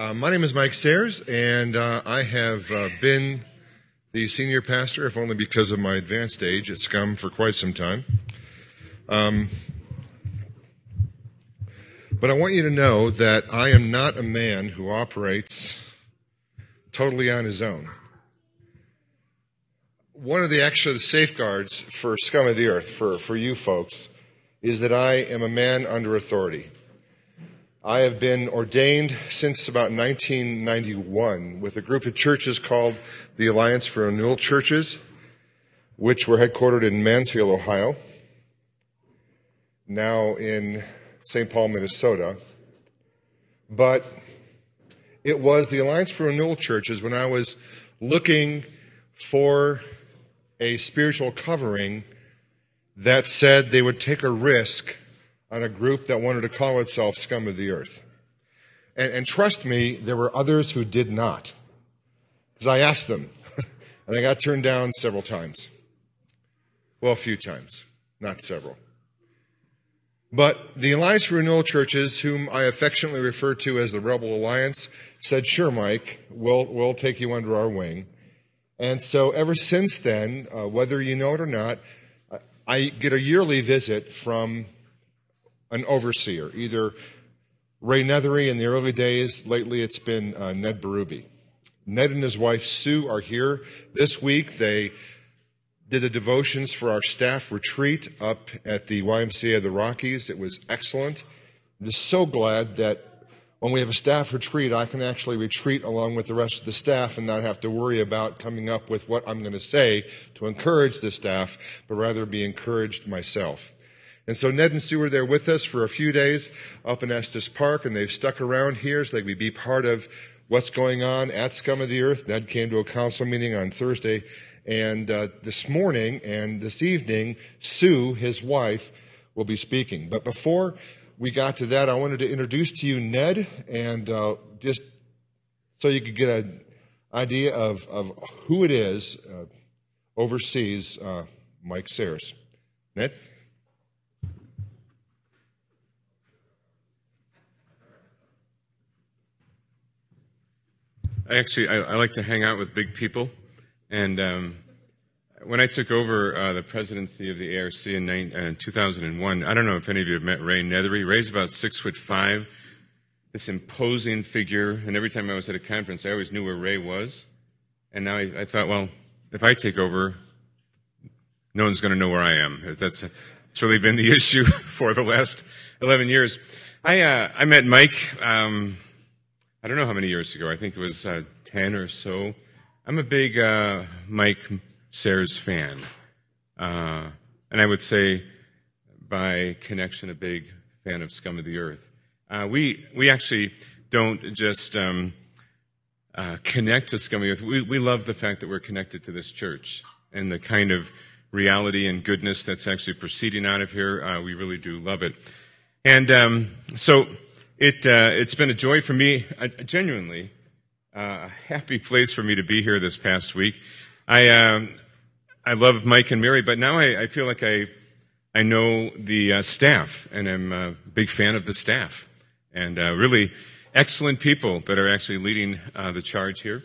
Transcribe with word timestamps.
Uh, 0.00 0.14
my 0.14 0.30
name 0.30 0.42
is 0.42 0.54
Mike 0.54 0.72
Sayers, 0.72 1.20
and 1.28 1.76
uh, 1.76 2.00
I 2.06 2.22
have 2.22 2.70
uh, 2.72 2.88
been 3.02 3.44
the 4.12 4.28
senior 4.28 4.62
pastor, 4.62 5.06
if 5.06 5.14
only 5.14 5.34
because 5.34 5.70
of 5.70 5.78
my 5.78 5.96
advanced 5.96 6.42
age, 6.42 6.70
at 6.70 6.78
Scum 6.78 7.16
for 7.16 7.28
quite 7.28 7.54
some 7.54 7.74
time. 7.74 8.06
Um, 9.10 9.50
but 12.10 12.30
I 12.30 12.32
want 12.32 12.54
you 12.54 12.62
to 12.62 12.70
know 12.70 13.10
that 13.10 13.44
I 13.52 13.72
am 13.72 13.90
not 13.90 14.16
a 14.16 14.22
man 14.22 14.68
who 14.68 14.88
operates 14.88 15.78
totally 16.92 17.30
on 17.30 17.44
his 17.44 17.60
own. 17.60 17.90
One 20.14 20.42
of 20.42 20.48
the 20.48 20.62
actual 20.62 20.98
safeguards 20.98 21.78
for 21.78 22.16
Scum 22.16 22.46
of 22.46 22.56
the 22.56 22.68
Earth, 22.68 22.88
for, 22.88 23.18
for 23.18 23.36
you 23.36 23.54
folks, 23.54 24.08
is 24.62 24.80
that 24.80 24.94
I 24.94 25.16
am 25.16 25.42
a 25.42 25.48
man 25.50 25.84
under 25.84 26.16
authority. 26.16 26.70
I 27.82 28.00
have 28.00 28.20
been 28.20 28.50
ordained 28.50 29.12
since 29.30 29.66
about 29.66 29.90
1991 29.90 31.62
with 31.62 31.78
a 31.78 31.80
group 31.80 32.04
of 32.04 32.14
churches 32.14 32.58
called 32.58 32.94
the 33.38 33.46
Alliance 33.46 33.86
for 33.86 34.02
Renewal 34.02 34.36
Churches, 34.36 34.98
which 35.96 36.28
were 36.28 36.36
headquartered 36.36 36.82
in 36.82 37.02
Mansfield, 37.02 37.48
Ohio, 37.48 37.96
now 39.88 40.34
in 40.34 40.84
St. 41.24 41.48
Paul, 41.48 41.68
Minnesota. 41.68 42.36
But 43.70 44.04
it 45.24 45.40
was 45.40 45.70
the 45.70 45.78
Alliance 45.78 46.10
for 46.10 46.24
Renewal 46.24 46.56
Churches 46.56 47.00
when 47.00 47.14
I 47.14 47.24
was 47.24 47.56
looking 47.98 48.64
for 49.14 49.80
a 50.60 50.76
spiritual 50.76 51.32
covering 51.32 52.04
that 52.94 53.26
said 53.26 53.70
they 53.70 53.80
would 53.80 54.00
take 54.00 54.22
a 54.22 54.30
risk 54.30 54.98
on 55.50 55.62
a 55.62 55.68
group 55.68 56.06
that 56.06 56.20
wanted 56.20 56.42
to 56.42 56.48
call 56.48 56.78
itself 56.80 57.16
scum 57.16 57.48
of 57.48 57.56
the 57.56 57.70
earth. 57.70 58.02
And, 58.96 59.12
and 59.12 59.26
trust 59.26 59.64
me, 59.64 59.96
there 59.96 60.16
were 60.16 60.34
others 60.34 60.70
who 60.70 60.84
did 60.84 61.10
not. 61.10 61.52
Because 62.54 62.68
I 62.68 62.78
asked 62.78 63.08
them, 63.08 63.30
and 64.06 64.16
I 64.16 64.20
got 64.20 64.40
turned 64.40 64.62
down 64.62 64.92
several 64.92 65.22
times. 65.22 65.68
Well, 67.00 67.12
a 67.12 67.16
few 67.16 67.36
times, 67.36 67.84
not 68.20 68.42
several. 68.42 68.76
But 70.32 70.76
the 70.76 70.92
Alliance 70.92 71.24
for 71.24 71.36
Renewal 71.36 71.64
Churches, 71.64 72.20
whom 72.20 72.48
I 72.52 72.64
affectionately 72.64 73.20
refer 73.20 73.54
to 73.56 73.80
as 73.80 73.92
the 73.92 74.00
Rebel 74.00 74.34
Alliance, 74.34 74.88
said, 75.20 75.46
Sure, 75.46 75.72
Mike, 75.72 76.20
we'll, 76.30 76.66
we'll 76.66 76.94
take 76.94 77.18
you 77.18 77.32
under 77.32 77.56
our 77.56 77.68
wing. 77.68 78.06
And 78.78 79.02
so 79.02 79.30
ever 79.32 79.54
since 79.54 79.98
then, 79.98 80.46
uh, 80.54 80.68
whether 80.68 81.02
you 81.02 81.16
know 81.16 81.34
it 81.34 81.40
or 81.40 81.46
not, 81.46 81.78
I 82.66 82.90
get 82.90 83.12
a 83.12 83.20
yearly 83.20 83.60
visit 83.60 84.12
from 84.12 84.66
an 85.70 85.84
overseer, 85.86 86.50
either 86.54 86.94
Ray 87.80 88.04
Nethery 88.04 88.48
in 88.48 88.58
the 88.58 88.66
early 88.66 88.92
days. 88.92 89.46
Lately, 89.46 89.82
it's 89.82 89.98
been 89.98 90.34
uh, 90.36 90.52
Ned 90.52 90.82
Berube. 90.82 91.24
Ned 91.86 92.10
and 92.10 92.22
his 92.22 92.36
wife 92.36 92.64
Sue 92.64 93.08
are 93.08 93.20
here 93.20 93.62
this 93.94 94.20
week. 94.20 94.58
They 94.58 94.92
did 95.88 96.02
the 96.02 96.10
devotions 96.10 96.72
for 96.72 96.90
our 96.90 97.02
staff 97.02 97.50
retreat 97.50 98.08
up 98.20 98.50
at 98.64 98.86
the 98.86 99.02
YMCA 99.02 99.56
of 99.56 99.62
the 99.62 99.70
Rockies. 99.70 100.30
It 100.30 100.38
was 100.38 100.60
excellent. 100.68 101.24
I'm 101.80 101.86
just 101.86 102.06
so 102.06 102.26
glad 102.26 102.76
that 102.76 103.04
when 103.60 103.72
we 103.72 103.80
have 103.80 103.88
a 103.88 103.94
staff 103.94 104.32
retreat, 104.32 104.72
I 104.72 104.86
can 104.86 105.02
actually 105.02 105.36
retreat 105.36 105.82
along 105.82 106.14
with 106.14 106.26
the 106.26 106.34
rest 106.34 106.60
of 106.60 106.66
the 106.66 106.72
staff 106.72 107.18
and 107.18 107.26
not 107.26 107.42
have 107.42 107.60
to 107.60 107.70
worry 107.70 108.00
about 108.00 108.38
coming 108.38 108.70
up 108.70 108.88
with 108.88 109.08
what 109.08 109.22
I'm 109.26 109.40
going 109.40 109.52
to 109.52 109.60
say 109.60 110.06
to 110.36 110.46
encourage 110.46 111.00
the 111.00 111.10
staff, 111.10 111.58
but 111.88 111.96
rather 111.96 112.24
be 112.24 112.44
encouraged 112.44 113.06
myself. 113.06 113.72
And 114.30 114.36
so 114.36 114.52
Ned 114.52 114.70
and 114.70 114.80
Sue 114.80 115.00
were 115.00 115.10
there 115.10 115.24
with 115.24 115.48
us 115.48 115.64
for 115.64 115.82
a 115.82 115.88
few 115.88 116.12
days 116.12 116.50
up 116.84 117.02
in 117.02 117.10
Estes 117.10 117.48
Park, 117.48 117.84
and 117.84 117.96
they've 117.96 118.12
stuck 118.12 118.40
around 118.40 118.76
here 118.76 119.04
so 119.04 119.16
they 119.16 119.24
could 119.24 119.40
be 119.40 119.50
part 119.50 119.84
of 119.84 120.08
what's 120.46 120.70
going 120.70 121.02
on 121.02 121.32
at 121.32 121.52
Scum 121.52 121.80
of 121.80 121.88
the 121.88 122.00
Earth. 122.00 122.28
Ned 122.28 122.46
came 122.46 122.70
to 122.70 122.78
a 122.78 122.84
council 122.84 123.26
meeting 123.26 123.56
on 123.56 123.72
Thursday, 123.72 124.22
and 124.64 125.10
uh, 125.10 125.30
this 125.42 125.68
morning 125.68 126.20
and 126.24 126.60
this 126.60 126.80
evening, 126.80 127.34
Sue, 127.58 128.14
his 128.14 128.40
wife, 128.40 128.92
will 129.34 129.44
be 129.44 129.56
speaking. 129.56 130.08
But 130.08 130.22
before 130.22 130.76
we 131.18 131.32
got 131.32 131.56
to 131.56 131.66
that, 131.66 131.88
I 131.88 131.94
wanted 131.94 132.20
to 132.20 132.30
introduce 132.30 132.70
to 132.82 132.86
you 132.86 133.00
Ned, 133.00 133.48
and 133.68 134.08
uh, 134.08 134.36
just 134.60 134.80
so 135.78 135.88
you 135.88 136.00
could 136.00 136.14
get 136.14 136.28
an 136.28 136.60
idea 137.12 137.52
of, 137.52 137.84
of 137.88 138.16
who 138.46 138.62
it 138.62 138.70
is 138.70 139.16
uh, 139.26 139.46
oversees 140.16 140.98
uh, 140.98 141.24
Mike 141.64 141.88
Sayers. 141.88 142.32
Ned? 142.94 143.12
I 151.30 151.36
actually 151.38 151.68
I, 151.68 151.76
I, 151.76 151.94
like 151.94 152.10
to 152.14 152.24
hang 152.24 152.42
out 152.42 152.58
with 152.58 152.74
big 152.74 152.92
people, 152.92 153.30
and 153.88 154.18
um, 154.18 154.56
when 155.44 155.60
I 155.60 155.68
took 155.68 155.92
over 155.92 156.36
uh, 156.36 156.52
the 156.54 156.62
presidency 156.64 157.30
of 157.30 157.38
the 157.38 157.56
ARC 157.56 157.86
in, 157.86 158.08
uh, 158.34 158.54
2001, 158.58 159.44
I 159.44 159.54
don't 159.54 159.64
know 159.64 159.76
if 159.76 159.88
any 159.88 160.00
of 160.00 160.08
you 160.08 160.14
have 160.14 160.24
met 160.24 160.42
Ray 160.42 160.64
Nethery. 160.64 161.06
Ray's 161.06 161.30
about 161.30 161.50
six 161.50 161.78
foot 161.78 161.96
five, 161.96 162.48
this 163.30 163.48
imposing 163.48 164.24
figure, 164.24 164.70
and 164.72 164.96
every 164.96 165.08
time 165.08 165.30
I 165.30 165.34
was 165.34 165.48
at 165.48 165.54
a 165.54 165.60
conference, 165.60 166.04
I 166.04 166.10
always 166.10 166.32
knew 166.32 166.44
where 166.44 166.56
Ray 166.56 166.78
was. 166.78 167.26
And 167.92 168.04
now 168.06 168.16
I, 168.16 168.40
I 168.40 168.44
thought, 168.44 168.66
well, 168.66 168.88
if 169.30 169.44
I 169.44 169.54
take 169.54 169.78
over, 169.78 170.16
no 171.54 171.62
one's 171.62 171.80
going 171.80 171.92
to 171.92 171.98
know 171.98 172.08
where 172.08 172.22
I 172.22 172.44
am. 172.44 172.74
That's 172.76 173.02
that's 173.02 173.62
really 173.62 173.78
been 173.78 173.94
the 173.94 174.10
issue 174.16 174.44
for 174.44 174.94
the 174.94 175.04
last 175.04 175.44
11 175.80 176.08
years. 176.08 176.40
I 176.82 177.02
uh, 177.02 177.30
I 177.36 177.44
met 177.44 177.64
Mike. 177.66 178.20
Um, 178.20 178.78
I 179.62 179.68
don't 179.68 179.76
know 179.76 179.84
how 179.84 179.92
many 179.92 180.08
years 180.08 180.34
ago. 180.34 180.50
I 180.50 180.56
think 180.56 180.74
it 180.74 180.80
was 180.80 181.04
uh, 181.04 181.20
10 181.44 181.74
or 181.74 181.86
so. 181.86 182.32
I'm 182.86 182.98
a 182.98 183.02
big 183.02 183.38
uh, 183.38 183.82
Mike 184.08 184.48
Sayers 184.88 185.36
fan. 185.36 185.78
Uh, 186.58 187.08
and 187.50 187.60
I 187.60 187.66
would 187.66 187.82
say, 187.82 188.24
by 189.06 189.58
connection, 189.60 190.08
a 190.08 190.14
big 190.14 190.44
fan 190.82 191.02
of 191.02 191.12
Scum 191.12 191.38
of 191.38 191.44
the 191.44 191.58
Earth. 191.58 191.86
Uh, 192.30 192.48
we, 192.50 192.86
we 192.96 193.10
actually 193.10 193.52
don't 193.90 194.32
just 194.32 194.76
um, 194.76 195.12
uh, 196.14 196.38
connect 196.42 196.88
to 196.90 196.98
Scum 196.98 197.20
of 197.20 197.26
the 197.26 197.32
Earth. 197.32 197.42
We, 197.42 197.60
we 197.60 197.78
love 197.78 198.06
the 198.06 198.14
fact 198.14 198.40
that 198.40 198.48
we're 198.48 198.60
connected 198.60 199.04
to 199.04 199.12
this 199.12 199.30
church 199.30 199.82
and 200.10 200.32
the 200.32 200.38
kind 200.38 200.70
of 200.70 200.90
reality 201.32 201.86
and 201.86 202.02
goodness 202.02 202.46
that's 202.46 202.66
actually 202.66 202.94
proceeding 202.94 203.44
out 203.44 203.60
of 203.60 203.72
here. 203.72 204.02
Uh, 204.02 204.22
we 204.22 204.32
really 204.32 204.56
do 204.56 204.80
love 204.80 205.02
it. 205.02 205.16
And 205.84 206.10
um, 206.10 206.50
so, 206.76 207.06
it, 207.60 207.84
uh, 207.84 208.08
it's 208.12 208.34
been 208.34 208.48
a 208.48 208.54
joy 208.54 208.80
for 208.80 208.94
me, 208.94 209.26
uh, 209.38 209.48
genuinely, 209.48 210.30
uh, 210.96 211.28
a 211.28 211.30
happy 211.46 211.78
place 211.78 212.12
for 212.12 212.22
me 212.22 212.34
to 212.34 212.42
be 212.42 212.62
here 212.62 212.80
this 212.80 212.96
past 212.96 213.34
week. 213.34 213.54
I, 214.08 214.28
um, 214.30 214.70
I 215.44 215.52
love 215.52 215.84
Mike 215.84 216.10
and 216.10 216.22
Mary, 216.22 216.40
but 216.40 216.58
now 216.58 216.80
I, 216.80 217.02
I 217.02 217.06
feel 217.06 217.26
like 217.26 217.42
I, 217.42 217.66
I 218.34 218.42
know 218.42 218.90
the 218.96 219.34
uh, 219.34 219.42
staff, 219.42 220.08
and 220.10 220.26
I'm 220.26 220.52
a 220.52 220.70
big 220.70 221.10
fan 221.10 221.34
of 221.34 221.44
the 221.44 221.52
staff, 221.52 222.08
and 222.54 222.78
uh, 222.78 222.92
really 222.92 223.30
excellent 223.74 224.20
people 224.20 224.60
that 224.60 224.78
are 224.78 224.92
actually 224.92 225.18
leading 225.18 225.60
uh, 225.74 225.92
the 225.92 226.02
charge 226.02 226.40
here. 226.40 226.62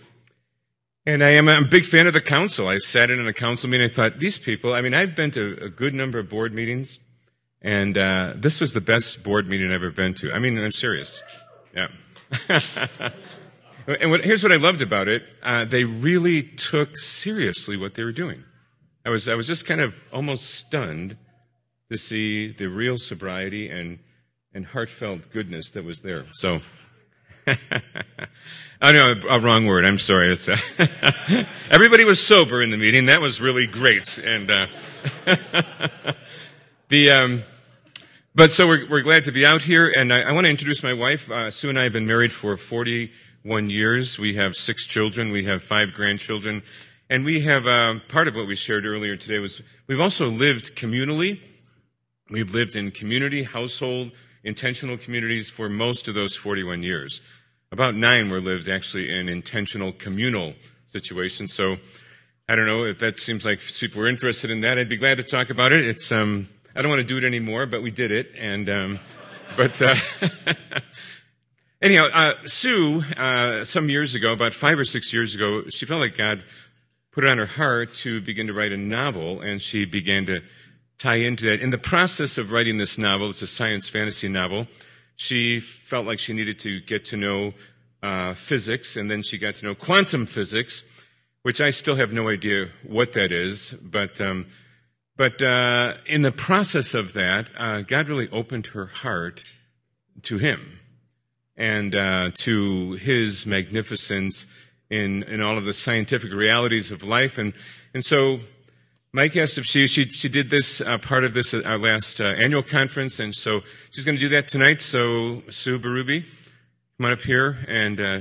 And 1.06 1.24
I 1.24 1.32
am 1.32 1.50
a 1.50 1.64
big 1.66 1.86
fan 1.86 2.08
of 2.08 2.14
the 2.14 2.22
council. 2.22 2.70
I 2.70 2.78
sat 2.78 3.12
in 3.12 3.28
a 3.28 3.34
council 3.34 3.70
meeting. 3.70 3.86
I 3.86 3.90
thought 3.90 4.20
these 4.20 4.40
people. 4.40 4.74
I 4.74 4.82
mean, 4.82 4.94
I've 4.94 5.16
been 5.16 5.30
to 5.32 5.58
a 5.62 5.70
good 5.70 5.94
number 5.94 6.18
of 6.20 6.30
board 6.30 6.54
meetings. 6.54 7.00
And 7.66 7.98
uh, 7.98 8.34
this 8.36 8.62
was 8.62 8.74
the 8.74 8.80
best 8.80 9.24
board 9.24 9.50
meeting 9.50 9.70
I've 9.70 9.82
ever 9.82 9.90
been 9.90 10.14
to. 10.16 10.32
I 10.32 10.38
mean, 10.38 10.56
I'm 10.56 10.72
serious. 10.72 11.24
Yeah. 11.74 11.88
and 13.88 14.12
what, 14.12 14.24
here's 14.24 14.44
what 14.44 14.52
I 14.52 14.58
loved 14.58 14.84
about 14.84 15.08
it: 15.08 15.24
uh, 15.42 15.66
they 15.66 15.84
really 15.84 16.44
took 16.44 16.96
seriously 16.96 17.76
what 17.76 17.96
they 17.96 18.04
were 18.04 18.12
doing. 18.12 18.44
I 19.04 19.10
was 19.10 19.28
I 19.28 19.34
was 19.34 19.48
just 19.48 19.66
kind 19.66 19.82
of 19.82 19.96
almost 20.14 20.46
stunned 20.46 21.18
to 21.90 21.98
see 21.98 22.52
the 22.52 22.68
real 22.68 23.00
sobriety 23.00 23.68
and 23.70 23.98
and 24.54 24.64
heartfelt 24.64 25.32
goodness 25.32 25.72
that 25.72 25.84
was 25.84 26.02
there. 26.02 26.28
So. 26.34 26.62
I 28.82 28.92
know 28.92 29.16
a 29.30 29.40
wrong 29.40 29.66
word. 29.68 29.86
I'm 29.86 30.00
sorry. 30.00 30.32
Uh, 30.32 31.44
everybody 31.72 32.04
was 32.04 32.20
sober 32.20 32.62
in 32.62 32.72
the 32.72 32.78
meeting. 32.78 33.06
That 33.06 33.22
was 33.22 33.40
really 33.40 33.68
great. 33.68 34.18
And 34.18 34.50
uh, 34.50 34.68
the 36.90 37.12
um, 37.12 37.44
but 38.36 38.52
so 38.52 38.68
we're, 38.68 38.86
we're 38.90 39.02
glad 39.02 39.24
to 39.24 39.32
be 39.32 39.46
out 39.46 39.62
here, 39.62 39.90
and 39.96 40.12
I, 40.12 40.24
I 40.24 40.34
want 40.34 40.44
to 40.44 40.50
introduce 40.50 40.84
my 40.84 40.94
wife. 40.94 41.32
Uh, 41.32 41.50
Sue 41.50 41.70
and 41.70 41.80
I 41.80 41.84
have 41.84 41.94
been 41.94 42.06
married 42.06 42.34
for 42.34 42.58
41 42.58 43.70
years. 43.70 44.20
We 44.20 44.36
have 44.36 44.58
six 44.58 44.86
children. 44.86 45.32
We 45.32 45.46
have 45.46 45.64
five 45.64 45.94
grandchildren. 45.94 46.62
And 47.10 47.24
we 47.24 47.40
have, 47.42 47.66
uh, 47.66 48.00
part 48.10 48.28
of 48.28 48.36
what 48.36 48.46
we 48.46 48.58
shared 48.58 48.86
earlier 48.86 49.16
today 49.16 49.40
was 49.40 49.62
we've 49.88 50.02
also 50.02 50.28
lived 50.28 50.76
communally. 50.76 51.40
We've 52.30 52.54
lived 52.54 52.76
in 52.76 52.92
community, 52.92 53.44
household, 53.44 54.12
intentional 54.44 54.98
communities 54.98 55.50
for 55.50 55.70
most 55.70 56.10
of 56.10 56.14
those 56.14 56.36
41 56.36 56.84
years. 56.84 57.22
About 57.72 57.96
nine 57.96 58.30
were 58.30 58.42
lived 58.42 58.68
actually 58.68 59.18
in 59.18 59.30
intentional 59.30 59.94
communal 59.94 60.56
situations. 60.88 61.54
So 61.54 61.78
I 62.50 62.56
don't 62.56 62.68
know 62.68 62.84
if 62.84 63.00
that 63.00 63.18
seems 63.18 63.46
like 63.46 63.62
people 63.62 64.02
are 64.02 64.08
interested 64.08 64.52
in 64.52 64.60
that. 64.62 64.78
I'd 64.78 64.90
be 64.90 64.98
glad 64.98 65.16
to 65.18 65.24
talk 65.24 65.50
about 65.50 65.72
it. 65.72 65.86
It's, 65.86 66.12
um, 66.12 66.50
I 66.78 66.82
don't 66.82 66.90
want 66.90 67.00
to 67.00 67.08
do 67.08 67.18
it 67.18 67.24
anymore, 67.24 67.66
but 67.68 67.82
we 67.82 67.90
did 67.90 68.12
it. 68.12 68.34
And, 68.38 68.70
um, 68.70 69.00
but, 69.56 69.82
uh, 69.82 69.96
anyhow, 71.82 72.08
uh, 72.14 72.34
Sue, 72.46 73.02
uh, 73.16 73.64
some 73.64 73.88
years 73.88 74.14
ago, 74.14 74.34
about 74.34 74.54
five 74.54 74.78
or 74.78 74.84
six 74.84 75.14
years 75.14 75.36
ago, 75.36 75.70
she 75.70 75.86
felt 75.86 76.02
like 76.02 76.18
God 76.18 76.44
put 77.14 77.24
it 77.24 77.30
on 77.30 77.38
her 77.38 77.46
heart 77.46 77.94
to 77.96 78.20
begin 78.20 78.48
to 78.48 78.54
write 78.54 78.74
a 78.74 78.78
novel, 78.78 79.40
and 79.40 79.62
she 79.62 79.86
began 79.86 80.26
to 80.26 80.42
tie 80.98 81.16
into 81.16 81.46
that. 81.46 81.62
In 81.62 81.70
the 81.70 81.78
process 81.78 82.38
of 82.38 82.52
writing 82.52 82.78
this 82.78 82.98
novel, 82.98 83.30
it's 83.30 83.42
a 83.42 83.48
science 83.48 83.88
fantasy 83.88 84.28
novel, 84.28 84.68
she 85.16 85.62
felt 85.62 86.06
like 86.06 86.20
she 86.20 86.34
needed 86.34 86.60
to 86.60 86.82
get 86.82 87.06
to 87.06 87.16
know 87.16 87.54
uh, 88.04 88.34
physics, 88.34 88.98
and 88.98 89.10
then 89.10 89.24
she 89.24 89.38
got 89.38 89.56
to 89.56 89.66
know 89.66 89.76
quantum 89.76 90.26
physics, 90.26 90.84
which 91.44 91.62
I 91.62 91.70
still 91.70 91.96
have 91.96 92.12
no 92.12 92.28
idea 92.28 92.68
what 92.84 93.14
that 93.14 93.32
is, 93.32 93.74
but. 93.82 94.20
Um, 94.20 94.48
but 95.18 95.42
uh, 95.42 95.94
in 96.06 96.22
the 96.24 96.32
process 96.32 96.94
of 96.94 97.14
that, 97.14 97.50
uh, 97.58 97.82
God 97.82 98.10
really 98.10 98.30
opened 98.30 98.68
her 98.68 98.88
heart 98.88 99.44
to 100.24 100.38
Him 100.38 100.80
and 101.56 101.96
uh, 101.96 102.32
to 102.34 102.94
His 102.94 103.46
magnificence 103.46 104.46
in 104.90 105.24
in 105.24 105.42
all 105.42 105.58
of 105.58 105.64
the 105.64 105.74
scientific 105.74 106.32
realities 106.34 106.92
of 106.92 107.04
life. 107.04 107.38
And 107.38 107.54
and 107.94 108.04
so, 108.04 108.40
Mike 109.14 109.38
asked 109.38 109.58
if 109.58 109.66
she 109.66 109.88
she 109.88 110.04
she 110.10 110.28
did 110.28 110.50
this 110.50 110.82
uh, 110.82 110.98
part 110.98 111.24
of 111.24 111.34
this 111.34 111.54
our 111.54 111.78
last 111.78 112.20
uh, 112.20 112.26
annual 112.26 112.64
conference, 112.64 113.20
and 113.20 113.34
so 113.34 113.62
she's 113.92 114.04
going 114.04 114.16
to 114.18 114.22
do 114.22 114.30
that 114.30 114.48
tonight. 114.48 114.82
So 114.82 115.44
Sue 115.50 115.80
Berube, 115.80 116.26
come 116.98 117.06
on 117.06 117.14
up 117.14 117.22
here 117.22 117.58
and 117.68 118.00
uh, 118.00 118.20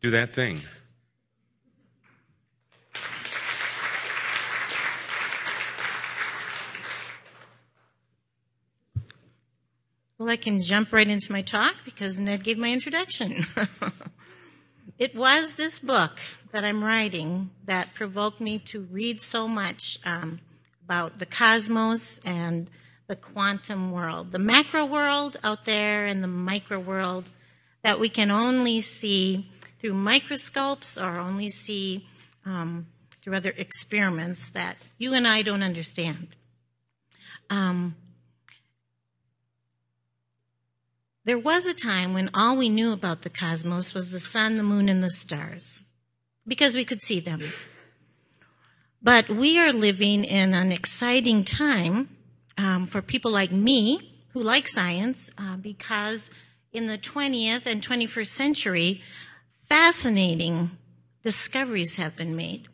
do 0.00 0.10
that 0.10 0.32
thing. 0.32 0.60
Well, 10.20 10.28
I 10.28 10.36
can 10.36 10.60
jump 10.60 10.92
right 10.92 11.08
into 11.08 11.32
my 11.32 11.40
talk 11.40 11.76
because 11.86 12.20
Ned 12.20 12.44
gave 12.44 12.58
my 12.58 12.68
introduction. 12.68 13.46
it 14.98 15.14
was 15.16 15.54
this 15.54 15.80
book 15.80 16.20
that 16.52 16.62
I'm 16.62 16.84
writing 16.84 17.48
that 17.64 17.94
provoked 17.94 18.38
me 18.38 18.58
to 18.66 18.82
read 18.82 19.22
so 19.22 19.48
much 19.48 19.98
um, 20.04 20.40
about 20.84 21.20
the 21.20 21.24
cosmos 21.24 22.20
and 22.22 22.68
the 23.06 23.16
quantum 23.16 23.92
world, 23.92 24.30
the 24.30 24.38
macro 24.38 24.84
world 24.84 25.38
out 25.42 25.64
there 25.64 26.04
and 26.04 26.22
the 26.22 26.28
micro 26.28 26.78
world 26.78 27.30
that 27.82 27.98
we 27.98 28.10
can 28.10 28.30
only 28.30 28.82
see 28.82 29.48
through 29.80 29.94
microscopes 29.94 30.98
or 30.98 31.16
only 31.16 31.48
see 31.48 32.06
um, 32.44 32.86
through 33.22 33.36
other 33.36 33.54
experiments 33.56 34.50
that 34.50 34.76
you 34.98 35.14
and 35.14 35.26
I 35.26 35.40
don't 35.40 35.62
understand. 35.62 36.36
Um, 37.48 37.96
There 41.24 41.38
was 41.38 41.66
a 41.66 41.74
time 41.74 42.14
when 42.14 42.30
all 42.32 42.56
we 42.56 42.70
knew 42.70 42.92
about 42.92 43.22
the 43.22 43.30
cosmos 43.30 43.92
was 43.92 44.10
the 44.10 44.20
sun, 44.20 44.56
the 44.56 44.62
moon, 44.62 44.88
and 44.88 45.02
the 45.02 45.10
stars, 45.10 45.82
because 46.46 46.74
we 46.74 46.84
could 46.84 47.02
see 47.02 47.20
them. 47.20 47.52
But 49.02 49.28
we 49.28 49.58
are 49.58 49.72
living 49.72 50.24
in 50.24 50.54
an 50.54 50.72
exciting 50.72 51.44
time 51.44 52.08
um, 52.56 52.86
for 52.86 53.02
people 53.02 53.30
like 53.30 53.52
me 53.52 54.24
who 54.32 54.42
like 54.42 54.66
science, 54.66 55.30
uh, 55.36 55.56
because 55.56 56.30
in 56.72 56.86
the 56.86 56.98
20th 56.98 57.66
and 57.66 57.86
21st 57.86 58.26
century, 58.26 59.02
fascinating 59.62 60.70
discoveries 61.22 61.96
have 61.96 62.16
been 62.16 62.34
made. 62.34 62.66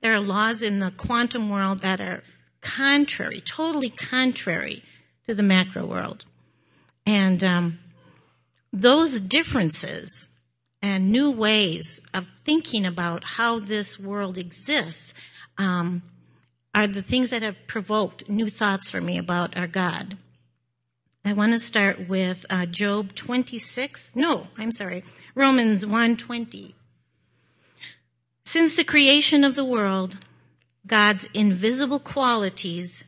There 0.00 0.14
are 0.14 0.20
laws 0.20 0.62
in 0.62 0.80
the 0.80 0.90
quantum 0.90 1.50
world 1.50 1.80
that 1.80 2.00
are 2.00 2.22
contrary, 2.60 3.40
totally 3.40 3.90
contrary 3.90 4.82
to 5.26 5.34
the 5.34 5.42
macro 5.42 5.86
world. 5.86 6.24
And 7.08 7.42
um, 7.42 7.78
those 8.70 9.18
differences 9.18 10.28
and 10.82 11.10
new 11.10 11.30
ways 11.30 12.02
of 12.12 12.28
thinking 12.44 12.84
about 12.84 13.24
how 13.24 13.60
this 13.60 13.98
world 13.98 14.36
exists 14.36 15.14
um, 15.56 16.02
are 16.74 16.86
the 16.86 17.00
things 17.00 17.30
that 17.30 17.40
have 17.40 17.66
provoked 17.66 18.28
new 18.28 18.50
thoughts 18.50 18.90
for 18.90 19.00
me 19.00 19.16
about 19.16 19.56
our 19.56 19.66
God. 19.66 20.18
I 21.24 21.32
want 21.32 21.52
to 21.52 21.58
start 21.58 22.10
with 22.10 22.44
uh, 22.50 22.66
Job 22.66 23.14
26. 23.14 24.12
No, 24.14 24.48
I'm 24.58 24.70
sorry, 24.70 25.02
Romans 25.34 25.86
1:20. 25.86 26.74
Since 28.44 28.76
the 28.76 28.84
creation 28.84 29.44
of 29.44 29.54
the 29.54 29.64
world, 29.64 30.18
God's 30.86 31.26
invisible 31.32 32.00
qualities, 32.00 33.06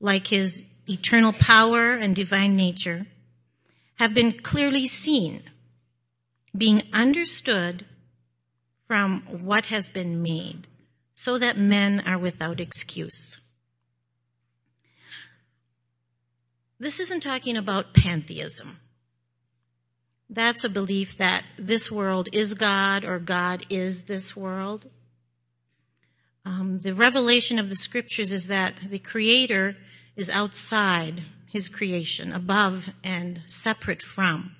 like 0.00 0.28
his 0.28 0.64
eternal 0.88 1.32
power 1.32 1.92
and 1.92 2.14
divine 2.14 2.56
nature, 2.56 3.06
have 3.96 4.14
been 4.14 4.32
clearly 4.32 4.86
seen, 4.86 5.42
being 6.56 6.82
understood 6.92 7.84
from 8.86 9.22
what 9.42 9.66
has 9.66 9.90
been 9.90 10.22
made, 10.22 10.66
so 11.14 11.36
that 11.38 11.58
men 11.58 12.00
are 12.06 12.18
without 12.18 12.60
excuse. 12.60 13.38
This 16.80 17.00
isn't 17.00 17.22
talking 17.22 17.56
about 17.56 17.92
pantheism. 17.92 18.78
That's 20.30 20.62
a 20.62 20.68
belief 20.68 21.16
that 21.16 21.44
this 21.58 21.90
world 21.90 22.28
is 22.32 22.54
God 22.54 23.04
or 23.04 23.18
God 23.18 23.66
is 23.68 24.04
this 24.04 24.36
world. 24.36 24.88
Um, 26.44 26.80
the 26.80 26.94
revelation 26.94 27.58
of 27.58 27.68
the 27.68 27.76
scriptures 27.76 28.32
is 28.32 28.46
that 28.46 28.80
the 28.88 28.98
Creator 28.98 29.76
is 30.18 30.28
outside 30.28 31.22
his 31.46 31.68
creation, 31.68 32.32
above 32.32 32.90
and 33.04 33.40
separate 33.46 34.02
from. 34.02 34.54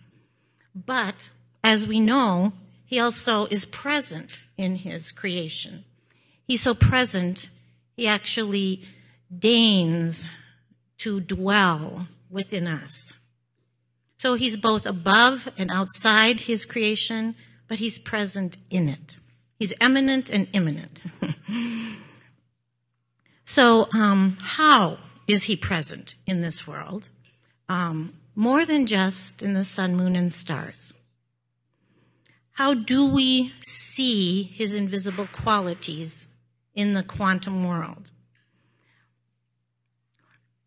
But, 0.74 1.28
as 1.62 1.86
we 1.86 2.00
know, 2.00 2.52
he 2.86 2.98
also 3.00 3.46
is 3.46 3.66
present 3.66 4.38
in 4.56 4.76
his 4.76 5.12
creation. 5.12 5.84
He's 6.46 6.62
so 6.62 6.74
present, 6.74 7.50
he 7.96 8.06
actually 8.06 8.82
deigns 9.36 10.30
to 10.98 11.20
dwell 11.20 12.06
within 12.30 12.66
us. 12.66 13.12
So 14.16 14.34
he's 14.34 14.56
both 14.56 14.86
above 14.86 15.48
and 15.58 15.70
outside 15.70 16.40
his 16.40 16.64
creation, 16.64 17.34
but 17.66 17.78
he's 17.78 17.98
present 17.98 18.56
in 18.70 18.88
it. 18.88 19.16
He's 19.58 19.74
eminent 19.80 20.30
and 20.30 20.46
immanent. 20.52 21.02
so, 23.44 23.88
um, 23.92 24.38
how 24.40 24.98
is 25.28 25.44
he 25.44 25.54
present 25.54 26.14
in 26.26 26.40
this 26.40 26.66
world, 26.66 27.08
um, 27.68 28.14
more 28.34 28.64
than 28.64 28.86
just 28.86 29.42
in 29.42 29.52
the 29.52 29.62
sun, 29.62 29.94
moon, 29.94 30.16
and 30.16 30.32
stars. 30.32 30.94
How 32.52 32.74
do 32.74 33.06
we 33.06 33.52
see 33.60 34.42
his 34.42 34.74
invisible 34.74 35.28
qualities 35.30 36.26
in 36.74 36.94
the 36.94 37.02
quantum 37.04 37.62
world? 37.62 38.10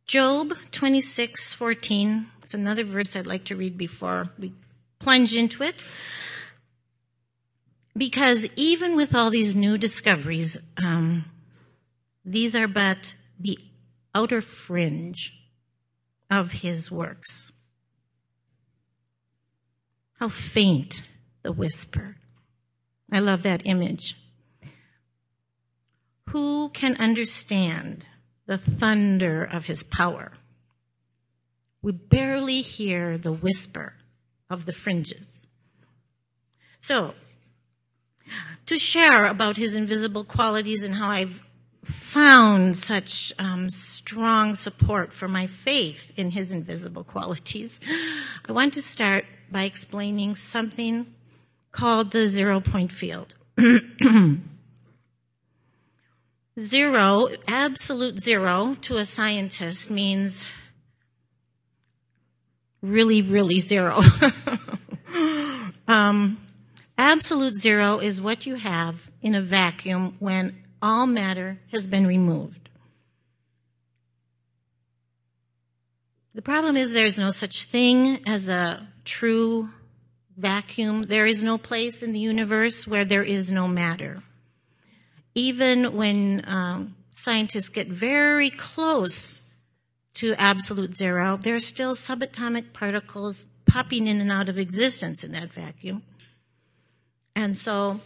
Job 0.06 0.54
26:14. 0.72 2.28
It's 2.44 2.54
another 2.54 2.84
verse 2.84 3.16
I'd 3.16 3.28
like 3.28 3.46
to 3.46 3.56
read 3.56 3.78
before 3.78 4.30
we 4.38 4.54
plunge 5.00 5.36
into 5.36 5.64
it. 5.64 5.84
Because 7.96 8.48
even 8.56 8.96
with 8.96 9.16
all 9.16 9.30
these 9.30 9.56
new 9.56 9.78
discoveries, 9.78 10.58
um, 10.82 11.26
these 12.24 12.56
are 12.56 12.68
but 12.68 13.16
the 13.40 13.58
outer 14.14 14.42
fringe 14.42 15.34
of 16.30 16.52
his 16.52 16.92
works. 16.92 17.52
How 20.20 20.30
faint 20.30 21.04
the 21.44 21.52
whisper. 21.52 22.18
I 23.12 23.20
love 23.20 23.44
that 23.44 23.64
image. 23.66 24.16
Who 26.30 26.70
can 26.70 26.96
understand 26.98 28.06
the 28.46 28.58
thunder 28.58 29.44
of 29.44 29.66
his 29.66 29.84
power? 29.84 30.34
We 31.82 31.92
barely 31.92 32.62
hear 32.62 33.18
the 33.18 33.34
whisper 33.34 33.96
of 34.50 34.66
the 34.66 34.72
fringes. 34.72 35.48
So, 36.80 37.16
to 38.68 38.78
share 38.78 39.26
about 39.26 39.58
his 39.58 39.76
invisible 39.76 40.24
qualities 40.24 40.84
and 40.84 40.96
how 40.96 41.10
I've 41.10 41.44
found 41.84 42.78
such 42.78 43.34
um, 43.40 43.70
strong 43.70 44.56
support 44.56 45.12
for 45.12 45.28
my 45.28 45.48
faith 45.48 46.12
in 46.16 46.32
his 46.32 46.52
invisible 46.52 47.04
qualities, 47.04 47.80
I 48.48 48.52
want 48.52 48.74
to 48.74 48.82
start 48.82 49.26
by 49.52 49.64
explaining 49.64 50.36
something 50.36 51.08
called 51.72 52.12
the 52.12 52.26
zero 52.28 52.60
point 52.60 52.92
field. 52.92 53.36
zero, 56.60 57.30
absolute 57.48 58.20
zero 58.20 58.76
to 58.82 58.98
a 58.98 59.06
scientist 59.06 59.90
means 59.90 60.46
really, 62.82 63.22
really 63.22 63.60
zero. 63.60 64.02
um, 65.88 66.38
absolute 66.98 67.58
zero 67.58 68.00
is 68.00 68.20
what 68.20 68.46
you 68.46 68.56
have 68.56 69.10
in 69.22 69.36
a 69.36 69.42
vacuum 69.42 70.16
when 70.20 70.56
all 70.82 71.08
matter 71.08 71.60
has 71.72 71.88
been 71.88 72.08
removed. 72.08 72.70
The 76.34 76.42
problem 76.42 76.78
is 76.78 76.94
there's 76.94 77.20
no 77.20 77.32
such 77.32 77.66
thing 77.66 78.22
as 78.26 78.48
a 78.48 78.88
true 79.04 79.70
vacuum. 80.38 81.04
There 81.04 81.26
is 81.26 81.44
no 81.44 81.58
place 81.58 82.02
in 82.02 82.14
the 82.14 82.20
universe 82.20 82.88
where 82.88 83.04
there 83.04 83.24
is 83.24 83.52
no 83.52 83.68
matter. 83.68 84.24
Even 85.36 85.96
when 85.96 86.44
um, 86.48 86.96
scientists 87.12 87.70
get 87.70 87.88
very 87.88 88.50
close 88.50 89.42
to 90.16 90.34
absolute 90.36 90.96
zero, 90.96 91.38
there 91.38 91.56
are 91.56 91.60
still 91.60 91.96
subatomic 91.96 92.74
particles 92.74 93.46
popping 93.66 94.08
in 94.08 94.22
and 94.22 94.32
out 94.32 94.50
of 94.50 94.58
existence 94.58 95.24
in 95.24 95.32
that 95.34 95.52
vacuum. 95.52 96.04
And 97.36 97.58
so 97.58 98.02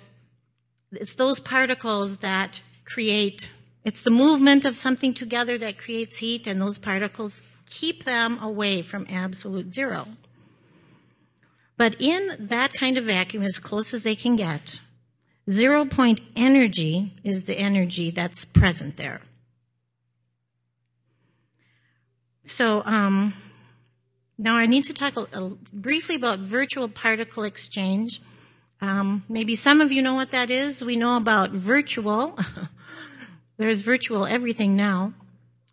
it's 0.92 1.15
those 1.15 1.39
particles 1.39 2.18
that 2.18 2.62
create, 2.86 3.51
it's 3.84 4.01
the 4.01 4.12
movement 4.12 4.65
of 4.65 4.75
something 4.75 5.13
together 5.13 5.58
that 5.58 5.77
creates 5.77 6.18
heat, 6.18 6.48
and 6.48 6.62
those 6.62 6.77
particles 6.77 7.44
keep 7.70 8.04
them 8.04 8.38
away 8.42 8.82
from 8.82 9.06
absolute 9.10 9.74
zero. 9.74 10.08
But 11.77 11.96
in 12.00 12.36
that 12.39 12.74
kind 12.74 12.98
of 12.98 13.06
vacuum, 13.06 13.44
as 13.44 13.60
close 13.60 13.94
as 13.94 14.04
they 14.04 14.15
can 14.15 14.36
get, 14.36 14.80
zero 15.50 15.86
point 15.86 16.22
energy 16.36 17.13
is 17.24 17.44
the 17.44 17.58
energy 17.58 18.12
that's 18.12 18.46
present 18.46 18.98
there. 18.98 19.22
So, 22.46 22.84
um, 22.86 23.34
now 24.38 24.56
I 24.56 24.65
need 24.65 24.84
to 24.86 24.94
talk 24.94 25.18
a, 25.18 25.27
a, 25.34 25.50
briefly 25.74 26.15
about 26.15 26.39
virtual 26.39 26.88
particle 26.88 27.44
exchange. 27.44 28.22
Um, 28.82 29.24
maybe 29.29 29.55
some 29.55 29.82
of 29.82 29.91
you 29.91 30.01
know 30.01 30.13
what 30.13 30.32
that 30.32 30.51
is. 30.51 30.84
We 30.84 30.96
know 30.96 31.17
about 31.17 31.51
virtual. 31.51 32.38
There's 33.58 33.82
virtual 33.82 34.25
everything 34.25 34.75
now. 34.75 35.13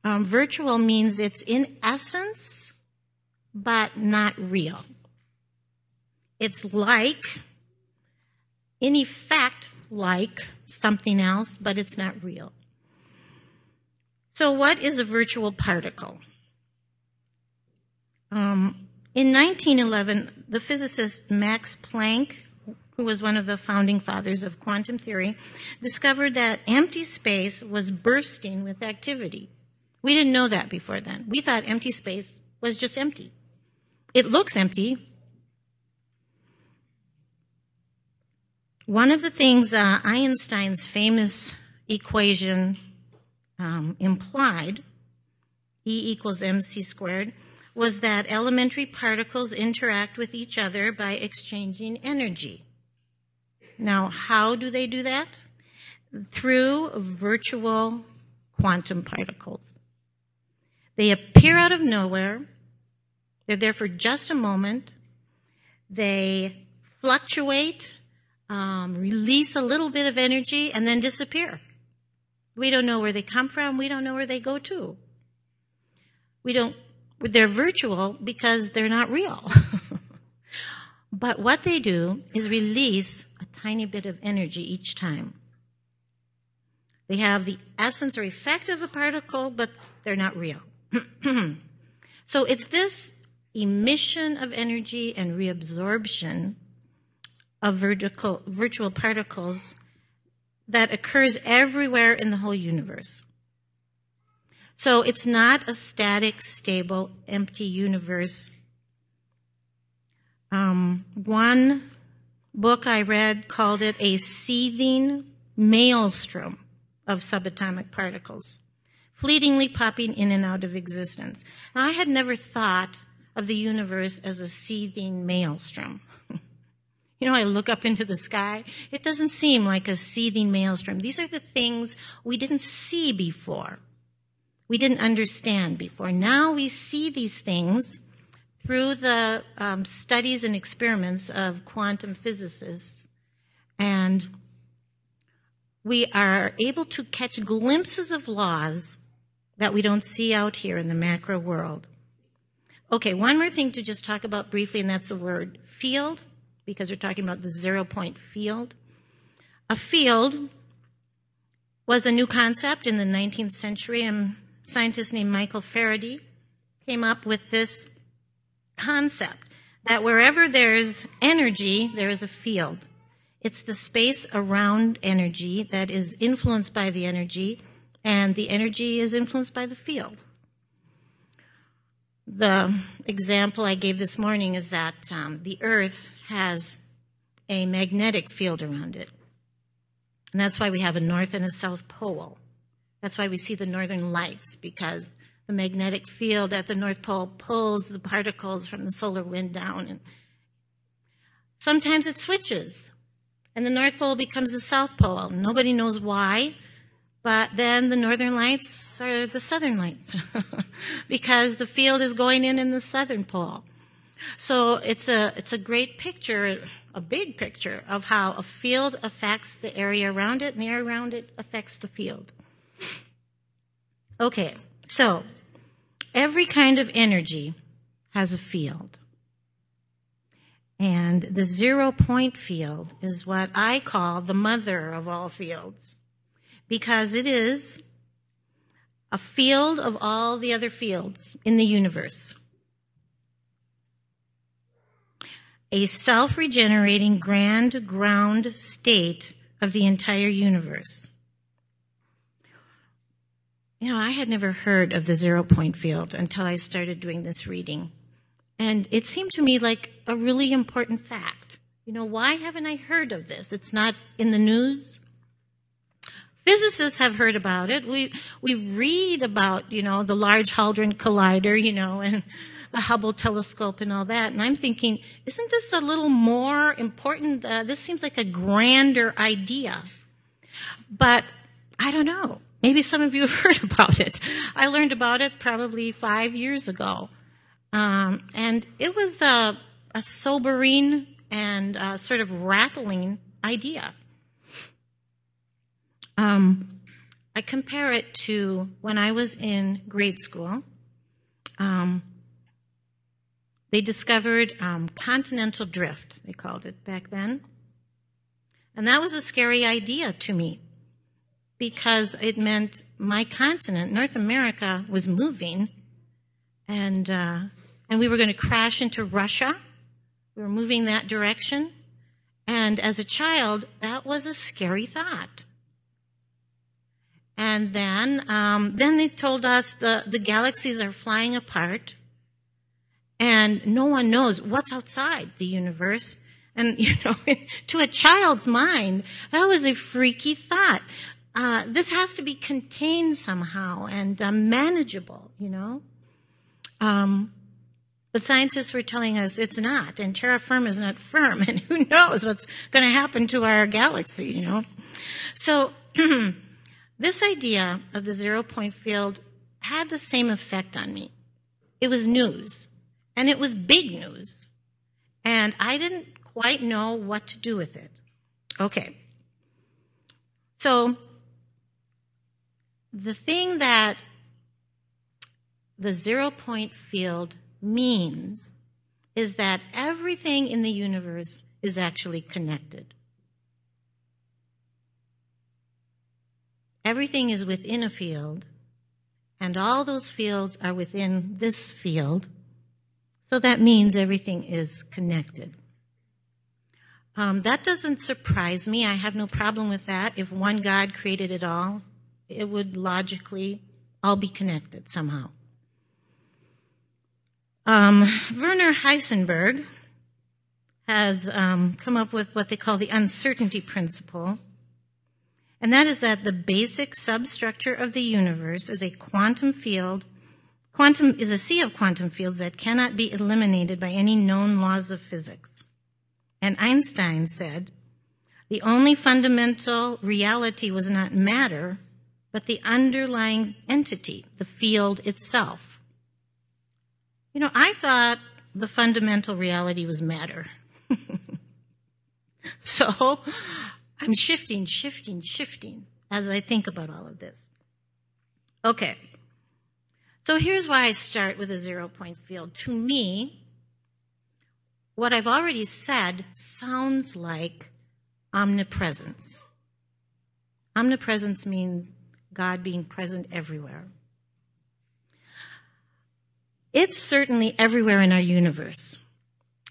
Um, 0.05 0.25
virtual 0.25 0.79
means 0.79 1.19
it's 1.19 1.43
in 1.43 1.77
essence, 1.83 2.73
but 3.55 3.97
not 3.97 4.39
real. 4.39 4.85
It's 6.41 6.65
like, 6.65 7.25
in 8.81 8.97
effect, 8.97 9.71
like 9.91 10.41
something 10.67 11.21
else, 11.21 11.57
but 11.57 11.79
it's 11.79 11.97
not 11.97 12.23
real. 12.23 12.53
So, 14.33 14.51
what 14.51 14.83
is 14.83 14.99
a 14.99 15.05
virtual 15.05 15.53
particle? 15.53 16.19
Um, 18.33 18.89
in 19.15 19.31
1911, 19.33 20.47
the 20.49 20.59
physicist 20.59 21.31
Max 21.31 21.77
Planck, 21.83 22.37
who 22.97 23.05
was 23.05 23.23
one 23.23 23.37
of 23.37 23.47
the 23.47 23.57
founding 23.57 24.01
fathers 24.01 24.45
of 24.45 24.61
quantum 24.61 24.99
theory, 24.99 25.37
discovered 25.81 26.35
that 26.35 26.61
empty 26.67 27.05
space 27.05 27.63
was 27.63 27.91
bursting 27.91 28.65
with 28.65 28.83
activity. 28.83 29.49
We 30.03 30.15
didn't 30.15 30.33
know 30.33 30.49
that 30.49 30.69
before 30.69 31.01
then. 31.01 31.27
We 31.29 31.41
thought 31.41 31.69
empty 31.69 31.91
space 31.91 32.39
was 32.61 32.77
just 32.77 32.99
empty. 32.99 33.33
It 34.15 34.27
looks 34.27 34.57
empty, 34.57 34.99
One 38.87 39.13
of 39.13 39.23
the 39.23 39.31
things 39.31 39.73
uh, 39.73 40.01
Einstein's 40.03 40.89
famous 40.89 41.55
equation 41.89 42.77
um, 43.59 43.97
implied, 44.01 44.83
E 45.87 46.11
equals 46.11 46.43
mc 46.43 46.83
squared, 46.83 47.33
was 47.75 48.01
that 48.01 48.27
elementary 48.29 48.85
particles 48.85 49.53
interact 49.53 50.19
with 50.19 50.35
each 50.35 50.59
other 50.59 50.91
by 50.91 51.13
exchanging 51.13 51.99
energy. 52.05 52.65
Now, 53.83 54.09
how 54.09 54.55
do 54.55 54.71
they 54.71 54.87
do 54.87 55.03
that? 55.03 55.29
Through 56.31 56.91
virtual 56.97 58.05
quantum 58.61 59.03
particles. 59.03 59.75
They 60.97 61.11
appear 61.11 61.57
out 61.57 61.73
of 61.73 61.81
nowhere. 61.81 62.43
They're 63.47 63.57
there 63.57 63.73
for 63.73 63.89
just 63.89 64.31
a 64.31 64.35
moment. 64.35 64.93
They 65.91 66.57
fluctuate 67.01 67.95
um, 68.53 68.95
release 68.97 69.57
a 69.57 69.63
little 69.63 69.89
bit 69.89 70.07
of 70.07 70.19
energy, 70.19 70.73
and 70.73 70.87
then 70.87 71.01
disappear. 71.01 71.61
We 72.55 72.71
don't 72.71 72.85
know 72.85 73.01
where 73.01 73.13
they 73.13 73.23
come 73.23 73.49
from. 73.49 73.79
We 73.79 73.89
don't 73.89 74.05
know 74.05 74.15
where 74.15 74.27
they 74.27 74.41
go 74.41 74.59
to. 74.59 74.97
We 76.43 76.53
don't, 76.53 76.77
they're 77.19 77.49
virtual 77.49 78.17
because 78.23 78.71
they're 78.71 78.91
not 78.91 79.11
real. 79.11 79.51
but 81.13 81.39
what 81.39 81.63
they 81.63 81.79
do 81.79 82.23
is 82.35 82.51
release 82.51 83.25
tiny 83.63 83.87
bit 83.87 84.07
of 84.07 84.19
energy 84.23 84.73
each 84.73 84.95
time. 84.95 85.35
They 87.09 87.17
have 87.19 87.45
the 87.45 87.59
essence 87.79 88.17
or 88.17 88.23
effect 88.23 88.69
of 88.69 88.83
a 88.83 88.89
particle, 88.89 89.51
but 89.51 89.71
they're 90.03 90.17
not 90.17 90.37
real. 90.37 90.61
so 92.25 92.45
it's 92.45 92.67
this 92.69 93.15
emission 93.55 94.37
of 94.37 94.53
energy 94.53 95.15
and 95.17 95.39
reabsorption 95.39 96.55
of 97.61 97.77
vertical, 97.77 98.43
virtual 98.47 98.91
particles 98.91 99.75
that 100.69 100.93
occurs 100.93 101.39
everywhere 101.45 102.13
in 102.13 102.31
the 102.31 102.39
whole 102.39 102.55
universe. 102.55 103.23
So 104.77 105.03
it's 105.03 105.27
not 105.27 105.69
a 105.69 105.75
static, 105.75 106.43
stable, 106.43 107.11
empty 107.29 107.67
universe. 107.67 108.51
Um, 110.51 111.05
one 111.15 111.91
book 112.55 112.87
I 112.87 113.03
read 113.03 113.49
called 113.49 113.83
it 113.83 113.97
a 113.99 114.17
seething 114.17 115.25
maelstrom 115.57 116.59
of 117.07 117.21
subatomic 117.21 117.91
particles, 117.91 118.59
fleetingly 119.15 119.69
popping 119.69 120.15
in 120.15 120.31
and 120.31 120.45
out 120.45 120.65
of 120.65 120.77
existence. 120.77 121.45
I 121.75 121.91
had 121.91 122.09
never 122.09 122.37
thought 122.37 123.01
of 123.35 123.47
the 123.47 123.57
universe 123.57 124.21
as 124.23 124.41
a 124.41 124.49
seething 124.49 125.27
maelstrom. 125.27 126.01
You 127.21 127.29
know, 127.29 127.37
I 127.37 127.45
look 127.45 127.69
up 127.69 127.85
into 127.85 128.05
the 128.05 128.17
sky. 128.17 128.65
It 128.91 129.05
doesn't 129.05 129.29
seem 129.29 129.65
like 129.65 129.87
a 129.87 129.95
seething 129.95 130.51
maelstrom. 130.51 130.99
These 130.99 131.21
are 131.21 131.29
the 131.29 131.39
things 131.39 131.97
we 132.25 132.37
didn't 132.37 132.63
see 132.63 133.13
before. 133.13 133.79
We 134.67 134.77
didn't 134.77 134.99
understand 134.99 135.79
before. 135.79 136.11
Now 136.11 136.51
we 136.51 136.69
see 136.69 137.11
these 137.11 137.41
things 137.41 138.01
through 138.65 138.95
the 138.95 139.43
um, 139.59 139.85
studies 139.85 140.45
and 140.45 140.55
experiments 140.55 141.31
of 141.31 141.65
quantum 141.65 142.15
physicists. 142.15 143.09
And 143.79 144.29
we 145.85 146.07
are 146.13 146.53
able 146.61 146.85
to 146.87 147.05
catch 147.05 147.45
glimpses 147.45 148.13
of 148.13 148.29
laws 148.29 148.99
that 149.59 149.75
we 149.75 149.83
don't 149.83 150.05
see 150.05 150.33
out 150.33 150.57
here 150.57 150.79
in 150.79 150.89
the 150.89 150.95
macro 150.95 151.39
world. 151.39 151.89
Okay, 152.91 153.15
one 153.15 153.39
more 153.39 153.51
thing 153.51 153.73
to 153.73 153.83
just 153.83 154.05
talk 154.05 154.23
about 154.23 154.51
briefly, 154.51 154.81
and 154.81 154.91
that's 154.91 155.09
the 155.09 155.17
word 155.17 155.59
field 155.67 156.23
because 156.65 156.91
we're 156.91 156.97
talking 156.97 157.25
about 157.25 157.43
the 157.43 157.51
zero 157.51 157.85
point 157.85 158.17
field. 158.33 158.75
A 159.69 159.77
field 159.77 160.51
was 161.87 162.07
a 162.07 162.13
new 162.13 162.27
concept 162.27 162.87
in 162.87 162.99
the 162.99 163.05
19th 163.05 163.53
century, 163.53 164.03
and 164.03 164.37
scientist 164.67 165.13
named 165.13 165.31
Michael 165.31 165.61
Faraday 165.61 166.21
came 166.87 167.03
up 167.03 167.27
with 167.27 167.51
this 167.51 167.87
concept 168.85 169.49
that 169.85 170.03
wherever 170.03 170.49
there's 170.49 171.07
energy, 171.21 171.91
there 171.95 172.11
is 172.11 172.23
a 172.23 172.29
field. 172.29 172.79
It's 173.41 173.63
the 173.63 173.75
space 173.75 174.27
around 174.33 174.99
energy 175.03 175.65
that 175.65 175.91
is 175.91 176.17
influenced 176.21 176.73
by 176.73 176.91
the 176.91 177.05
energy, 177.05 177.61
and 178.05 178.35
the 178.35 178.49
energy 178.49 179.01
is 179.01 179.15
influenced 179.15 179.55
by 179.55 179.67
the 179.67 179.77
field. 179.77 180.17
The 182.27 182.73
example 183.05 183.65
I 183.65 183.75
gave 183.75 183.99
this 183.99 184.17
morning 184.17 184.55
is 184.55 184.71
that 184.71 184.95
um, 185.13 185.41
the 185.43 185.59
Earth 185.61 186.09
has 186.29 186.79
a 187.49 187.67
magnetic 187.67 188.31
field 188.31 188.63
around 188.63 188.97
it. 188.97 189.11
And 190.33 190.41
that's 190.41 190.59
why 190.59 190.71
we 190.71 190.81
have 190.81 190.97
a 190.97 191.01
north 191.01 191.35
and 191.35 191.45
a 191.45 191.51
south 191.51 191.89
pole. 191.89 192.39
That's 193.01 193.19
why 193.19 193.29
we 193.29 193.37
see 193.37 193.57
the 193.57 193.67
northern 193.67 194.13
lights, 194.13 194.57
because 194.57 195.11
the 195.53 195.63
magnetic 195.63 196.09
field 196.09 196.55
at 196.55 196.67
the 196.67 196.75
North 196.75 197.03
Pole 197.03 197.27
pulls 197.27 197.89
the 197.89 197.99
particles 197.99 198.67
from 198.67 198.85
the 198.85 198.91
solar 198.91 199.23
wind 199.23 199.53
down. 199.53 199.87
And 199.87 200.01
sometimes 201.59 202.07
it 202.07 202.19
switches, 202.19 202.91
and 203.55 203.67
the 203.67 203.71
North 203.71 203.99
Pole 203.99 204.17
becomes 204.17 204.53
the 204.53 204.61
South 204.61 204.97
Pole. 204.97 205.29
Nobody 205.29 205.75
knows 205.75 206.01
why, 206.01 206.55
but 207.23 207.51
then 207.55 207.91
the 207.91 207.97
northern 207.97 208.35
lights 208.35 208.99
are 209.01 209.27
the 209.27 209.41
southern 209.41 209.77
lights, 209.77 210.17
because 211.09 211.57
the 211.57 211.67
field 211.67 212.01
is 212.01 212.15
going 212.15 212.45
in 212.45 212.59
in 212.59 212.71
the 212.71 212.81
southern 212.81 213.25
pole. 213.25 213.63
So 214.39 214.77
it's 214.77 215.09
a, 215.09 215.35
it's 215.37 215.53
a 215.53 215.59
great 215.59 215.99
picture, 215.99 216.65
a 216.95 217.01
big 217.01 217.37
picture 217.37 217.85
of 217.89 218.07
how 218.07 218.33
a 218.33 218.43
field 218.43 218.99
affects 219.03 219.55
the 219.57 219.77
area 219.77 220.11
around 220.11 220.41
it 220.41 220.55
and 220.55 220.63
the 220.63 220.69
area 220.69 220.85
around 220.85 221.13
it 221.13 221.31
affects 221.37 221.77
the 221.77 221.89
field. 221.89 222.33
Okay, 224.19 224.55
so 224.87 225.25
every 226.15 226.47
kind 226.47 226.79
of 226.79 226.91
energy 226.95 227.55
has 228.11 228.33
a 228.33 228.39
field. 228.39 228.99
And 230.79 231.23
the 231.23 231.45
zero 231.45 231.93
point 231.93 232.37
field 232.37 232.93
is 233.01 233.27
what 233.27 233.51
I 233.55 233.81
call 233.81 234.21
the 234.21 234.35
mother 234.35 234.93
of 234.93 235.07
all 235.07 235.29
fields 235.29 235.97
because 236.69 237.15
it 237.15 237.27
is 237.27 237.79
a 239.13 239.19
field 239.19 239.79
of 239.79 239.97
all 240.01 240.39
the 240.39 240.53
other 240.53 240.71
fields 240.71 241.37
in 241.45 241.57
the 241.57 241.65
universe. 241.65 242.35
a 245.73 245.87
self 245.87 246.37
regenerating 246.37 247.19
grand 247.19 247.87
ground 247.87 248.55
state 248.55 249.33
of 249.61 249.73
the 249.73 249.87
entire 249.87 250.29
universe. 250.29 251.09
You 253.83 253.93
know, 253.93 253.99
I 253.99 254.11
had 254.11 254.29
never 254.29 254.53
heard 254.53 254.93
of 254.93 255.07
the 255.07 255.15
zero 255.17 255.43
point 255.43 255.75
field 255.75 256.15
until 256.15 256.47
I 256.47 256.55
started 256.55 257.01
doing 257.01 257.25
this 257.25 257.49
reading. 257.49 257.91
And 258.57 258.87
it 258.93 259.09
seemed 259.09 259.33
to 259.33 259.43
me 259.43 259.59
like 259.59 259.91
a 260.07 260.15
really 260.15 260.53
important 260.53 261.01
fact. 261.01 261.59
You 261.85 261.93
know, 261.93 262.05
why 262.05 262.35
haven't 262.35 262.65
I 262.65 262.77
heard 262.77 263.11
of 263.11 263.27
this? 263.27 263.53
It's 263.53 263.73
not 263.73 263.97
in 264.19 264.31
the 264.31 264.39
news. 264.39 265.01
Physicists 266.45 267.01
have 267.01 267.17
heard 267.17 267.35
about 267.35 267.71
it. 267.71 267.85
We, 267.85 268.13
we 268.41 268.55
read 268.55 269.25
about, 269.25 269.73
you 269.73 269.83
know, 269.83 270.05
the 270.05 270.15
Large 270.15 270.53
Hadron 270.53 270.95
Collider, 270.95 271.61
you 271.61 271.73
know, 271.73 272.01
and 272.03 272.23
the 272.71 272.83
Hubble 272.83 273.13
telescope 273.13 273.81
and 273.81 273.93
all 273.93 274.05
that. 274.05 274.33
And 274.33 274.41
I'm 274.41 274.55
thinking, 274.55 275.01
isn't 275.27 275.51
this 275.51 275.73
a 275.73 275.81
little 275.81 276.09
more 276.09 276.75
important? 276.75 277.45
Uh, 277.45 277.65
this 277.65 277.81
seems 277.81 278.05
like 278.05 278.17
a 278.17 278.23
grander 278.23 279.13
idea. 279.19 279.83
But 280.89 281.25
I 281.81 281.91
don't 281.91 282.07
know. 282.07 282.39
Maybe 282.63 282.83
some 282.83 283.03
of 283.03 283.15
you 283.15 283.23
have 283.27 283.41
heard 283.41 283.63
about 283.63 284.01
it. 284.01 284.21
I 284.55 284.69
learned 284.69 284.93
about 284.93 285.21
it 285.21 285.39
probably 285.39 285.93
five 285.93 286.35
years 286.35 286.69
ago. 286.69 287.09
Um, 287.73 288.29
and 288.35 288.67
it 288.79 288.95
was 288.95 289.23
a, 289.23 289.59
a 289.95 290.03
sobering 290.03 291.07
and 291.31 291.77
uh, 291.77 291.97
sort 291.97 292.21
of 292.21 292.43
rattling 292.43 293.19
idea. 293.43 293.95
Um, 296.19 296.81
I 297.35 297.41
compare 297.41 297.93
it 297.93 298.13
to 298.27 298.69
when 298.83 298.99
I 298.99 299.13
was 299.13 299.35
in 299.37 299.81
grade 299.89 300.21
school. 300.21 300.63
Um, 301.59 302.03
they 303.71 303.81
discovered 303.81 304.55
um, 304.61 304.91
continental 304.91 305.65
drift, 305.65 306.19
they 306.27 306.35
called 306.35 306.67
it 306.67 306.85
back 306.85 307.09
then. 307.09 307.41
And 308.77 308.87
that 308.87 309.01
was 309.01 309.15
a 309.15 309.23
scary 309.23 309.65
idea 309.65 310.13
to 310.13 310.35
me 310.35 310.61
because 311.63 312.17
it 312.21 312.37
meant 312.37 312.83
my 312.99 313.23
continent, 313.23 313.93
North 313.93 314.17
America, 314.17 314.85
was 314.89 315.07
moving 315.07 315.69
and, 316.67 317.09
uh, 317.09 317.41
and 317.89 318.01
we 318.01 318.09
were 318.09 318.17
going 318.17 318.29
to 318.29 318.35
crash 318.35 318.83
into 318.83 319.05
Russia 319.05 319.55
we 320.35 320.43
were 320.43 320.49
moving 320.49 320.87
that 320.87 321.09
direction. 321.09 321.73
And 322.47 322.81
as 322.81 322.99
a 322.99 323.05
child, 323.05 323.67
that 323.81 324.05
was 324.05 324.27
a 324.27 324.35
scary 324.35 324.87
thought. 324.87 325.45
And 327.37 327.73
then, 327.73 328.29
um, 328.31 328.73
then 328.77 328.97
they 328.97 329.09
told 329.09 329.45
us 329.45 329.75
the, 329.75 330.05
the 330.07 330.19
galaxies 330.19 330.81
are 330.81 330.93
flying 330.93 331.37
apart 331.37 331.97
and 333.19 333.65
no 333.67 333.85
one 333.85 334.11
knows 334.11 334.41
what's 334.41 334.73
outside 334.73 335.31
the 335.39 335.47
universe. 335.47 336.17
And, 336.57 336.79
you 336.79 336.95
know, 337.05 337.15
to 337.69 337.79
a 337.81 337.87
child's 337.87 338.47
mind, 338.47 339.05
that 339.31 339.47
was 339.47 339.67
a 339.67 339.75
freaky 339.75 340.35
thought. 340.35 340.83
Uh, 341.35 341.65
this 341.67 341.91
has 341.91 342.15
to 342.17 342.23
be 342.23 342.35
contained 342.35 343.17
somehow 343.17 343.87
and 343.87 344.21
uh, 344.21 344.31
manageable, 344.31 345.31
you 345.39 345.49
know. 345.49 345.83
Um, 346.81 347.33
but 348.13 348.23
scientists 348.23 348.75
were 348.75 348.83
telling 348.83 349.19
us 349.19 349.39
it's 349.39 349.59
not, 349.59 349.99
and 349.99 350.15
terra 350.15 350.39
firma 350.39 350.69
is 350.69 350.79
not 350.79 350.99
firm, 350.99 351.43
and 351.49 351.61
who 351.61 351.85
knows 351.87 352.25
what's 352.25 352.47
going 352.71 352.85
to 352.85 352.91
happen 352.91 353.27
to 353.29 353.45
our 353.45 353.67
galaxy, 353.67 354.27
you 354.27 354.43
know? 354.43 354.65
So, 355.35 355.73
this 356.99 357.23
idea 357.23 357.81
of 357.95 358.05
the 358.05 358.13
zero 358.13 358.43
point 358.43 358.75
field 358.75 359.21
had 359.61 359.89
the 359.89 359.99
same 359.99 360.29
effect 360.29 360.77
on 360.77 360.93
me. 360.93 361.13
It 361.81 361.89
was 361.89 362.07
news, 362.07 362.69
and 363.17 363.29
it 363.29 363.39
was 363.39 363.55
big 363.55 363.91
news, 363.91 364.47
and 365.25 365.55
I 365.59 365.79
didn't 365.79 366.07
quite 366.35 366.63
know 366.63 366.93
what 366.93 367.27
to 367.29 367.39
do 367.39 367.57
with 367.57 367.77
it. 367.77 367.91
Okay. 368.61 368.97
So, 370.59 370.97
the 372.93 373.15
thing 373.15 373.59
that 373.59 373.97
the 375.79 375.93
zero 375.93 376.31
point 376.31 376.75
field 376.75 377.37
means 377.61 378.53
is 379.17 379.37
that 379.37 379.61
everything 379.73 380.49
in 380.49 380.63
the 380.63 380.71
universe 380.71 381.43
is 381.63 381.79
actually 381.79 382.21
connected. 382.21 382.95
Everything 386.85 387.31
is 387.31 387.47
within 387.47 387.83
a 387.83 387.91
field, 387.91 388.45
and 389.41 389.57
all 389.57 389.85
those 389.85 390.11
fields 390.11 390.59
are 390.63 390.75
within 390.75 391.37
this 391.39 391.71
field. 391.71 392.29
So 393.31 393.39
that 393.39 393.61
means 393.61 393.97
everything 393.97 394.45
is 394.45 394.83
connected. 394.83 395.55
Um, 397.17 397.43
that 397.43 397.63
doesn't 397.63 398.01
surprise 398.01 398.67
me. 398.67 398.85
I 398.85 398.95
have 398.95 399.15
no 399.15 399.27
problem 399.27 399.69
with 399.69 399.87
that. 399.87 400.15
If 400.17 400.33
one 400.33 400.59
God 400.59 400.95
created 400.95 401.31
it 401.31 401.45
all, 401.45 401.83
it 402.37 402.49
would 402.49 402.77
logically 402.77 403.61
all 404.03 404.17
be 404.17 404.29
connected 404.29 404.91
somehow. 404.91 405.31
Um, 407.65 408.09
Werner 408.37 408.73
Heisenberg 408.73 409.65
has 410.89 411.31
um, 411.31 411.75
come 411.75 411.97
up 411.97 412.13
with 412.13 412.35
what 412.35 412.49
they 412.49 412.57
call 412.57 412.77
the 412.77 412.89
uncertainty 412.89 413.61
principle, 413.61 414.39
and 415.61 415.73
that 415.73 415.87
is 415.87 416.01
that 416.01 416.25
the 416.25 416.33
basic 416.33 416.97
substructure 416.97 417.73
of 417.75 417.93
the 417.93 418.03
universe 418.03 418.69
is 418.69 418.83
a 418.83 418.91
quantum 418.91 419.53
field. 419.53 420.05
Quantum 420.73 421.15
is 421.21 421.31
a 421.31 421.39
sea 421.39 421.61
of 421.61 421.75
quantum 421.75 422.09
fields 422.11 422.39
that 422.39 422.57
cannot 422.57 422.97
be 422.97 423.13
eliminated 423.13 423.79
by 423.79 423.91
any 423.91 424.17
known 424.17 424.59
laws 424.59 424.91
of 424.91 425.01
physics. 425.01 425.63
And 426.41 426.57
Einstein 426.59 427.29
said, 427.29 427.71
the 428.49 428.61
only 428.61 428.95
fundamental 428.95 429.99
reality 430.03 430.71
was 430.71 430.91
not 430.91 431.15
matter, 431.15 431.79
but 432.33 432.47
the 432.47 432.61
underlying 432.65 433.55
entity, 433.69 434.25
the 434.39 434.45
field 434.45 435.01
itself. 435.05 435.79
You 437.35 437.41
know, 437.41 437.51
I 437.55 437.75
thought 437.75 438.19
the 438.55 438.69
fundamental 438.69 439.37
reality 439.37 439.87
was 439.87 440.03
matter. 440.03 440.47
so 442.65 443.21
I'm 444.01 444.15
shifting, 444.15 444.65
shifting, 444.65 445.23
shifting 445.23 445.87
as 446.11 446.29
I 446.29 446.41
think 446.41 446.67
about 446.67 446.91
all 446.91 447.07
of 447.07 447.19
this. 447.19 447.39
Okay. 448.65 448.97
So 450.27 450.39
here's 450.39 450.69
why 450.69 450.85
I 450.85 450.93
start 450.93 451.39
with 451.39 451.51
a 451.51 451.57
zero 451.57 451.89
point 451.89 452.19
field. 452.27 452.55
To 452.57 452.73
me, 452.73 453.43
what 454.95 455.13
I've 455.13 455.27
already 455.27 455.65
said 455.65 456.25
sounds 456.33 457.17
like 457.17 457.71
omnipresence. 458.33 459.43
Omnipresence 460.77 461.45
means 461.45 461.91
God 462.35 462.63
being 462.63 462.85
present 462.85 463.27
everywhere. 463.33 463.87
It's 466.73 466.99
certainly 466.99 467.55
everywhere 467.59 468.01
in 468.01 468.13
our 468.13 468.21
universe. 468.21 468.97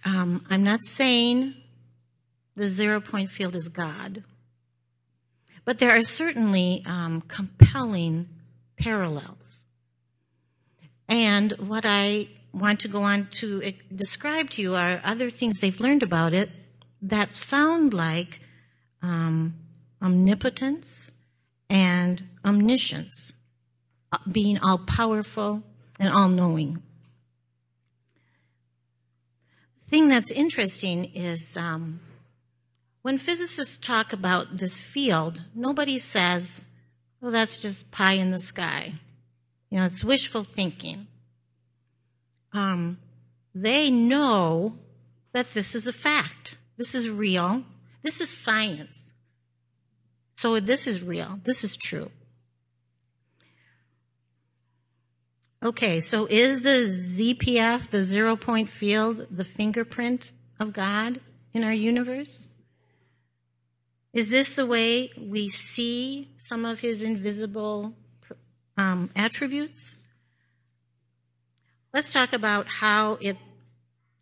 Um, 0.05 0.45
I'm 0.49 0.63
not 0.63 0.83
saying 0.83 1.55
the 2.55 2.67
zero 2.67 3.01
point 3.01 3.29
field 3.29 3.55
is 3.55 3.67
God, 3.69 4.23
but 5.65 5.79
there 5.79 5.95
are 5.95 6.03
certainly 6.03 6.83
um, 6.85 7.21
compelling 7.21 8.29
parallels. 8.77 9.63
And 11.07 11.51
what 11.53 11.85
I 11.85 12.27
want 12.53 12.79
to 12.81 12.87
go 12.87 13.03
on 13.03 13.27
to 13.31 13.73
describe 13.93 14.49
to 14.51 14.61
you 14.61 14.75
are 14.75 15.01
other 15.03 15.29
things 15.29 15.59
they've 15.59 15.79
learned 15.79 16.03
about 16.03 16.33
it 16.33 16.49
that 17.01 17.33
sound 17.33 17.93
like 17.93 18.41
um, 19.01 19.55
omnipotence 20.01 21.11
and 21.71 22.21
omniscience, 22.43 23.31
uh, 24.11 24.17
being 24.29 24.59
all 24.59 24.77
powerful 24.77 25.63
and 25.97 26.13
all 26.13 26.27
knowing 26.27 26.83
The 29.85 29.89
thing 29.97 30.07
that's 30.09 30.31
interesting 30.31 31.05
is 31.15 31.57
um, 31.57 32.01
when 33.01 33.17
physicists 33.17 33.77
talk 33.77 34.13
about 34.13 34.57
this 34.57 34.79
field, 34.79 35.43
nobody 35.55 35.97
says, 35.97 36.63
well, 37.19 37.31
that's 37.31 37.57
just 37.57 37.91
pie 37.91 38.13
in 38.13 38.31
the 38.31 38.39
sky. 38.39 38.93
You 39.69 39.79
know, 39.79 39.85
it's 39.85 40.03
wishful 40.03 40.43
thinking. 40.43 41.07
Um, 42.53 42.99
they 43.53 43.89
know 43.89 44.77
that 45.33 45.53
this 45.53 45.75
is 45.75 45.87
a 45.87 45.93
fact. 45.93 46.57
This 46.77 46.95
is 46.95 47.09
real. 47.09 47.63
This 48.01 48.21
is 48.21 48.29
science. 48.29 49.10
So 50.41 50.59
this 50.59 50.87
is 50.87 51.03
real. 51.03 51.39
This 51.43 51.63
is 51.63 51.75
true. 51.75 52.09
Okay, 55.63 56.01
so 56.01 56.25
is 56.25 56.63
the 56.63 56.79
ZPF, 56.79 57.91
the 57.91 58.01
zero 58.01 58.35
point 58.35 58.67
field, 58.67 59.27
the 59.29 59.43
fingerprint 59.43 60.31
of 60.59 60.73
God 60.73 61.21
in 61.53 61.63
our 61.63 61.71
universe? 61.71 62.47
Is 64.13 64.31
this 64.31 64.55
the 64.55 64.65
way 64.65 65.11
we 65.15 65.47
see 65.49 66.31
some 66.39 66.65
of 66.65 66.79
his 66.79 67.03
invisible 67.03 67.93
um, 68.77 69.11
attributes? 69.15 69.93
Let's 71.93 72.11
talk 72.11 72.33
about 72.33 72.67
how 72.67 73.19
it 73.21 73.37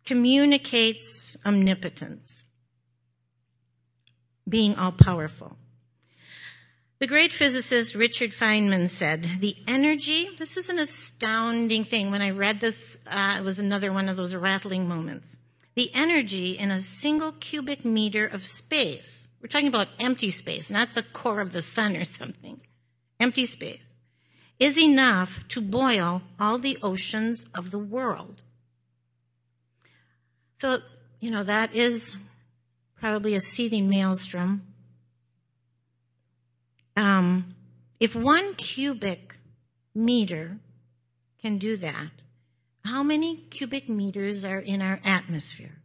communicates 0.04 1.38
omnipotence, 1.46 2.44
being 4.46 4.76
all 4.76 4.92
powerful. 4.92 5.56
The 7.00 7.06
great 7.06 7.32
physicist 7.32 7.94
Richard 7.94 8.32
Feynman 8.32 8.90
said, 8.90 9.26
the 9.40 9.56
energy, 9.66 10.28
this 10.38 10.58
is 10.58 10.68
an 10.68 10.78
astounding 10.78 11.82
thing. 11.82 12.10
When 12.10 12.20
I 12.20 12.28
read 12.28 12.60
this, 12.60 12.98
uh, 13.06 13.36
it 13.38 13.42
was 13.42 13.58
another 13.58 13.90
one 13.90 14.10
of 14.10 14.18
those 14.18 14.34
rattling 14.34 14.86
moments. 14.86 15.38
The 15.76 15.90
energy 15.94 16.58
in 16.58 16.70
a 16.70 16.78
single 16.78 17.32
cubic 17.32 17.86
meter 17.86 18.26
of 18.26 18.46
space, 18.46 19.28
we're 19.40 19.48
talking 19.48 19.66
about 19.66 19.88
empty 19.98 20.28
space, 20.28 20.70
not 20.70 20.92
the 20.92 21.02
core 21.02 21.40
of 21.40 21.52
the 21.52 21.62
sun 21.62 21.96
or 21.96 22.04
something, 22.04 22.60
empty 23.18 23.46
space, 23.46 23.88
is 24.58 24.78
enough 24.78 25.48
to 25.48 25.62
boil 25.62 26.20
all 26.38 26.58
the 26.58 26.76
oceans 26.82 27.46
of 27.54 27.70
the 27.70 27.78
world. 27.78 28.42
So, 30.58 30.80
you 31.18 31.30
know, 31.30 31.44
that 31.44 31.74
is 31.74 32.18
probably 32.98 33.34
a 33.34 33.40
seething 33.40 33.88
maelstrom 33.88 34.69
um, 37.00 37.54
if 37.98 38.14
one 38.14 38.54
cubic 38.54 39.34
meter 39.94 40.58
can 41.40 41.56
do 41.58 41.76
that, 41.78 42.10
how 42.84 43.02
many 43.02 43.36
cubic 43.50 43.88
meters 43.88 44.44
are 44.44 44.58
in 44.58 44.82
our 44.82 45.00
atmosphere? 45.04 45.76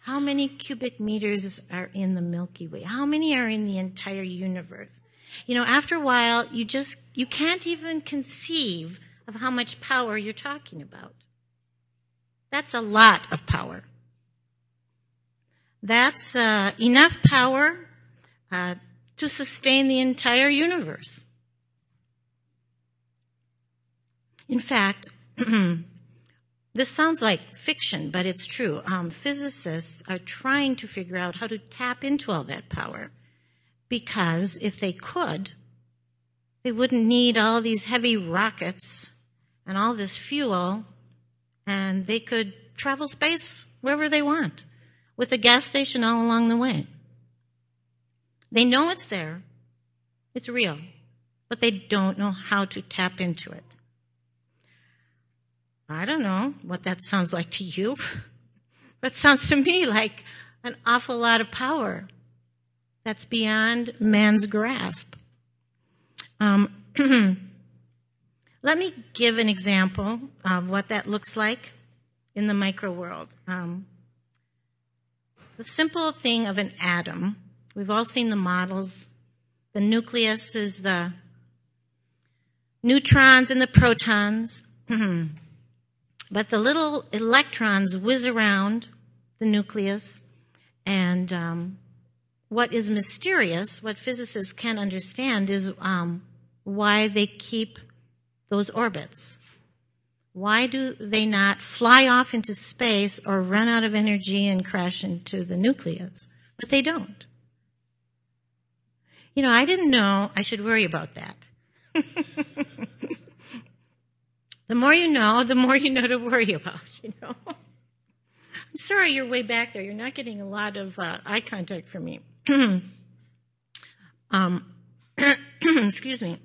How 0.00 0.18
many 0.18 0.48
cubic 0.48 0.98
meters 0.98 1.60
are 1.70 1.90
in 1.94 2.14
the 2.16 2.20
Milky 2.20 2.66
Way? 2.66 2.82
How 2.82 3.06
many 3.06 3.36
are 3.36 3.48
in 3.48 3.64
the 3.64 3.78
entire 3.78 4.22
universe? 4.22 4.90
You 5.46 5.54
know, 5.54 5.64
after 5.64 5.94
a 5.94 6.00
while, 6.00 6.46
you 6.46 6.64
just, 6.64 6.96
you 7.14 7.24
can't 7.24 7.66
even 7.66 8.00
conceive 8.00 8.98
of 9.28 9.36
how 9.36 9.50
much 9.50 9.80
power 9.80 10.16
you're 10.18 10.32
talking 10.32 10.82
about. 10.82 11.14
That's 12.50 12.74
a 12.74 12.80
lot 12.80 13.32
of 13.32 13.46
power. 13.46 13.84
That's 15.82 16.34
uh, 16.34 16.72
enough 16.80 17.16
power 17.22 17.88
uh, 18.50 18.74
to 19.22 19.28
sustain 19.28 19.86
the 19.86 20.00
entire 20.00 20.48
universe. 20.48 21.24
In 24.48 24.58
fact, 24.58 25.10
this 26.74 26.88
sounds 26.88 27.22
like 27.22 27.54
fiction, 27.54 28.10
but 28.10 28.26
it's 28.26 28.44
true. 28.44 28.82
Um, 28.84 29.10
physicists 29.10 30.02
are 30.08 30.18
trying 30.18 30.74
to 30.74 30.88
figure 30.88 31.16
out 31.16 31.36
how 31.36 31.46
to 31.46 31.56
tap 31.56 32.02
into 32.02 32.32
all 32.32 32.42
that 32.44 32.68
power 32.68 33.12
because 33.88 34.58
if 34.60 34.80
they 34.80 34.92
could, 34.92 35.52
they 36.64 36.72
wouldn't 36.72 37.06
need 37.06 37.38
all 37.38 37.60
these 37.60 37.84
heavy 37.84 38.16
rockets 38.16 39.10
and 39.64 39.78
all 39.78 39.94
this 39.94 40.16
fuel, 40.16 40.84
and 41.64 42.06
they 42.06 42.18
could 42.18 42.54
travel 42.76 43.06
space 43.06 43.64
wherever 43.82 44.08
they 44.08 44.20
want 44.20 44.64
with 45.16 45.30
a 45.30 45.38
gas 45.38 45.64
station 45.64 46.02
all 46.02 46.20
along 46.20 46.48
the 46.48 46.56
way. 46.56 46.88
They 48.52 48.66
know 48.66 48.90
it's 48.90 49.06
there, 49.06 49.42
it's 50.34 50.48
real, 50.48 50.78
but 51.48 51.60
they 51.60 51.70
don't 51.70 52.18
know 52.18 52.32
how 52.32 52.66
to 52.66 52.82
tap 52.82 53.18
into 53.18 53.50
it. 53.50 53.64
I 55.88 56.04
don't 56.04 56.22
know 56.22 56.54
what 56.62 56.84
that 56.84 57.02
sounds 57.02 57.32
like 57.32 57.50
to 57.52 57.64
you. 57.64 57.96
that 59.00 59.16
sounds 59.16 59.48
to 59.48 59.56
me 59.56 59.86
like 59.86 60.24
an 60.62 60.76
awful 60.84 61.16
lot 61.16 61.40
of 61.40 61.50
power 61.50 62.08
that's 63.04 63.24
beyond 63.24 63.94
man's 63.98 64.46
grasp. 64.46 65.16
Um, 66.38 66.84
let 68.62 68.78
me 68.78 68.94
give 69.14 69.38
an 69.38 69.48
example 69.48 70.20
of 70.44 70.68
what 70.68 70.88
that 70.88 71.06
looks 71.06 71.36
like 71.36 71.72
in 72.34 72.48
the 72.48 72.54
micro 72.54 72.92
world. 72.92 73.28
Um, 73.48 73.86
the 75.56 75.64
simple 75.64 76.12
thing 76.12 76.46
of 76.46 76.58
an 76.58 76.72
atom 76.80 77.36
We've 77.74 77.90
all 77.90 78.04
seen 78.04 78.28
the 78.28 78.36
models. 78.36 79.08
The 79.72 79.80
nucleus 79.80 80.54
is 80.54 80.82
the 80.82 81.12
neutrons 82.82 83.50
and 83.50 83.60
the 83.60 83.66
protons. 83.66 84.62
but 86.30 86.50
the 86.50 86.58
little 86.58 87.04
electrons 87.12 87.96
whiz 87.96 88.26
around 88.26 88.88
the 89.38 89.46
nucleus. 89.46 90.22
And 90.84 91.32
um, 91.32 91.78
what 92.48 92.72
is 92.72 92.90
mysterious, 92.90 93.82
what 93.82 93.96
physicists 93.98 94.52
can't 94.52 94.78
understand, 94.78 95.48
is 95.48 95.72
um, 95.78 96.22
why 96.64 97.08
they 97.08 97.26
keep 97.26 97.78
those 98.48 98.68
orbits. 98.70 99.38
Why 100.34 100.66
do 100.66 100.94
they 100.94 101.26
not 101.26 101.60
fly 101.60 102.08
off 102.08 102.34
into 102.34 102.54
space 102.54 103.20
or 103.26 103.42
run 103.42 103.68
out 103.68 103.84
of 103.84 103.94
energy 103.94 104.46
and 104.46 104.64
crash 104.64 105.04
into 105.04 105.44
the 105.44 105.56
nucleus? 105.56 106.26
But 106.58 106.70
they 106.70 106.82
don't. 106.82 107.26
You 109.34 109.42
know, 109.42 109.50
I 109.50 109.64
didn't 109.64 109.90
know 109.90 110.30
I 110.36 110.42
should 110.42 110.64
worry 110.64 110.84
about 110.84 111.14
that. 111.14 111.36
the 114.68 114.74
more 114.74 114.92
you 114.92 115.08
know, 115.08 115.44
the 115.44 115.54
more 115.54 115.76
you 115.76 115.90
know 115.90 116.06
to 116.06 116.16
worry 116.16 116.52
about, 116.52 116.80
you 117.02 117.12
know. 117.22 117.34
I'm 117.46 118.78
sorry 118.78 119.12
you're 119.12 119.26
way 119.26 119.42
back 119.42 119.72
there. 119.72 119.82
You're 119.82 119.94
not 119.94 120.14
getting 120.14 120.40
a 120.40 120.46
lot 120.46 120.76
of 120.76 120.98
uh, 120.98 121.18
eye 121.24 121.40
contact 121.40 121.88
from 121.88 122.04
me. 122.04 122.20
um, 124.30 124.64
excuse 125.60 126.22
me. 126.22 126.38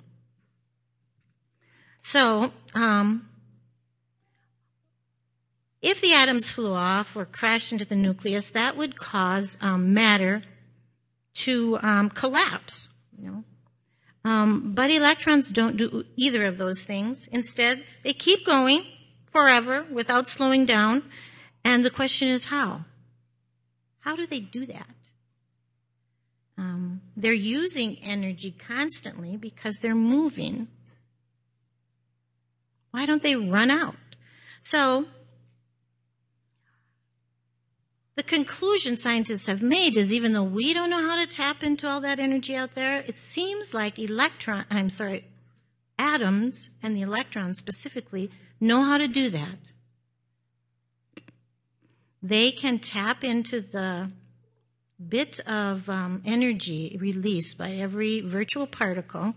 So, 2.01 2.51
um, 2.73 3.27
if 5.81 6.01
the 6.01 6.13
atoms 6.13 6.49
flew 6.49 6.73
off 6.73 7.15
or 7.15 7.25
crashed 7.25 7.71
into 7.71 7.85
the 7.85 7.95
nucleus, 7.95 8.49
that 8.51 8.75
would 8.77 8.97
cause 8.97 9.57
um, 9.61 9.93
matter 9.93 10.43
to 11.37 11.77
um, 11.81 12.09
collapse. 12.09 12.89
You 13.17 13.27
know? 13.27 13.43
Um, 14.25 14.73
but 14.73 14.91
electrons 14.91 15.51
don't 15.51 15.77
do 15.77 16.05
either 16.15 16.43
of 16.45 16.57
those 16.57 16.83
things. 16.83 17.27
Instead, 17.27 17.83
they 18.03 18.13
keep 18.13 18.45
going 18.45 18.85
forever 19.25 19.85
without 19.91 20.27
slowing 20.27 20.65
down. 20.65 21.03
And 21.63 21.85
the 21.85 21.89
question 21.89 22.27
is 22.27 22.45
how? 22.45 22.85
How 23.99 24.15
do 24.15 24.25
they 24.25 24.39
do 24.39 24.65
that? 24.65 24.95
Um, 26.57 27.01
they're 27.15 27.33
using 27.33 27.97
energy 28.01 28.51
constantly 28.51 29.37
because 29.37 29.77
they're 29.77 29.95
moving. 29.95 30.67
Why 32.91 33.05
don't 33.05 33.21
they 33.21 33.35
run 33.35 33.69
out? 33.69 33.95
So 34.63 35.05
the 38.17 38.23
conclusion 38.23 38.97
scientists 38.97 39.45
have 39.45 39.61
made 39.61 39.95
is 39.95 40.11
even 40.11 40.33
though 40.33 40.41
we 40.41 40.73
don't 40.73 40.89
know 40.89 41.07
how 41.07 41.15
to 41.15 41.27
tap 41.27 41.61
into 41.61 41.87
all 41.87 42.01
that 42.01 42.19
energy 42.19 42.55
out 42.55 42.71
there, 42.73 42.97
it 43.01 43.15
seems 43.15 43.75
like 43.75 43.99
electron, 43.99 44.65
I'm 44.71 44.89
sorry, 44.89 45.27
atoms 45.99 46.71
and 46.81 46.97
the 46.97 47.03
electrons 47.03 47.59
specifically 47.59 48.31
know 48.59 48.83
how 48.83 48.97
to 48.97 49.07
do 49.07 49.29
that. 49.29 49.59
They 52.23 52.49
can 52.49 52.79
tap 52.79 53.23
into 53.23 53.61
the 53.61 54.09
bit 55.07 55.39
of 55.41 55.87
um, 55.87 56.23
energy 56.25 56.97
released 56.99 57.55
by 57.55 57.73
every 57.73 58.21
virtual 58.21 58.65
particle. 58.65 59.35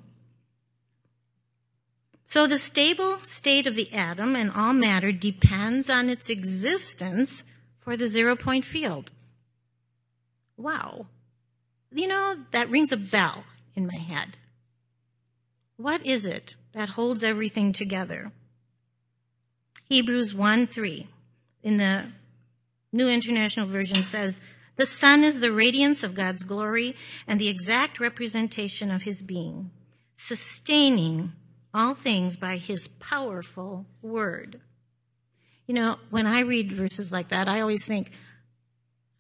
So 2.28 2.46
the 2.46 2.58
stable 2.58 3.18
state 3.24 3.66
of 3.66 3.74
the 3.74 3.92
atom 3.92 4.34
and 4.36 4.50
all 4.50 4.72
matter 4.72 5.12
depends 5.12 5.90
on 5.90 6.08
its 6.08 6.30
existence 6.30 7.44
for 7.90 7.96
the 7.96 8.06
zero 8.06 8.36
point 8.36 8.64
field. 8.64 9.10
Wow. 10.56 11.06
You 11.90 12.06
know, 12.06 12.36
that 12.52 12.70
rings 12.70 12.92
a 12.92 12.96
bell 12.96 13.42
in 13.74 13.84
my 13.84 13.96
head. 13.96 14.36
What 15.76 16.06
is 16.06 16.24
it 16.24 16.54
that 16.72 16.90
holds 16.90 17.24
everything 17.24 17.72
together? 17.72 18.30
Hebrews 19.88 20.32
1 20.32 20.68
3 20.68 21.08
in 21.64 21.78
the 21.78 22.12
New 22.92 23.08
International 23.08 23.66
Version 23.66 24.04
says, 24.04 24.40
The 24.76 24.86
sun 24.86 25.24
is 25.24 25.40
the 25.40 25.50
radiance 25.50 26.04
of 26.04 26.14
God's 26.14 26.44
glory 26.44 26.94
and 27.26 27.40
the 27.40 27.48
exact 27.48 27.98
representation 27.98 28.92
of 28.92 29.02
his 29.02 29.20
being, 29.20 29.72
sustaining 30.14 31.32
all 31.74 31.96
things 31.96 32.36
by 32.36 32.56
his 32.56 32.86
powerful 33.00 33.84
word. 34.00 34.60
You 35.70 35.74
know, 35.74 35.98
when 36.10 36.26
I 36.26 36.40
read 36.40 36.72
verses 36.72 37.12
like 37.12 37.28
that, 37.28 37.46
I 37.46 37.60
always 37.60 37.86
think, 37.86 38.10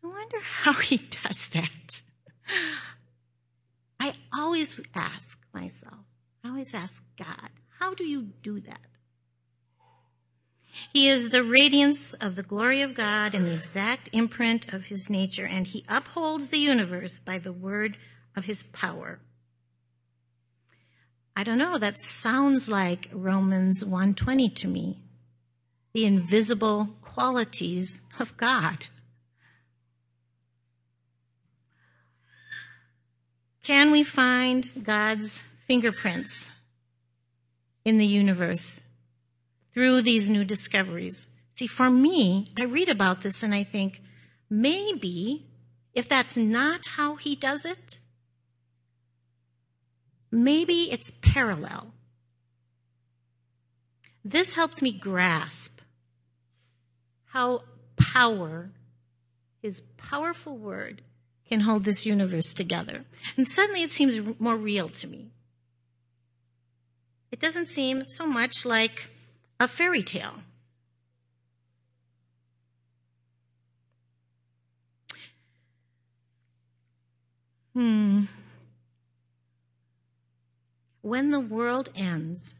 I 0.02 0.08
wonder 0.08 0.40
how 0.40 0.72
he 0.72 0.96
does 0.96 1.46
that. 1.50 2.02
I 4.00 4.14
always 4.36 4.80
ask 4.92 5.38
myself, 5.54 6.00
I 6.42 6.48
always 6.48 6.74
ask 6.74 7.04
God, 7.16 7.50
how 7.78 7.94
do 7.94 8.02
you 8.02 8.30
do 8.42 8.58
that? 8.62 8.80
He 10.92 11.08
is 11.08 11.28
the 11.28 11.44
radiance 11.44 12.14
of 12.14 12.34
the 12.34 12.42
glory 12.42 12.82
of 12.82 12.94
God 12.94 13.32
and 13.32 13.46
the 13.46 13.54
exact 13.54 14.10
imprint 14.12 14.74
of 14.74 14.86
his 14.86 15.08
nature, 15.08 15.46
and 15.46 15.68
he 15.68 15.84
upholds 15.88 16.48
the 16.48 16.58
universe 16.58 17.20
by 17.20 17.38
the 17.38 17.52
word 17.52 17.96
of 18.34 18.46
his 18.46 18.64
power. 18.72 19.20
I 21.36 21.44
don't 21.44 21.58
know, 21.58 21.78
that 21.78 22.00
sounds 22.00 22.68
like 22.68 23.08
Romans 23.12 23.84
120 23.84 24.48
to 24.48 24.66
me 24.66 25.04
the 25.92 26.04
invisible 26.04 26.90
qualities 27.02 28.00
of 28.18 28.36
God. 28.36 28.86
Can 33.62 33.90
we 33.90 34.02
find 34.02 34.70
God's 34.82 35.42
fingerprints 35.66 36.48
in 37.84 37.98
the 37.98 38.06
universe 38.06 38.80
through 39.74 40.02
these 40.02 40.30
new 40.30 40.44
discoveries? 40.44 41.26
See, 41.54 41.66
for 41.66 41.90
me, 41.90 42.52
I 42.58 42.64
read 42.64 42.88
about 42.88 43.22
this 43.22 43.42
and 43.42 43.54
I 43.54 43.64
think 43.64 44.00
maybe 44.48 45.46
if 45.94 46.08
that's 46.08 46.36
not 46.36 46.86
how 46.96 47.16
he 47.16 47.34
does 47.34 47.64
it, 47.64 47.98
maybe 50.30 50.90
it's 50.90 51.12
parallel. 51.20 51.92
This 54.24 54.54
helps 54.54 54.80
me 54.80 54.92
grasp 54.92 55.79
how 57.30 57.62
power, 57.96 58.70
his 59.62 59.82
powerful 59.96 60.56
word, 60.56 61.02
can 61.48 61.60
hold 61.60 61.84
this 61.84 62.04
universe 62.04 62.52
together. 62.52 63.04
And 63.36 63.46
suddenly 63.46 63.82
it 63.82 63.92
seems 63.92 64.20
more 64.38 64.56
real 64.56 64.88
to 64.88 65.06
me. 65.06 65.30
It 67.30 67.40
doesn't 67.40 67.66
seem 67.66 68.08
so 68.08 68.26
much 68.26 68.64
like 68.64 69.10
a 69.60 69.68
fairy 69.68 70.02
tale. 70.02 70.34
Hmm. 77.74 78.24
When 81.02 81.30
the 81.30 81.40
world 81.40 81.90
ends, 81.94 82.56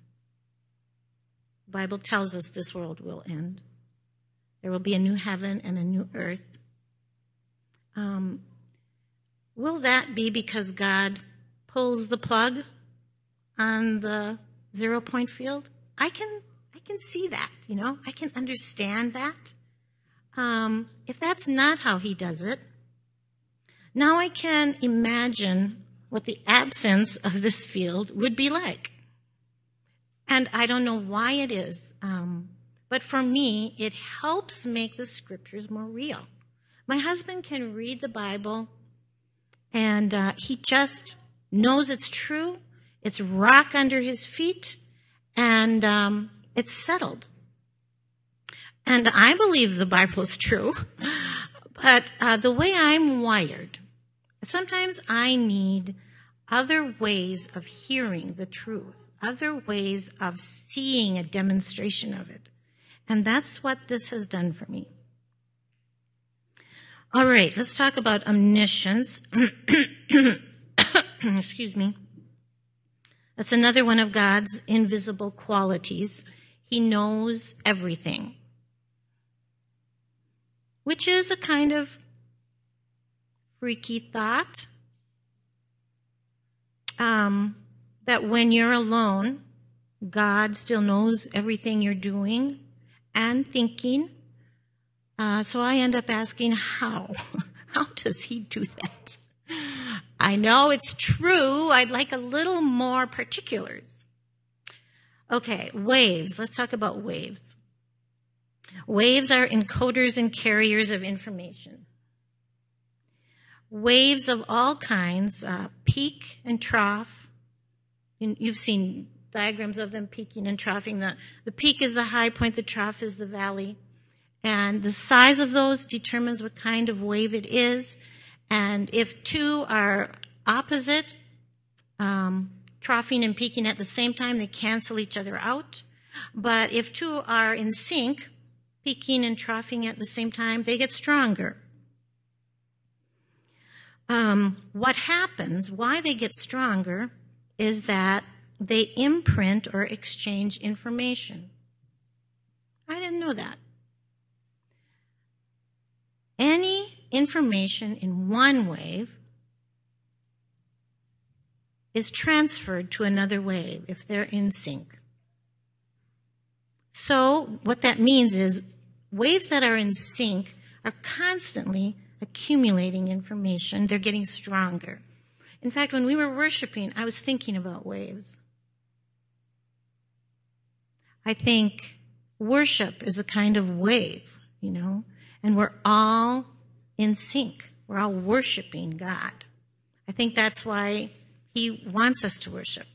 the 1.67 1.73
Bible 1.73 1.99
tells 1.99 2.37
us 2.37 2.49
this 2.49 2.73
world 2.73 3.01
will 3.01 3.25
end. 3.29 3.61
There 4.63 4.71
will 4.71 4.79
be 4.79 4.95
a 4.95 4.99
new 4.99 5.15
heaven 5.15 5.61
and 5.65 5.79
a 5.79 5.85
new 5.85 6.09
earth. 6.15 6.47
Um, 7.97 8.43
will 9.57 9.81
that 9.81 10.15
be 10.15 10.31
because 10.31 10.71
God 10.71 11.21
pulls 11.67 12.09
the 12.09 12.19
plug 12.19 12.65
on 13.59 14.01
the 14.01 14.39
zero 14.77 15.01
point 15.01 15.31
field? 15.31 15.71
I 15.99 16.11
can 16.11 16.43
I 16.75 16.79
can 16.87 17.01
see 17.01 17.29
that, 17.29 17.51
you 17.67 17.75
know, 17.75 17.99
I 18.07 18.13
can 18.13 18.33
understand 18.35 19.13
that. 19.15 19.53
Um, 20.37 20.89
if 21.07 21.19
that's 21.19 21.49
not 21.49 21.81
how 21.81 21.99
He 21.99 22.15
does 22.15 22.43
it, 22.43 22.61
now 23.95 24.19
I 24.19 24.29
can 24.29 24.77
imagine 24.81 25.85
what 26.09 26.25
the 26.25 26.39
absence 26.47 27.17
of 27.17 27.43
this 27.43 27.65
field 27.65 28.17
would 28.17 28.37
be 28.37 28.51
like. 28.51 28.93
And 30.29 30.49
I 30.53 30.67
don't 30.67 30.85
know 30.85 30.99
why 30.99 31.33
it 31.33 31.51
is, 31.51 31.83
um, 32.03 32.51
but 32.91 33.03
for 33.03 33.23
me, 33.23 33.75
it 33.79 33.95
helps 33.95 34.67
make 34.67 34.97
the 34.97 35.07
scriptures 35.07 35.71
more 35.71 35.85
real. 35.85 36.27
My 36.87 36.99
husband 36.99 37.45
can 37.45 37.73
read 37.73 38.01
the 38.01 38.09
Bible 38.09 38.69
and 39.73 40.13
uh, 40.13 40.33
he 40.37 40.57
just 40.57 41.15
knows 41.53 41.89
it's 41.89 42.09
true. 42.09 42.59
It's 43.01 43.21
rock 43.21 43.75
under 43.75 44.01
his 44.01 44.27
feet 44.27 44.77
and 45.37 45.85
um, 45.85 46.31
it's 46.55 46.73
settled. 46.73 47.29
And 48.85 49.09
I 49.09 49.35
believe 49.35 49.77
the 49.77 49.87
Bible 49.87 50.23
is 50.23 50.37
true. 50.37 50.75
But 51.83 52.13
uh, 52.21 52.37
the 52.37 52.51
way 52.53 52.75
I'm 52.77 53.23
wired, 53.23 53.79
sometimes 54.45 55.01
I 55.09 55.35
need 55.37 55.95
other 56.51 56.95
ways 56.99 57.49
of 57.55 57.65
hearing 57.65 58.35
the 58.35 58.45
truth, 58.45 58.97
other 59.23 59.55
ways 59.55 60.11
of 60.21 60.41
seeing 60.41 61.17
a 61.17 61.23
demonstration 61.23 62.13
of 62.13 62.29
it. 62.29 62.51
And 63.11 63.25
that's 63.25 63.63
what 63.63 63.89
this 63.89 64.09
has 64.09 64.25
done 64.25 64.55
for 64.55 64.65
me. 64.71 64.89
All 67.13 67.27
right, 67.27 67.55
let's 67.57 67.77
talk 67.77 67.99
about 67.99 68.27
omniscience. 68.27 69.21
Excuse 71.23 71.77
me. 71.77 71.97
That's 73.37 73.53
another 73.53 73.85
one 73.85 73.99
of 73.99 74.13
God's 74.13 74.63
invisible 74.67 75.31
qualities. 75.31 76.25
He 76.65 76.81
knows 76.81 77.55
everything 77.67 78.37
which 80.91 81.07
is 81.07 81.31
a 81.31 81.37
kind 81.37 81.71
of 81.71 81.99
freaky 83.61 84.01
thought. 84.01 84.67
Um, 86.99 87.57
that 88.07 88.29
when 88.29 88.51
you're 88.51 88.73
alone, 88.73 89.43
God 90.11 90.57
still 90.57 90.81
knows 90.81 91.29
everything 91.33 91.81
you're 91.81 91.95
doing 91.95 92.59
and 93.15 93.51
thinking. 93.51 94.11
Uh, 95.19 95.43
so 95.43 95.61
I 95.61 95.77
end 95.77 95.95
up 95.95 96.09
asking, 96.09 96.53
how? 96.53 97.13
How 97.73 97.87
does 97.95 98.25
he 98.25 98.41
do 98.41 98.65
that? 98.65 99.17
I 100.19 100.35
know 100.35 100.71
it's 100.71 100.93
true. 100.95 101.71
I'd 101.71 101.91
like 101.91 102.11
a 102.11 102.17
little 102.17 102.61
more 102.61 103.07
particulars. 103.07 104.05
Okay, 105.31 105.71
waves. 105.73 106.39
Let's 106.39 106.57
talk 106.57 106.73
about 106.73 107.01
waves. 107.03 107.55
Waves 108.87 109.31
are 109.31 109.47
encoders 109.47 110.19
and 110.19 110.33
carriers 110.33 110.91
of 110.91 111.05
information. 111.05 111.87
Waves 113.71 114.29
of 114.29 114.45
all 114.49 114.75
kinds, 114.75 115.45
uh, 115.45 115.69
peak 115.85 116.41
and 116.45 116.61
trough. 116.61 117.29
You've 118.19 118.57
seen 118.57 119.09
diagrams 119.33 119.79
of 119.79 119.91
them 119.93 120.07
peaking 120.07 120.47
and 120.47 120.59
troughing. 120.59 120.99
The, 120.99 121.17
the 121.45 121.53
peak 121.53 121.81
is 121.83 121.95
the 121.95 122.05
high 122.05 122.31
point, 122.31 122.57
the 122.57 122.63
trough 122.63 123.03
is 123.03 123.17
the 123.17 123.27
valley. 123.27 123.77
And 124.43 124.83
the 124.83 124.93
size 124.93 125.39
of 125.39 125.53
those 125.53 125.85
determines 125.85 126.43
what 126.43 126.57
kind 126.57 126.89
of 126.89 127.03
wave 127.03 127.35
it 127.35 127.47
is. 127.47 127.97
And 128.49 128.91
if 128.93 129.23
two 129.23 129.65
are 129.69 130.11
opposite, 130.47 131.15
um, 131.99 132.51
troughing 132.81 133.23
and 133.23 133.37
peaking 133.37 133.67
at 133.67 133.79
the 133.79 133.85
same 133.85 134.15
time, 134.15 134.39
they 134.39 134.47
cancel 134.47 134.99
each 134.99 135.17
other 135.17 135.39
out. 135.39 135.83
But 136.35 136.73
if 136.73 136.93
two 136.93 137.23
are 137.27 137.55
in 137.55 137.73
sync, 137.73 138.31
peaking 138.85 139.25
and 139.25 139.37
troughing 139.37 139.87
at 139.87 139.99
the 139.99 140.07
same 140.07 140.33
time, 140.33 140.63
they 140.63 140.79
get 140.79 140.91
stronger. 140.91 141.59
Um, 144.09 144.57
what 144.73 144.97
happens, 144.97 145.71
why 145.71 146.01
they 146.01 146.15
get 146.15 146.35
stronger, 146.35 147.13
is 147.59 147.85
that 147.85 148.25
they 148.61 148.93
imprint 148.97 149.67
or 149.73 149.83
exchange 149.83 150.59
information. 150.59 151.49
I 152.87 153.01
didn't 153.01 153.19
know 153.19 153.33
that. 153.33 153.57
Any 156.39 157.07
information 157.11 157.97
in 157.97 158.29
one 158.29 158.69
wave 158.69 159.17
is 161.95 162.11
transferred 162.11 162.91
to 162.93 163.05
another 163.05 163.41
wave 163.41 163.85
if 163.89 164.07
they're 164.07 164.23
in 164.23 164.53
sync. 164.53 164.99
So, 166.93 167.59
what 167.65 167.81
that 167.81 167.99
means 167.99 168.37
is 168.37 168.63
waves 169.11 169.47
that 169.49 169.63
are 169.63 169.77
in 169.77 169.95
sync 169.95 170.55
are 170.85 170.95
constantly 171.03 171.97
accumulating 172.21 173.09
information. 173.09 173.87
They're 173.87 173.99
getting 173.99 174.25
stronger. 174.25 175.01
In 175.63 175.71
fact, 175.71 175.93
when 175.93 176.05
we 176.05 176.17
were 176.17 176.35
worshiping, 176.35 176.93
I 176.97 177.05
was 177.05 177.21
thinking 177.21 177.57
about 177.57 177.87
waves. 177.87 178.33
I 181.31 181.35
think 181.35 181.95
worship 182.41 183.05
is 183.05 183.21
a 183.21 183.23
kind 183.23 183.57
of 183.57 183.79
wave, 183.79 184.25
you 184.61 184.73
know, 184.73 185.05
and 185.45 185.57
we're 185.57 185.75
all 185.85 186.45
in 186.99 187.15
sync. 187.15 187.71
We're 187.87 187.99
all 187.99 188.11
worshiping 188.11 188.97
God. 188.97 189.45
I 190.09 190.13
think 190.13 190.35
that's 190.35 190.67
why 190.67 191.13
He 191.55 191.89
wants 191.89 192.25
us 192.25 192.41
to 192.41 192.51
worship. 192.51 192.89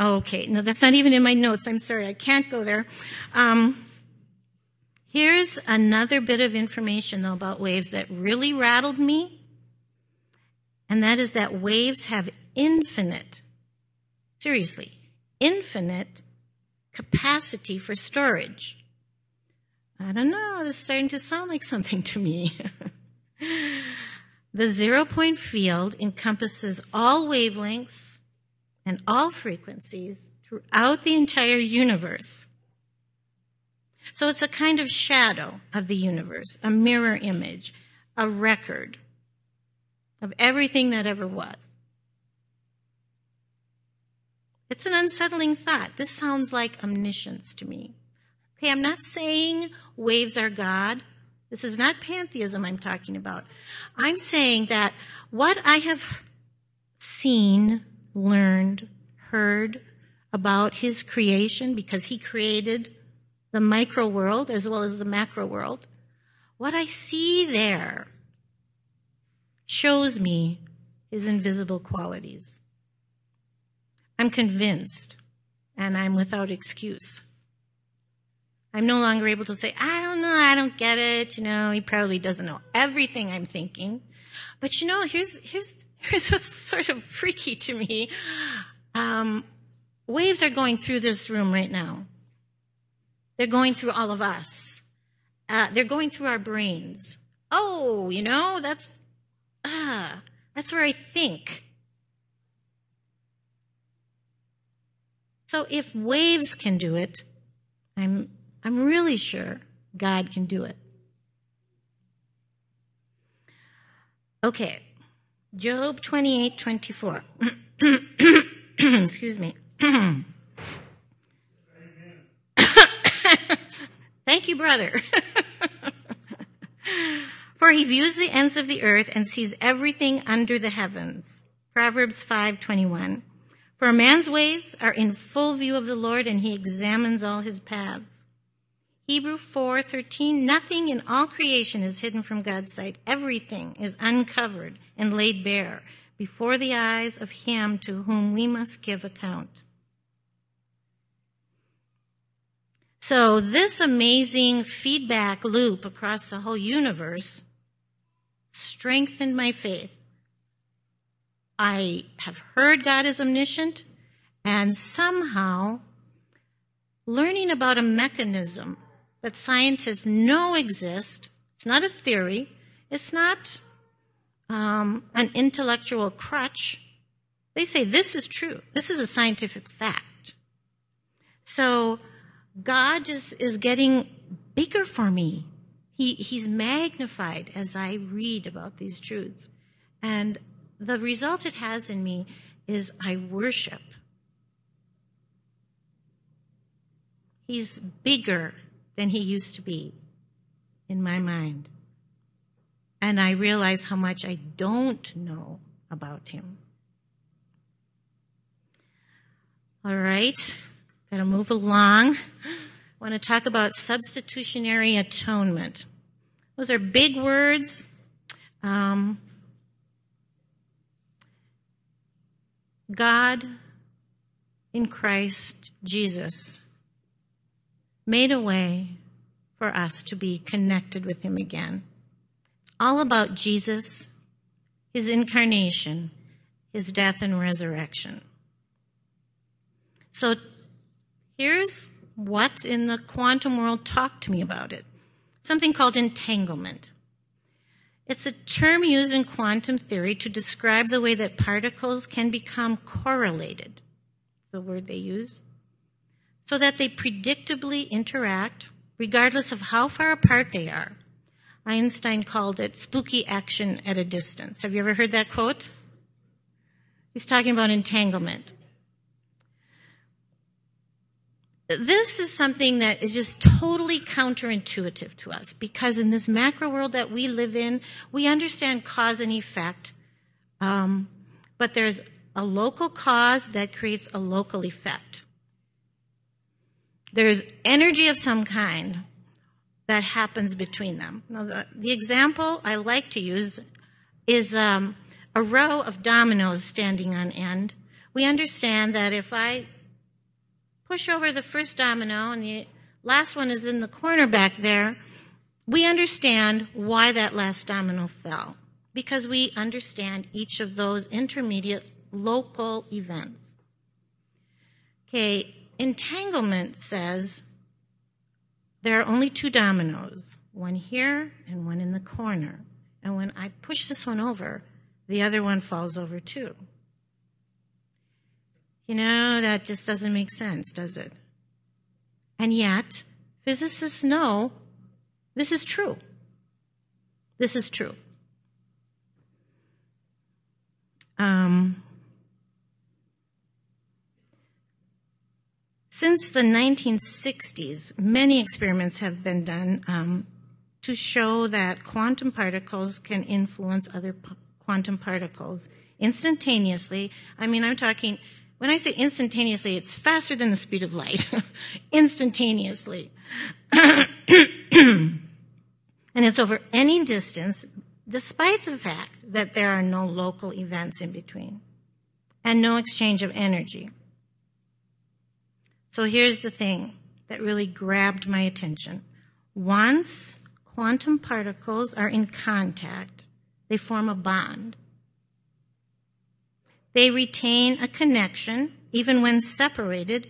Okay, 0.00 0.46
no, 0.46 0.62
that's 0.62 0.80
not 0.80 0.94
even 0.94 1.12
in 1.12 1.22
my 1.22 1.34
notes. 1.34 1.66
I'm 1.66 1.78
sorry, 1.78 2.06
I 2.06 2.14
can't 2.14 2.48
go 2.48 2.64
there. 2.64 2.86
Um, 3.34 3.84
here's 5.06 5.58
another 5.66 6.22
bit 6.22 6.40
of 6.40 6.54
information, 6.54 7.20
though, 7.20 7.34
about 7.34 7.60
waves 7.60 7.90
that 7.90 8.10
really 8.10 8.54
rattled 8.54 8.98
me, 8.98 9.42
and 10.88 11.02
that 11.02 11.18
is 11.18 11.32
that 11.32 11.60
waves 11.60 12.06
have 12.06 12.30
infinite, 12.54 13.42
seriously, 14.38 14.92
infinite 15.38 16.22
capacity 16.92 17.78
for 17.78 17.94
storage. 17.94 18.76
I 19.98 20.12
don't 20.12 20.30
know, 20.30 20.64
this 20.64 20.76
is 20.76 20.82
starting 20.82 21.08
to 21.08 21.18
sound 21.18 21.50
like 21.50 21.62
something 21.62 22.02
to 22.04 22.18
me. 22.18 22.56
the 24.54 24.66
zero 24.66 25.04
point 25.04 25.38
field 25.38 25.94
encompasses 25.98 26.80
all 26.92 27.26
wavelengths 27.26 28.18
and 28.86 29.02
all 29.06 29.30
frequencies 29.30 30.20
throughout 30.42 31.02
the 31.02 31.14
entire 31.14 31.58
universe. 31.58 32.46
So 34.12 34.28
it's 34.28 34.42
a 34.42 34.48
kind 34.48 34.80
of 34.80 34.90
shadow 34.90 35.60
of 35.72 35.86
the 35.86 35.96
universe, 35.96 36.58
a 36.62 36.70
mirror 36.70 37.16
image, 37.16 37.72
a 38.16 38.28
record 38.28 38.98
of 40.20 40.32
everything 40.38 40.90
that 40.90 41.06
ever 41.06 41.26
was. 41.26 41.56
It's 44.70 44.86
an 44.86 44.94
unsettling 44.94 45.56
thought. 45.56 45.96
This 45.96 46.10
sounds 46.10 46.52
like 46.52 46.82
omniscience 46.82 47.52
to 47.54 47.66
me. 47.66 47.92
Okay, 48.56 48.70
I'm 48.70 48.82
not 48.82 49.02
saying 49.02 49.70
waves 49.96 50.38
are 50.38 50.48
God. 50.48 51.02
This 51.50 51.64
is 51.64 51.76
not 51.76 52.00
pantheism 52.00 52.64
I'm 52.64 52.78
talking 52.78 53.16
about. 53.16 53.44
I'm 53.96 54.16
saying 54.16 54.66
that 54.66 54.94
what 55.30 55.58
I 55.64 55.78
have 55.78 56.04
seen, 57.00 57.84
learned, 58.14 58.88
heard 59.30 59.80
about 60.32 60.74
his 60.74 61.02
creation, 61.02 61.74
because 61.74 62.04
he 62.04 62.18
created 62.18 62.94
the 63.50 63.60
micro 63.60 64.06
world 64.06 64.50
as 64.50 64.68
well 64.68 64.82
as 64.82 64.98
the 64.98 65.04
macro 65.04 65.44
world, 65.44 65.88
what 66.56 66.74
I 66.74 66.86
see 66.86 67.44
there 67.50 68.06
shows 69.66 70.20
me 70.20 70.60
his 71.10 71.26
invisible 71.26 71.80
qualities. 71.80 72.60
I'm 74.20 74.28
convinced, 74.28 75.16
and 75.78 75.96
I'm 75.96 76.14
without 76.14 76.50
excuse. 76.50 77.22
I'm 78.74 78.84
no 78.84 79.00
longer 79.00 79.26
able 79.26 79.46
to 79.46 79.56
say, 79.56 79.74
I 79.80 80.02
don't 80.02 80.20
know, 80.20 80.28
I 80.28 80.54
don't 80.54 80.76
get 80.76 80.98
it. 80.98 81.38
You 81.38 81.44
know, 81.44 81.70
he 81.70 81.80
probably 81.80 82.18
doesn't 82.18 82.44
know 82.44 82.60
everything 82.74 83.30
I'm 83.30 83.46
thinking. 83.46 84.02
But 84.60 84.78
you 84.78 84.88
know, 84.88 85.06
here's, 85.06 85.38
here's, 85.38 85.72
here's 85.96 86.30
what's 86.30 86.44
sort 86.68 86.90
of 86.90 87.02
freaky 87.02 87.56
to 87.56 87.72
me. 87.72 88.10
Um, 88.94 89.42
waves 90.06 90.42
are 90.42 90.50
going 90.50 90.76
through 90.76 91.00
this 91.00 91.30
room 91.30 91.50
right 91.50 91.70
now. 91.70 92.04
They're 93.38 93.46
going 93.46 93.74
through 93.74 93.92
all 93.92 94.10
of 94.10 94.20
us. 94.20 94.82
Uh, 95.48 95.68
they're 95.72 95.84
going 95.84 96.10
through 96.10 96.26
our 96.26 96.38
brains. 96.38 97.16
Oh, 97.50 98.10
you 98.10 98.20
know, 98.20 98.60
that's, 98.60 98.86
ah, 99.64 100.22
that's 100.54 100.74
where 100.74 100.84
I 100.84 100.92
think. 100.92 101.64
So 105.50 105.66
if 105.68 105.92
waves 105.96 106.54
can 106.54 106.78
do 106.78 106.94
it, 106.94 107.24
I'm 107.96 108.30
I'm 108.62 108.84
really 108.84 109.16
sure 109.16 109.58
God 109.96 110.30
can 110.30 110.44
do 110.44 110.62
it. 110.62 110.76
Okay, 114.44 114.78
Job 115.56 116.00
28 116.02 116.56
24. 116.56 117.24
Excuse 118.78 119.40
me. 119.40 119.56
Thank 124.24 124.46
you, 124.46 124.54
brother. 124.54 125.02
For 127.58 127.72
he 127.72 127.82
views 127.82 128.14
the 128.14 128.30
ends 128.30 128.56
of 128.56 128.68
the 128.68 128.84
earth 128.84 129.10
and 129.16 129.26
sees 129.26 129.56
everything 129.60 130.22
under 130.28 130.60
the 130.60 130.70
heavens. 130.70 131.40
Proverbs 131.74 132.22
5:21. 132.22 133.22
For 133.80 133.88
a 133.88 133.94
man's 133.94 134.28
ways 134.28 134.76
are 134.82 134.92
in 134.92 135.14
full 135.14 135.54
view 135.54 135.74
of 135.74 135.86
the 135.86 135.96
Lord 135.96 136.26
and 136.26 136.40
he 136.40 136.52
examines 136.52 137.24
all 137.24 137.40
his 137.40 137.60
paths. 137.60 138.10
Hebrew 139.06 139.38
4:13 139.38 140.44
Nothing 140.44 140.90
in 140.90 141.02
all 141.08 141.26
creation 141.26 141.82
is 141.82 142.00
hidden 142.00 142.22
from 142.22 142.42
God's 142.42 142.74
sight. 142.74 142.98
Everything 143.06 143.74
is 143.80 143.96
uncovered 143.98 144.78
and 144.98 145.16
laid 145.16 145.42
bare 145.42 145.82
before 146.18 146.58
the 146.58 146.74
eyes 146.74 147.16
of 147.16 147.30
him 147.30 147.78
to 147.78 148.02
whom 148.02 148.34
we 148.34 148.46
must 148.46 148.82
give 148.82 149.02
account. 149.02 149.62
So 153.00 153.40
this 153.40 153.80
amazing 153.80 154.64
feedback 154.64 155.42
loop 155.42 155.86
across 155.86 156.28
the 156.28 156.40
whole 156.40 156.54
universe 156.54 157.44
strengthened 158.52 159.34
my 159.34 159.52
faith. 159.52 159.90
I 161.62 162.04
have 162.16 162.38
heard 162.54 162.84
God 162.84 163.04
is 163.04 163.20
omniscient 163.20 163.84
and 164.46 164.74
somehow 164.74 165.80
learning 167.04 167.50
about 167.50 167.76
a 167.76 167.82
mechanism 167.82 168.78
that 169.20 169.36
scientists 169.36 170.06
know 170.06 170.54
exist. 170.54 171.28
It's 171.56 171.66
not 171.66 171.84
a 171.84 171.90
theory. 171.90 172.48
It's 172.90 173.12
not 173.12 173.60
um, 174.48 175.04
an 175.14 175.32
intellectual 175.34 176.10
crutch. 176.10 176.80
They 177.52 177.66
say 177.66 177.84
this 177.84 178.14
is 178.14 178.26
true. 178.26 178.62
This 178.72 178.88
is 178.88 178.98
a 178.98 179.06
scientific 179.06 179.68
fact. 179.68 180.32
So 181.44 181.98
God 182.62 183.04
just 183.04 183.34
is 183.38 183.58
getting 183.58 184.08
bigger 184.54 184.86
for 184.86 185.10
me. 185.10 185.44
He, 185.92 186.14
he's 186.14 186.48
magnified 186.48 187.50
as 187.54 187.76
I 187.76 187.96
read 187.96 188.46
about 188.46 188.78
these 188.78 188.98
truths. 188.98 189.50
And 190.02 190.38
the 190.80 190.98
result 190.98 191.44
it 191.44 191.54
has 191.54 191.90
in 191.90 192.02
me 192.02 192.26
is 192.66 192.90
I 193.04 193.16
worship. 193.16 193.82
He's 197.46 197.80
bigger 197.80 198.54
than 198.96 199.10
he 199.10 199.18
used 199.18 199.56
to 199.56 199.62
be 199.62 199.92
in 200.88 201.02
my 201.02 201.18
mind. 201.18 201.68
And 203.02 203.20
I 203.20 203.32
realize 203.32 203.84
how 203.84 203.96
much 203.96 204.24
I 204.24 204.34
don't 204.34 205.14
know 205.14 205.60
about 205.90 206.30
him. 206.30 206.58
All 209.84 209.96
right, 209.96 210.54
gotta 211.10 211.24
move 211.24 211.50
along. 211.50 212.16
I 212.16 212.18
want 213.00 213.14
to 213.14 213.18
talk 213.18 213.46
about 213.46 213.74
substitutionary 213.74 214.96
atonement. 214.96 215.86
Those 216.56 216.70
are 216.70 216.78
big 216.78 217.16
words. 217.16 217.88
Um, 218.62 219.18
God 222.90 223.44
in 224.72 224.86
Christ 224.86 225.72
Jesus 225.84 226.60
made 228.06 228.32
a 228.32 228.40
way 228.40 228.96
for 229.58 229.68
us 229.76 230.02
to 230.04 230.16
be 230.16 230.38
connected 230.38 231.04
with 231.04 231.22
Him 231.22 231.36
again. 231.36 231.82
All 232.78 233.00
about 233.00 233.34
Jesus, 233.34 234.08
His 234.92 235.08
incarnation, 235.08 236.10
His 236.72 236.90
death 236.90 237.22
and 237.22 237.38
resurrection. 237.38 238.22
So 240.12 240.34
here's 241.36 241.88
what 242.16 242.64
in 242.64 242.86
the 242.86 242.98
quantum 242.98 243.56
world 243.56 243.84
talk 243.84 244.20
to 244.22 244.30
me 244.30 244.40
about 244.40 244.72
it. 244.72 244.84
Something 245.42 245.72
called 245.72 245.96
entanglement. 245.96 246.90
It's 248.10 248.26
a 248.26 248.32
term 248.32 248.82
used 248.82 249.14
in 249.14 249.22
quantum 249.22 249.78
theory 249.78 250.16
to 250.16 250.28
describe 250.28 250.88
the 250.88 251.00
way 251.00 251.14
that 251.14 251.36
particles 251.36 252.08
can 252.08 252.28
become 252.28 252.76
correlated. 252.78 253.80
The 254.50 254.60
word 254.60 254.88
they 254.88 254.96
use 254.96 255.40
so 256.44 256.58
that 256.58 256.76
they 256.76 256.88
predictably 256.88 257.88
interact 257.88 258.66
regardless 258.98 259.52
of 259.52 259.60
how 259.60 259.86
far 259.86 260.10
apart 260.10 260.48
they 260.50 260.68
are. 260.68 260.96
Einstein 261.64 262.24
called 262.24 262.58
it 262.58 262.76
spooky 262.76 263.24
action 263.28 263.80
at 263.86 263.96
a 263.96 264.04
distance. 264.04 264.62
Have 264.62 264.74
you 264.74 264.80
ever 264.80 264.94
heard 264.94 265.12
that 265.12 265.30
quote? 265.30 265.68
He's 267.14 267.24
talking 267.24 267.52
about 267.52 267.70
entanglement. 267.70 268.50
This 271.78 272.18
is 272.18 272.32
something 272.32 272.80
that 272.80 273.02
is 273.02 273.14
just 273.14 273.40
totally 273.40 274.00
counterintuitive 274.00 275.16
to 275.18 275.32
us 275.32 275.52
because 275.52 275.98
in 275.98 276.10
this 276.10 276.28
macro 276.28 276.68
world 276.68 276.92
that 276.92 277.10
we 277.10 277.28
live 277.28 277.54
in, 277.54 277.80
we 278.10 278.26
understand 278.26 278.84
cause 278.84 279.20
and 279.20 279.32
effect, 279.32 279.92
um, 280.60 281.08
but 281.58 281.74
there's 281.74 282.00
a 282.34 282.44
local 282.44 282.88
cause 282.88 283.48
that 283.48 283.72
creates 283.72 284.08
a 284.12 284.18
local 284.18 284.64
effect 284.64 285.22
there's 287.12 287.42
energy 287.64 288.08
of 288.08 288.18
some 288.18 288.44
kind 288.44 289.00
that 289.86 290.02
happens 290.02 290.54
between 290.54 290.98
them. 290.98 291.22
Now, 291.28 291.44
the, 291.44 291.66
the 291.74 291.90
example 291.90 292.60
I 292.64 292.76
like 292.76 293.10
to 293.10 293.20
use 293.20 293.58
is 294.26 294.54
um, 294.54 294.96
a 295.34 295.42
row 295.42 295.80
of 295.80 296.02
dominoes 296.02 296.62
standing 296.62 297.14
on 297.14 297.32
end. 297.32 297.74
We 298.14 298.24
understand 298.24 298.94
that 298.94 299.12
if 299.12 299.32
I 299.32 299.66
push 300.90 301.08
over 301.08 301.30
the 301.30 301.40
first 301.40 301.76
domino 301.76 302.32
and 302.32 302.42
the 302.42 302.66
last 303.04 303.36
one 303.36 303.48
is 303.48 303.64
in 303.64 303.78
the 303.78 303.86
corner 303.86 304.26
back 304.26 304.56
there, 304.56 304.96
we 305.64 305.86
understand 305.86 306.66
why 306.74 307.12
that 307.12 307.32
last 307.32 307.64
domino 307.68 308.08
fell 308.08 308.56
because 308.92 309.28
we 309.28 309.52
understand 309.56 310.26
each 310.32 310.58
of 310.58 310.74
those 310.74 311.06
intermediate 311.06 311.86
local 312.10 312.84
events. 312.92 313.52
Okay, 315.06 315.54
Entanglement 315.78 316.76
says 316.76 317.44
there 318.82 319.00
are 319.00 319.06
only 319.06 319.30
two 319.30 319.48
dominoes, 319.48 320.38
one 320.52 320.74
here 320.74 321.32
and 321.46 321.66
one 321.66 321.80
in 321.80 321.92
the 321.92 322.00
corner. 322.00 322.64
And 323.00 323.14
when 323.14 323.32
I 323.36 323.50
push 323.62 323.86
this 323.86 324.08
one 324.08 324.18
over, 324.18 324.64
the 325.06 325.22
other 325.22 325.40
one 325.40 325.60
falls 325.60 325.96
over 325.96 326.18
too. 326.18 326.56
You 328.90 328.96
know, 328.96 329.40
that 329.40 329.64
just 329.64 329.86
doesn't 329.86 330.12
make 330.12 330.32
sense, 330.32 330.72
does 330.72 330.96
it? 330.96 331.12
And 332.40 332.52
yet, 332.52 333.04
physicists 333.44 334.02
know 334.02 334.50
this 335.36 335.52
is 335.52 335.62
true. 335.62 335.96
This 337.38 337.54
is 337.54 337.70
true. 337.70 337.94
Um, 341.20 341.84
Since 345.90 346.32
the 346.32 346.40
1960s, 346.40 347.96
many 347.96 348.40
experiments 348.40 348.98
have 348.98 349.22
been 349.22 349.44
done 349.44 349.84
um, 349.86 350.26
to 350.82 350.96
show 350.96 351.46
that 351.46 351.84
quantum 351.84 352.32
particles 352.32 352.98
can 352.98 353.22
influence 353.22 353.88
other 353.94 354.14
p- 354.14 354.34
quantum 354.64 354.98
particles 354.98 355.68
instantaneously. 356.00 357.12
I 357.38 357.46
mean, 357.46 357.62
I'm 357.62 357.76
talking, 357.76 358.18
when 358.60 358.68
I 358.68 358.76
say 358.76 358.90
instantaneously, 358.90 359.78
it's 359.78 359.94
faster 359.94 360.36
than 360.36 360.50
the 360.50 360.56
speed 360.56 360.82
of 360.82 360.92
light. 360.92 361.26
instantaneously. 361.92 363.10
and 363.72 364.06
it's 366.14 366.38
over 366.38 366.60
any 366.70 367.02
distance, 367.02 367.64
despite 368.06 368.66
the 368.66 368.76
fact 368.76 369.32
that 369.32 369.54
there 369.54 369.70
are 369.70 369.80
no 369.80 370.04
local 370.04 370.52
events 370.52 371.00
in 371.00 371.10
between 371.10 371.62
and 372.44 372.60
no 372.60 372.76
exchange 372.76 373.22
of 373.22 373.32
energy. 373.34 373.88
So 375.90 376.04
here's 376.04 376.42
the 376.42 376.50
thing 376.50 376.92
that 377.28 377.40
really 377.40 377.66
grabbed 377.66 378.28
my 378.28 378.42
attention. 378.42 379.02
Once 379.54 380.36
quantum 380.74 381.18
particles 381.18 381.94
are 381.94 382.10
in 382.10 382.26
contact, 382.26 383.24
they 383.68 383.78
form 383.78 384.10
a 384.10 384.14
bond. 384.14 384.76
They 386.92 387.10
retain 387.10 387.82
a 387.82 387.88
connection 387.88 388.74
even 388.92 389.22
when 389.22 389.40
separated, 389.40 390.28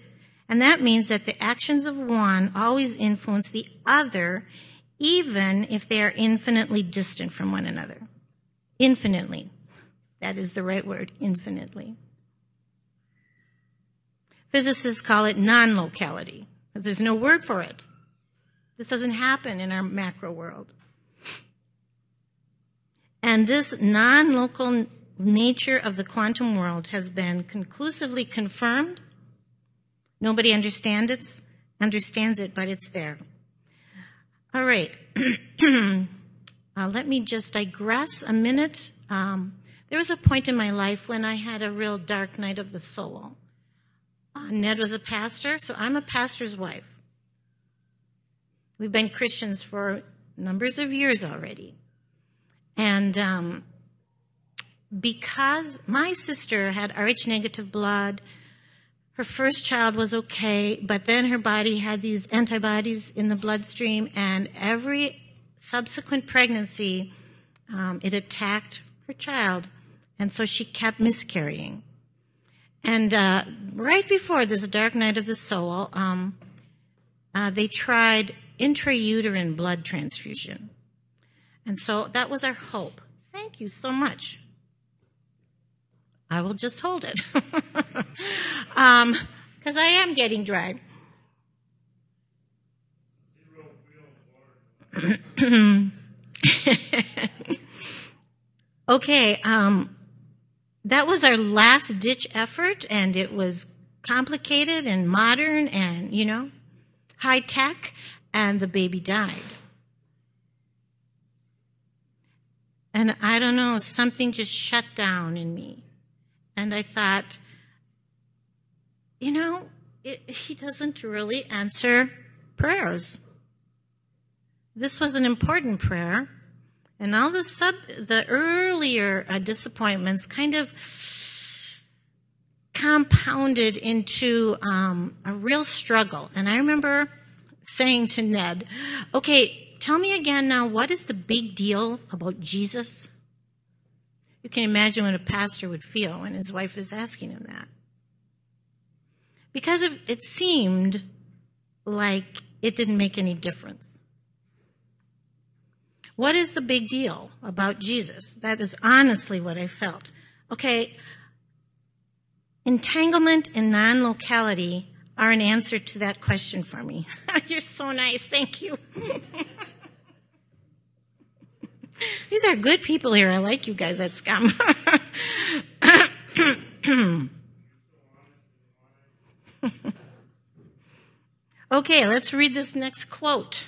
and 0.48 0.61
that 0.61 0.82
means 0.82 1.08
that 1.08 1.26
the 1.26 1.40
actions 1.42 1.86
of 1.86 1.96
one 1.96 2.52
always 2.54 2.96
influence 2.96 3.50
the 3.50 3.66
other, 3.86 4.46
even 4.98 5.66
if 5.70 5.88
they 5.88 6.02
are 6.02 6.12
infinitely 6.16 6.82
distant 6.82 7.32
from 7.32 7.52
one 7.52 7.66
another. 7.66 8.02
Infinitely. 8.78 9.50
That 10.20 10.36
is 10.36 10.52
the 10.52 10.62
right 10.62 10.86
word, 10.86 11.12
infinitely. 11.20 11.96
Physicists 14.50 15.00
call 15.00 15.24
it 15.24 15.38
non 15.38 15.76
locality, 15.76 16.46
because 16.72 16.84
there's 16.84 17.00
no 17.00 17.14
word 17.14 17.44
for 17.44 17.62
it. 17.62 17.84
This 18.76 18.88
doesn't 18.88 19.12
happen 19.12 19.61
in 19.61 19.72
our 19.72 19.82
macro 19.82 20.32
world. 20.32 20.72
And 23.22 23.46
this 23.46 23.74
non 23.80 24.32
local 24.32 24.86
nature 25.20 25.76
of 25.76 25.96
the 25.96 26.04
quantum 26.04 26.56
world 26.56 26.88
has 26.88 27.08
been 27.08 27.44
conclusively 27.44 28.24
confirmed. 28.24 29.00
Nobody 30.20 30.52
understands 30.52 31.10
it, 31.10 31.40
understands 31.80 32.40
it, 32.40 32.54
but 32.54 32.68
it's 32.68 32.88
there. 32.88 33.18
All 34.52 34.64
right. 34.64 34.92
uh, 35.62 36.88
let 36.88 37.06
me 37.06 37.20
just 37.20 37.52
digress 37.52 38.22
a 38.22 38.32
minute. 38.32 38.92
Um, 39.08 39.54
there 39.88 39.98
was 39.98 40.10
a 40.10 40.16
point 40.16 40.48
in 40.48 40.56
my 40.56 40.70
life 40.70 41.08
when 41.08 41.24
I 41.24 41.34
had 41.34 41.62
a 41.62 41.70
real 41.70 41.98
dark 41.98 42.38
night 42.38 42.58
of 42.58 42.72
the 42.72 42.80
soul. 42.80 43.36
Uh, 44.34 44.48
Ned 44.50 44.78
was 44.78 44.92
a 44.92 44.98
pastor, 44.98 45.58
so 45.58 45.74
I'm 45.76 45.96
a 45.96 46.02
pastor's 46.02 46.56
wife. 46.56 46.84
We've 48.78 48.92
been 48.92 49.10
Christians 49.10 49.62
for 49.62 50.02
numbers 50.36 50.78
of 50.78 50.92
years 50.92 51.24
already. 51.24 51.74
And 52.76 53.18
um, 53.18 53.64
because 54.99 55.78
my 55.86 56.12
sister 56.12 56.72
had 56.72 56.97
Rh 56.97 57.26
negative 57.26 57.70
blood, 57.70 58.20
her 59.12 59.24
first 59.24 59.64
child 59.64 59.97
was 59.97 60.14
okay, 60.14 60.80
but 60.82 61.05
then 61.05 61.26
her 61.26 61.38
body 61.38 61.78
had 61.78 62.03
these 62.03 62.26
antibodies 62.28 63.11
in 63.11 63.28
the 63.28 63.36
bloodstream, 63.36 64.11
and 64.14 64.49
every 64.59 65.20
subsequent 65.59 66.26
pregnancy, 66.26 67.12
um, 67.72 68.01
it 68.03 68.14
attacked 68.14 68.82
her 69.07 69.12
child, 69.12 69.68
and 70.18 70.32
so 70.32 70.45
she 70.45 70.64
kept 70.64 70.99
miscarrying. 70.99 71.82
And 72.82 73.12
uh, 73.12 73.45
right 73.74 74.09
before 74.09 74.47
this 74.47 74.66
dark 74.66 74.95
night 74.95 75.18
of 75.18 75.26
the 75.26 75.34
soul, 75.34 75.91
um, 75.93 76.38
uh, 77.34 77.51
they 77.51 77.66
tried 77.66 78.34
intrauterine 78.59 79.55
blood 79.55 79.84
transfusion. 79.84 80.70
And 81.66 81.78
so 81.78 82.09
that 82.12 82.30
was 82.30 82.43
our 82.43 82.55
hope. 82.55 83.01
Thank 83.32 83.61
you 83.61 83.68
so 83.68 83.93
much. 83.93 84.41
I 86.31 86.43
will 86.43 86.55
just 86.55 86.81
hold 86.81 87.05
it. 87.05 87.20
Because 87.33 88.05
um, 88.76 89.16
I 89.66 89.97
am 90.01 90.14
getting 90.14 90.45
dry. 90.45 90.76
okay, 98.89 99.41
um, 99.43 99.97
that 100.85 101.07
was 101.07 101.24
our 101.24 101.37
last 101.37 101.99
ditch 101.99 102.28
effort, 102.33 102.87
and 102.89 103.16
it 103.16 103.33
was 103.33 103.66
complicated 104.03 104.87
and 104.87 105.09
modern 105.09 105.66
and, 105.68 106.14
you 106.14 106.24
know, 106.24 106.51
high 107.18 107.41
tech, 107.41 107.93
and 108.33 108.61
the 108.61 108.68
baby 108.68 109.01
died. 109.01 109.35
And 112.95 113.16
I 113.20 113.39
don't 113.39 113.57
know, 113.57 113.78
something 113.78 114.33
just 114.33 114.53
shut 114.53 114.85
down 114.95 115.37
in 115.37 115.55
me. 115.55 115.85
And 116.61 116.74
I 116.74 116.82
thought, 116.82 117.38
you 119.18 119.32
know, 119.32 119.70
it, 120.04 120.28
he 120.28 120.54
doesn't 120.54 121.02
really 121.02 121.46
answer 121.46 122.11
prayers. 122.58 123.18
This 124.76 125.00
was 125.00 125.14
an 125.14 125.24
important 125.24 125.80
prayer. 125.80 126.28
And 126.98 127.14
all 127.14 127.30
the 127.30 127.42
sub, 127.42 127.74
the 127.88 128.26
earlier 128.28 129.24
uh, 129.26 129.38
disappointments 129.38 130.26
kind 130.26 130.54
of 130.54 130.74
compounded 132.74 133.78
into 133.78 134.58
um, 134.61 135.16
a 135.24 135.32
real 135.32 135.64
struggle. 135.64 136.30
And 136.34 136.46
I 136.46 136.56
remember 136.56 137.08
saying 137.66 138.08
to 138.08 138.22
Ned, 138.22 138.66
okay, 139.14 139.76
tell 139.80 139.98
me 139.98 140.12
again 140.12 140.46
now, 140.46 140.66
what 140.66 140.90
is 140.90 141.06
the 141.06 141.14
big 141.14 141.54
deal 141.54 142.00
about 142.12 142.38
Jesus? 142.38 143.08
You 144.43 144.51
can 144.51 144.64
imagine 144.64 145.05
what 145.05 145.14
a 145.14 145.18
pastor 145.18 145.68
would 145.68 145.84
feel 145.84 146.20
when 146.20 146.34
his 146.34 146.53
wife 146.53 146.78
is 146.78 146.93
asking 146.93 147.30
him 147.30 147.45
that. 147.49 147.68
Because 149.53 149.82
it 149.82 150.22
seemed 150.22 151.03
like 151.84 152.43
it 152.62 152.76
didn't 152.76 152.97
make 152.97 153.18
any 153.18 153.34
difference. 153.34 153.84
What 156.16 156.36
is 156.36 156.53
the 156.53 156.61
big 156.61 156.88
deal 156.88 157.30
about 157.43 157.78
Jesus? 157.78 158.34
That 158.43 158.61
is 158.61 158.76
honestly 158.82 159.41
what 159.41 159.57
I 159.57 159.66
felt. 159.66 160.11
Okay, 160.53 160.97
entanglement 162.64 163.49
and 163.55 163.70
non 163.70 164.03
locality 164.03 164.91
are 165.16 165.30
an 165.30 165.41
answer 165.41 165.78
to 165.78 165.99
that 166.01 166.20
question 166.20 166.62
for 166.62 166.82
me. 166.82 167.07
You're 167.47 167.61
so 167.61 167.93
nice. 167.93 168.28
Thank 168.28 168.62
you. 168.62 168.78
These 172.30 172.44
are 172.44 172.57
good 172.57 172.82
people 172.82 173.12
here. 173.12 173.30
I 173.30 173.38
like 173.38 173.66
you 173.66 173.74
guys 173.74 174.01
at 174.01 174.12
SCUM. 174.12 174.53
okay, 181.72 182.07
let's 182.07 182.32
read 182.32 182.55
this 182.55 182.74
next 182.74 183.07
quote. 183.07 183.66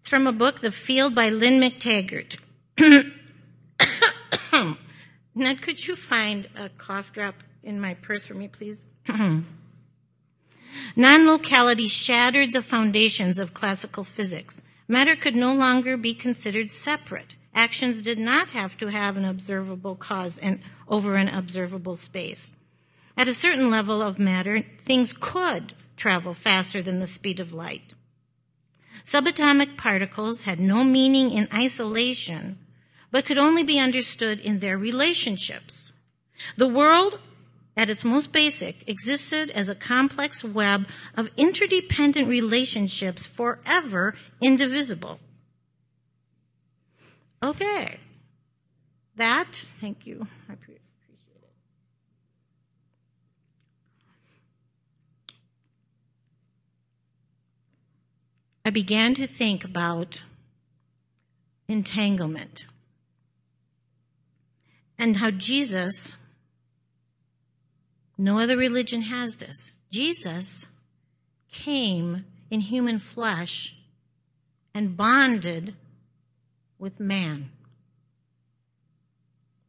It's 0.00 0.08
from 0.08 0.26
a 0.26 0.32
book, 0.32 0.60
The 0.60 0.70
Field 0.70 1.14
by 1.14 1.30
Lynne 1.30 1.60
McTaggart. 1.60 2.38
Ned, 5.34 5.62
could 5.62 5.86
you 5.86 5.96
find 5.96 6.48
a 6.56 6.68
cough 6.70 7.12
drop 7.12 7.34
in 7.62 7.80
my 7.80 7.94
purse 7.94 8.26
for 8.26 8.34
me, 8.34 8.48
please? 8.48 8.84
Non 10.94 11.26
locality 11.26 11.86
shattered 11.86 12.52
the 12.52 12.62
foundations 12.62 13.38
of 13.38 13.54
classical 13.54 14.04
physics. 14.04 14.62
Matter 14.88 15.16
could 15.16 15.34
no 15.34 15.52
longer 15.54 15.96
be 15.96 16.14
considered 16.14 16.70
separate. 16.70 17.34
Actions 17.54 18.02
did 18.02 18.18
not 18.18 18.50
have 18.50 18.76
to 18.78 18.88
have 18.88 19.16
an 19.16 19.24
observable 19.24 19.96
cause 19.96 20.38
and 20.38 20.60
over 20.88 21.16
an 21.16 21.28
observable 21.28 21.96
space. 21.96 22.52
At 23.16 23.28
a 23.28 23.34
certain 23.34 23.70
level 23.70 24.02
of 24.02 24.18
matter, 24.18 24.62
things 24.84 25.14
could 25.18 25.72
travel 25.96 26.34
faster 26.34 26.82
than 26.82 27.00
the 27.00 27.06
speed 27.06 27.40
of 27.40 27.52
light. 27.52 27.94
Subatomic 29.04 29.76
particles 29.76 30.42
had 30.42 30.60
no 30.60 30.84
meaning 30.84 31.30
in 31.32 31.48
isolation, 31.52 32.58
but 33.10 33.24
could 33.24 33.38
only 33.38 33.62
be 33.62 33.78
understood 33.78 34.40
in 34.40 34.60
their 34.60 34.76
relationships. 34.76 35.92
The 36.56 36.68
world, 36.68 37.18
at 37.76 37.90
its 37.90 38.04
most 38.04 38.32
basic, 38.32 38.88
existed 38.88 39.50
as 39.50 39.68
a 39.68 39.74
complex 39.74 40.42
web 40.42 40.86
of 41.14 41.28
interdependent 41.36 42.28
relationships 42.28 43.26
forever 43.26 44.14
indivisible. 44.40 45.20
Okay. 47.42 47.98
That, 49.16 49.54
thank 49.80 50.06
you. 50.06 50.26
I 50.48 50.54
appreciate 50.54 50.76
it. 50.76 51.50
I 58.64 58.70
began 58.70 59.14
to 59.14 59.26
think 59.26 59.64
about 59.64 60.22
entanglement 61.68 62.66
and 64.98 65.16
how 65.16 65.30
Jesus, 65.30 66.16
no 68.18 68.38
other 68.38 68.56
religion 68.56 69.02
has 69.02 69.36
this, 69.36 69.72
Jesus 69.90 70.66
came 71.50 72.24
in 72.50 72.60
human 72.60 72.98
flesh 72.98 73.74
and 74.74 74.96
bonded 74.96 75.74
with 76.78 77.00
man. 77.00 77.50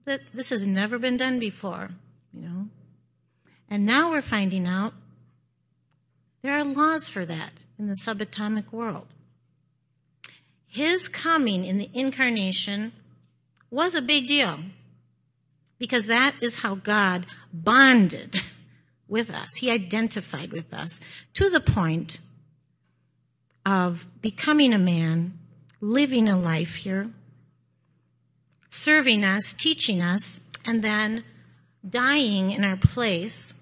That 0.05 0.21
this 0.33 0.49
has 0.49 0.65
never 0.65 0.97
been 0.97 1.17
done 1.17 1.39
before, 1.39 1.89
you 2.33 2.41
know. 2.41 2.67
And 3.69 3.85
now 3.85 4.11
we're 4.11 4.21
finding 4.21 4.67
out 4.67 4.93
there 6.41 6.57
are 6.57 6.63
laws 6.63 7.09
for 7.09 7.25
that 7.25 7.51
in 7.77 7.87
the 7.87 7.95
subatomic 7.95 8.71
world. 8.71 9.07
His 10.67 11.07
coming 11.07 11.65
in 11.65 11.77
the 11.77 11.89
incarnation 11.93 12.93
was 13.69 13.95
a 13.95 14.01
big 14.01 14.27
deal 14.27 14.59
because 15.79 16.07
that 16.07 16.35
is 16.41 16.57
how 16.57 16.75
God 16.75 17.25
bonded 17.53 18.41
with 19.07 19.29
us. 19.29 19.55
He 19.57 19.71
identified 19.71 20.51
with 20.51 20.73
us 20.73 20.99
to 21.35 21.49
the 21.49 21.59
point 21.59 22.19
of 23.65 24.07
becoming 24.21 24.73
a 24.73 24.79
man, 24.79 25.37
living 25.81 26.29
a 26.29 26.37
life 26.37 26.75
here, 26.75 27.09
serving 28.69 29.23
us, 29.23 29.53
teaching 29.53 30.01
us, 30.01 30.39
and 30.65 30.83
then 30.83 31.23
dying 31.87 32.51
in 32.51 32.63
our 32.63 32.77
place, 32.77 33.53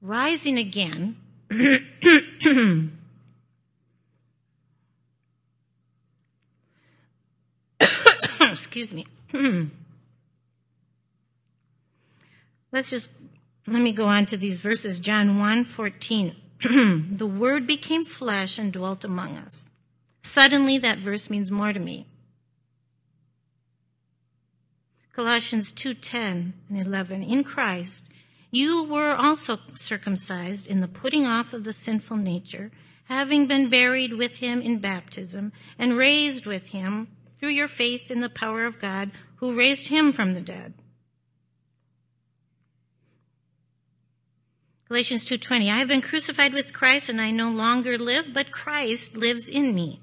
rising 0.00 0.58
again. 0.58 1.16
Excuse 8.40 8.92
me. 8.94 9.06
Let's 12.76 12.90
just 12.90 13.08
let 13.66 13.80
me 13.80 13.90
go 13.90 14.04
on 14.04 14.26
to 14.26 14.36
these 14.36 14.58
verses. 14.58 15.00
John 15.00 15.38
1 15.38 15.64
14. 15.64 16.36
the 17.16 17.26
word 17.26 17.66
became 17.66 18.04
flesh 18.04 18.58
and 18.58 18.70
dwelt 18.70 19.02
among 19.02 19.38
us. 19.38 19.66
Suddenly, 20.20 20.76
that 20.76 20.98
verse 20.98 21.30
means 21.30 21.50
more 21.50 21.72
to 21.72 21.80
me. 21.80 22.06
Colossians 25.14 25.72
2:10 25.72 26.52
and 26.68 26.86
11 26.86 27.22
In 27.22 27.44
Christ 27.44 28.02
you 28.50 28.84
were 28.84 29.14
also 29.14 29.58
circumcised 29.74 30.66
in 30.66 30.82
the 30.82 30.86
putting 30.86 31.24
off 31.24 31.54
of 31.54 31.64
the 31.64 31.72
sinful 31.72 32.18
nature 32.18 32.70
having 33.04 33.46
been 33.46 33.70
buried 33.70 34.12
with 34.12 34.36
him 34.36 34.60
in 34.60 34.80
baptism 34.80 35.50
and 35.78 35.96
raised 35.96 36.44
with 36.44 36.66
him 36.66 37.08
through 37.40 37.56
your 37.56 37.68
faith 37.68 38.10
in 38.10 38.20
the 38.20 38.28
power 38.28 38.66
of 38.66 38.78
God 38.78 39.12
who 39.36 39.56
raised 39.56 39.88
him 39.88 40.12
from 40.12 40.32
the 40.32 40.42
dead 40.42 40.74
Galatians 44.88 45.24
2:20 45.24 45.68
I 45.68 45.78
have 45.78 45.88
been 45.88 46.00
crucified 46.00 46.52
with 46.52 46.72
Christ 46.72 47.08
and 47.08 47.20
I 47.20 47.32
no 47.32 47.50
longer 47.50 47.98
live 47.98 48.32
but 48.32 48.52
Christ 48.52 49.16
lives 49.16 49.48
in 49.48 49.74
me. 49.74 50.00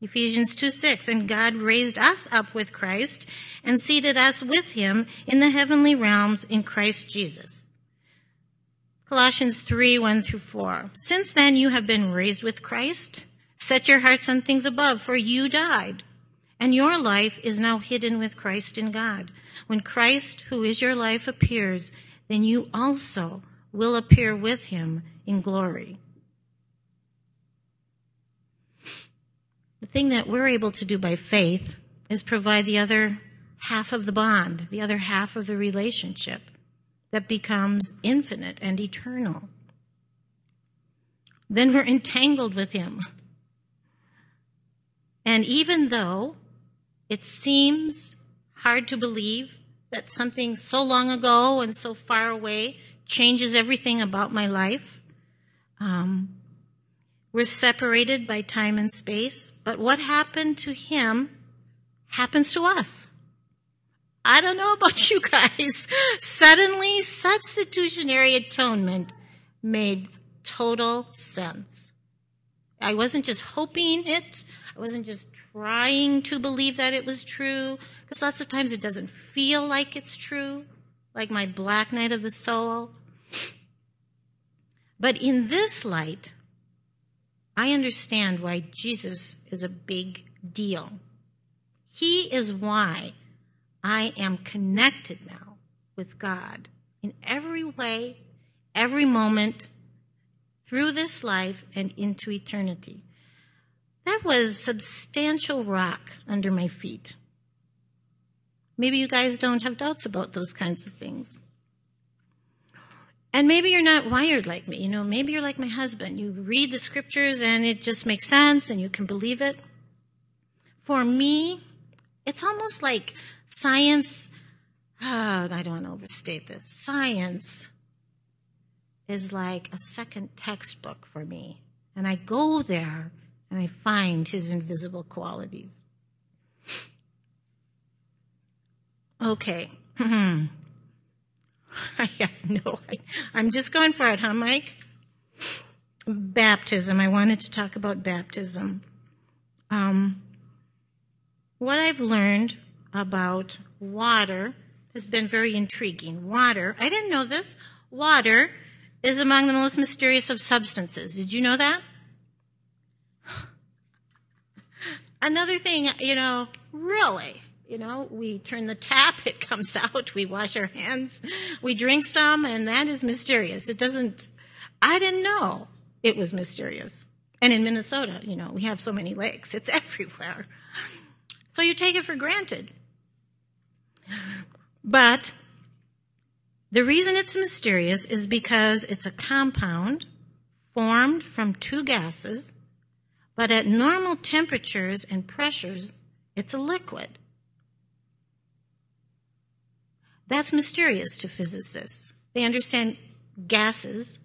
Ephesians 0.00 0.56
2:6 0.56 1.06
and 1.06 1.28
God 1.28 1.54
raised 1.54 1.96
us 1.96 2.26
up 2.32 2.52
with 2.52 2.72
Christ 2.72 3.26
and 3.62 3.80
seated 3.80 4.16
us 4.16 4.42
with 4.42 4.72
him 4.72 5.06
in 5.24 5.38
the 5.38 5.50
heavenly 5.50 5.94
realms 5.94 6.42
in 6.42 6.64
Christ 6.64 7.08
Jesus. 7.08 7.66
Colossians 9.08 9.60
3 9.60 10.00
1 10.00 10.22
through 10.22 10.40
4. 10.40 10.90
Since 10.94 11.32
then 11.32 11.54
you 11.54 11.68
have 11.68 11.86
been 11.86 12.10
raised 12.10 12.42
with 12.42 12.60
Christ. 12.60 13.24
Set 13.60 13.86
your 13.86 14.00
hearts 14.00 14.28
on 14.28 14.42
things 14.42 14.66
above, 14.66 15.00
for 15.00 15.14
you 15.14 15.48
died, 15.48 16.02
and 16.58 16.74
your 16.74 16.98
life 16.98 17.38
is 17.44 17.60
now 17.60 17.78
hidden 17.78 18.18
with 18.18 18.36
Christ 18.36 18.76
in 18.76 18.90
God. 18.90 19.30
When 19.68 19.80
Christ, 19.80 20.40
who 20.48 20.64
is 20.64 20.82
your 20.82 20.96
life, 20.96 21.28
appears, 21.28 21.92
then 22.26 22.42
you 22.42 22.68
also 22.74 23.42
will 23.72 23.96
appear 23.96 24.36
with 24.36 24.64
him 24.64 25.02
in 25.26 25.40
glory. 25.40 25.98
The 29.80 29.86
thing 29.86 30.10
that 30.10 30.28
we're 30.28 30.48
able 30.48 30.72
to 30.72 30.84
do 30.84 30.98
by 30.98 31.16
faith 31.16 31.76
is 32.08 32.22
provide 32.22 32.66
the 32.66 32.78
other 32.78 33.20
half 33.58 33.92
of 33.92 34.06
the 34.06 34.12
bond, 34.12 34.68
the 34.70 34.80
other 34.80 34.98
half 34.98 35.36
of 35.36 35.46
the 35.46 35.56
relationship 35.56 36.42
that 37.10 37.28
becomes 37.28 37.92
infinite 38.02 38.58
and 38.60 38.78
eternal. 38.80 39.48
Then 41.48 41.72
we're 41.72 41.84
entangled 41.84 42.54
with 42.54 42.72
him. 42.72 43.00
And 45.24 45.44
even 45.44 45.90
though 45.90 46.36
it 47.08 47.24
seems 47.24 48.16
hard 48.54 48.88
to 48.88 48.96
believe 48.96 49.50
that 49.90 50.10
something 50.10 50.56
so 50.56 50.82
long 50.82 51.10
ago 51.10 51.60
and 51.60 51.76
so 51.76 51.92
far 51.92 52.30
away 52.30 52.78
changes 53.12 53.54
everything 53.54 54.00
about 54.00 54.32
my 54.32 54.46
life. 54.46 55.00
Um, 55.78 56.36
we're 57.32 57.44
separated 57.44 58.26
by 58.26 58.40
time 58.40 58.78
and 58.78 58.90
space, 58.90 59.52
but 59.64 59.78
what 59.78 59.98
happened 59.98 60.58
to 60.58 60.72
him 60.72 61.30
happens 62.08 62.52
to 62.54 62.64
us. 62.64 63.08
I 64.24 64.40
don't 64.40 64.56
know 64.56 64.72
about 64.72 65.10
you 65.10 65.20
guys. 65.20 65.86
Suddenly, 66.20 67.02
substitutionary 67.02 68.34
atonement 68.34 69.12
made 69.62 70.08
total 70.42 71.08
sense. 71.12 71.92
I 72.80 72.94
wasn't 72.94 73.26
just 73.26 73.42
hoping 73.42 74.06
it. 74.06 74.44
I 74.74 74.80
wasn't 74.80 75.06
just 75.06 75.26
trying 75.52 76.22
to 76.22 76.38
believe 76.38 76.78
that 76.78 76.94
it 76.94 77.04
was 77.04 77.24
true, 77.24 77.78
because 78.04 78.22
lots 78.22 78.40
of 78.40 78.48
times 78.48 78.72
it 78.72 78.80
doesn't 78.80 79.10
feel 79.10 79.66
like 79.66 79.96
it's 79.96 80.16
true 80.16 80.64
like 81.14 81.30
my 81.30 81.46
black 81.46 81.92
night 81.92 82.12
of 82.12 82.22
the 82.22 82.30
soul. 82.30 82.90
But 85.02 85.20
in 85.20 85.48
this 85.48 85.84
light, 85.84 86.30
I 87.56 87.72
understand 87.72 88.38
why 88.38 88.60
Jesus 88.70 89.34
is 89.50 89.64
a 89.64 89.68
big 89.68 90.24
deal. 90.52 90.92
He 91.90 92.32
is 92.32 92.54
why 92.54 93.14
I 93.82 94.12
am 94.16 94.38
connected 94.38 95.18
now 95.28 95.56
with 95.96 96.20
God 96.20 96.68
in 97.02 97.14
every 97.24 97.64
way, 97.64 98.18
every 98.76 99.04
moment, 99.04 99.66
through 100.68 100.92
this 100.92 101.24
life 101.24 101.64
and 101.74 101.92
into 101.96 102.30
eternity. 102.30 103.02
That 104.06 104.20
was 104.24 104.56
substantial 104.56 105.64
rock 105.64 106.12
under 106.28 106.52
my 106.52 106.68
feet. 106.68 107.16
Maybe 108.78 108.98
you 108.98 109.08
guys 109.08 109.36
don't 109.36 109.64
have 109.64 109.76
doubts 109.76 110.06
about 110.06 110.32
those 110.32 110.52
kinds 110.52 110.86
of 110.86 110.92
things. 110.92 111.40
And 113.32 113.48
maybe 113.48 113.70
you're 113.70 113.82
not 113.82 114.10
wired 114.10 114.46
like 114.46 114.68
me. 114.68 114.78
You 114.78 114.88
know, 114.88 115.02
maybe 115.02 115.32
you're 115.32 115.42
like 115.42 115.58
my 115.58 115.68
husband. 115.68 116.20
You 116.20 116.32
read 116.32 116.70
the 116.70 116.78
scriptures 116.78 117.40
and 117.40 117.64
it 117.64 117.80
just 117.80 118.04
makes 118.04 118.26
sense 118.26 118.68
and 118.68 118.80
you 118.80 118.90
can 118.90 119.06
believe 119.06 119.40
it. 119.40 119.58
For 120.82 121.04
me, 121.04 121.62
it's 122.26 122.42
almost 122.42 122.82
like 122.82 123.14
science. 123.48 124.28
Oh, 125.00 125.48
I 125.50 125.62
don't 125.62 125.74
want 125.74 125.86
to 125.86 125.92
overstate 125.92 126.46
this. 126.46 126.64
Science 126.66 127.68
is 129.08 129.32
like 129.32 129.70
a 129.72 129.78
second 129.78 130.36
textbook 130.36 131.06
for 131.06 131.24
me. 131.24 131.62
And 131.96 132.06
I 132.06 132.16
go 132.16 132.62
there 132.62 133.12
and 133.50 133.60
I 133.60 133.66
find 133.66 134.28
his 134.28 134.50
invisible 134.50 135.04
qualities. 135.04 135.72
Okay. 139.20 139.70
I 141.98 142.04
have 142.20 142.48
no 142.48 142.78
idea. 142.88 143.00
I'm 143.34 143.50
just 143.50 143.72
going 143.72 143.92
for 143.92 144.08
it, 144.10 144.20
huh, 144.20 144.34
Mike? 144.34 144.74
Baptism. 146.06 147.00
I 147.00 147.08
wanted 147.08 147.40
to 147.40 147.50
talk 147.50 147.76
about 147.76 148.02
baptism. 148.02 148.82
Um, 149.70 150.22
what 151.58 151.78
I've 151.78 152.00
learned 152.00 152.56
about 152.92 153.58
water 153.80 154.54
has 154.94 155.06
been 155.06 155.26
very 155.28 155.54
intriguing. 155.54 156.28
Water, 156.28 156.76
I 156.78 156.88
didn't 156.88 157.10
know 157.10 157.24
this. 157.24 157.56
Water 157.90 158.50
is 159.02 159.18
among 159.18 159.46
the 159.46 159.52
most 159.52 159.78
mysterious 159.78 160.30
of 160.30 160.40
substances. 160.40 161.14
Did 161.14 161.32
you 161.32 161.40
know 161.40 161.56
that? 161.56 161.80
Another 165.22 165.58
thing, 165.58 165.88
you 165.98 166.14
know, 166.14 166.48
really, 166.72 167.41
you 167.68 167.78
know, 167.78 168.08
we 168.10 168.38
turn 168.38 168.66
the 168.66 168.74
tap, 168.74 169.14
it 169.26 169.40
comes 169.40 169.76
out, 169.76 170.14
we 170.14 170.26
wash 170.26 170.56
our 170.56 170.66
hands, 170.66 171.22
we 171.62 171.74
drink 171.74 172.04
some, 172.04 172.44
and 172.44 172.68
that 172.68 172.88
is 172.88 173.02
mysterious. 173.02 173.68
It 173.68 173.78
doesn't, 173.78 174.28
I 174.80 174.98
didn't 174.98 175.22
know 175.22 175.68
it 176.02 176.16
was 176.16 176.32
mysterious. 176.32 177.06
And 177.40 177.52
in 177.52 177.64
Minnesota, 177.64 178.20
you 178.22 178.36
know, 178.36 178.50
we 178.52 178.62
have 178.62 178.80
so 178.80 178.92
many 178.92 179.14
lakes, 179.14 179.54
it's 179.54 179.68
everywhere. 179.68 180.46
So 181.54 181.62
you 181.62 181.74
take 181.74 181.94
it 181.94 182.04
for 182.04 182.16
granted. 182.16 182.72
But 184.84 185.32
the 186.70 186.84
reason 186.84 187.16
it's 187.16 187.36
mysterious 187.36 188.04
is 188.06 188.26
because 188.26 188.84
it's 188.84 189.06
a 189.06 189.10
compound 189.10 190.06
formed 190.74 191.22
from 191.22 191.54
two 191.54 191.84
gases, 191.84 192.54
but 193.36 193.50
at 193.50 193.66
normal 193.66 194.16
temperatures 194.16 195.04
and 195.10 195.26
pressures, 195.26 195.92
it's 196.34 196.54
a 196.54 196.58
liquid. 196.58 197.18
That's 200.28 200.52
mysterious 200.52 201.16
to 201.18 201.28
physicists. 201.28 202.12
They 202.34 202.44
understand 202.44 202.96
gases, 203.46 204.18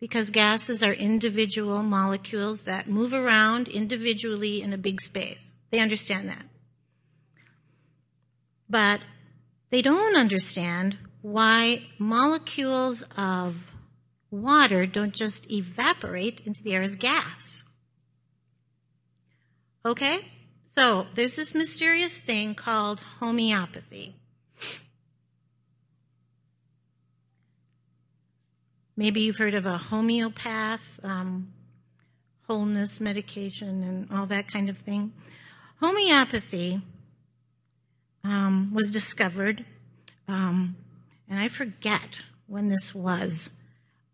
because 0.00 0.30
gases 0.30 0.82
are 0.82 0.94
individual 0.94 1.82
molecules 1.82 2.64
that 2.64 2.88
move 2.88 3.12
around 3.12 3.68
individually 3.68 4.62
in 4.62 4.72
a 4.72 4.78
big 4.78 5.00
space. 5.00 5.54
They 5.70 5.78
understand 5.78 6.28
that. 6.28 6.46
But 8.68 9.00
they 9.70 9.82
don't 9.82 10.16
understand 10.16 10.96
why 11.22 11.82
molecules 11.98 13.02
of 13.16 13.56
water 14.30 14.86
don't 14.86 15.14
just 15.14 15.50
evaporate 15.50 16.40
into 16.46 16.62
the 16.62 16.74
air 16.74 16.82
as 16.82 16.96
gas. 16.96 17.62
Okay? 19.84 20.26
So 20.74 21.06
there's 21.14 21.36
this 21.36 21.54
mysterious 21.54 22.18
thing 22.18 22.54
called 22.54 23.00
homeopathy. 23.18 24.19
Maybe 29.00 29.22
you've 29.22 29.38
heard 29.38 29.54
of 29.54 29.64
a 29.64 29.78
homeopath, 29.78 31.00
um, 31.02 31.50
wholeness 32.46 33.00
medication, 33.00 33.82
and 33.82 34.12
all 34.12 34.26
that 34.26 34.46
kind 34.46 34.68
of 34.68 34.76
thing. 34.76 35.14
Homeopathy 35.80 36.82
um, 38.22 38.74
was 38.74 38.90
discovered, 38.90 39.64
um, 40.28 40.76
and 41.30 41.38
I 41.38 41.48
forget 41.48 42.20
when 42.46 42.68
this 42.68 42.94
was. 42.94 43.48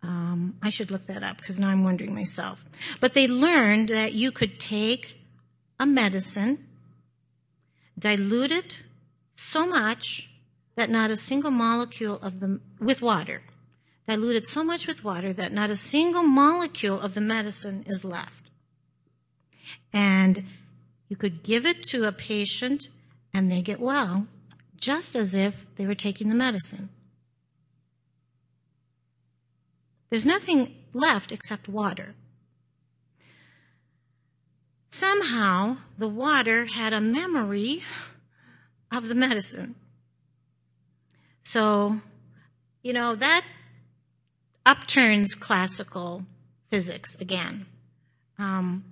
Um, 0.04 0.54
I 0.62 0.70
should 0.70 0.92
look 0.92 1.06
that 1.06 1.24
up 1.24 1.38
because 1.38 1.58
now 1.58 1.66
I'm 1.66 1.82
wondering 1.82 2.14
myself. 2.14 2.64
But 3.00 3.12
they 3.12 3.26
learned 3.26 3.88
that 3.88 4.12
you 4.12 4.30
could 4.30 4.60
take 4.60 5.16
a 5.80 5.86
medicine, 5.86 6.64
dilute 7.98 8.52
it 8.52 8.78
so 9.34 9.66
much 9.66 10.30
that 10.76 10.90
not 10.90 11.10
a 11.10 11.16
single 11.16 11.50
molecule 11.50 12.20
of 12.22 12.38
the 12.38 12.60
with 12.78 13.02
water 13.02 13.42
diluted 14.08 14.46
so 14.46 14.62
much 14.62 14.86
with 14.86 15.04
water 15.04 15.32
that 15.32 15.52
not 15.52 15.70
a 15.70 15.76
single 15.76 16.22
molecule 16.22 17.00
of 17.00 17.14
the 17.14 17.20
medicine 17.20 17.84
is 17.86 18.04
left. 18.04 18.50
And 19.92 20.44
you 21.08 21.16
could 21.16 21.42
give 21.42 21.66
it 21.66 21.82
to 21.84 22.04
a 22.04 22.12
patient 22.12 22.88
and 23.34 23.50
they 23.50 23.62
get 23.62 23.80
well, 23.80 24.26
just 24.78 25.16
as 25.16 25.34
if 25.34 25.66
they 25.76 25.86
were 25.86 25.94
taking 25.94 26.28
the 26.28 26.34
medicine. 26.34 26.88
There's 30.10 30.26
nothing 30.26 30.74
left 30.92 31.32
except 31.32 31.68
water. 31.68 32.14
Somehow, 34.90 35.78
the 35.98 36.08
water 36.08 36.66
had 36.66 36.92
a 36.92 37.00
memory 37.00 37.82
of 38.90 39.08
the 39.08 39.14
medicine. 39.14 39.74
So, 41.42 42.00
you 42.82 42.92
know, 42.92 43.14
that 43.16 43.44
upturns 44.66 45.34
classical 45.34 46.24
physics 46.68 47.16
again. 47.20 47.66
Um, 48.38 48.84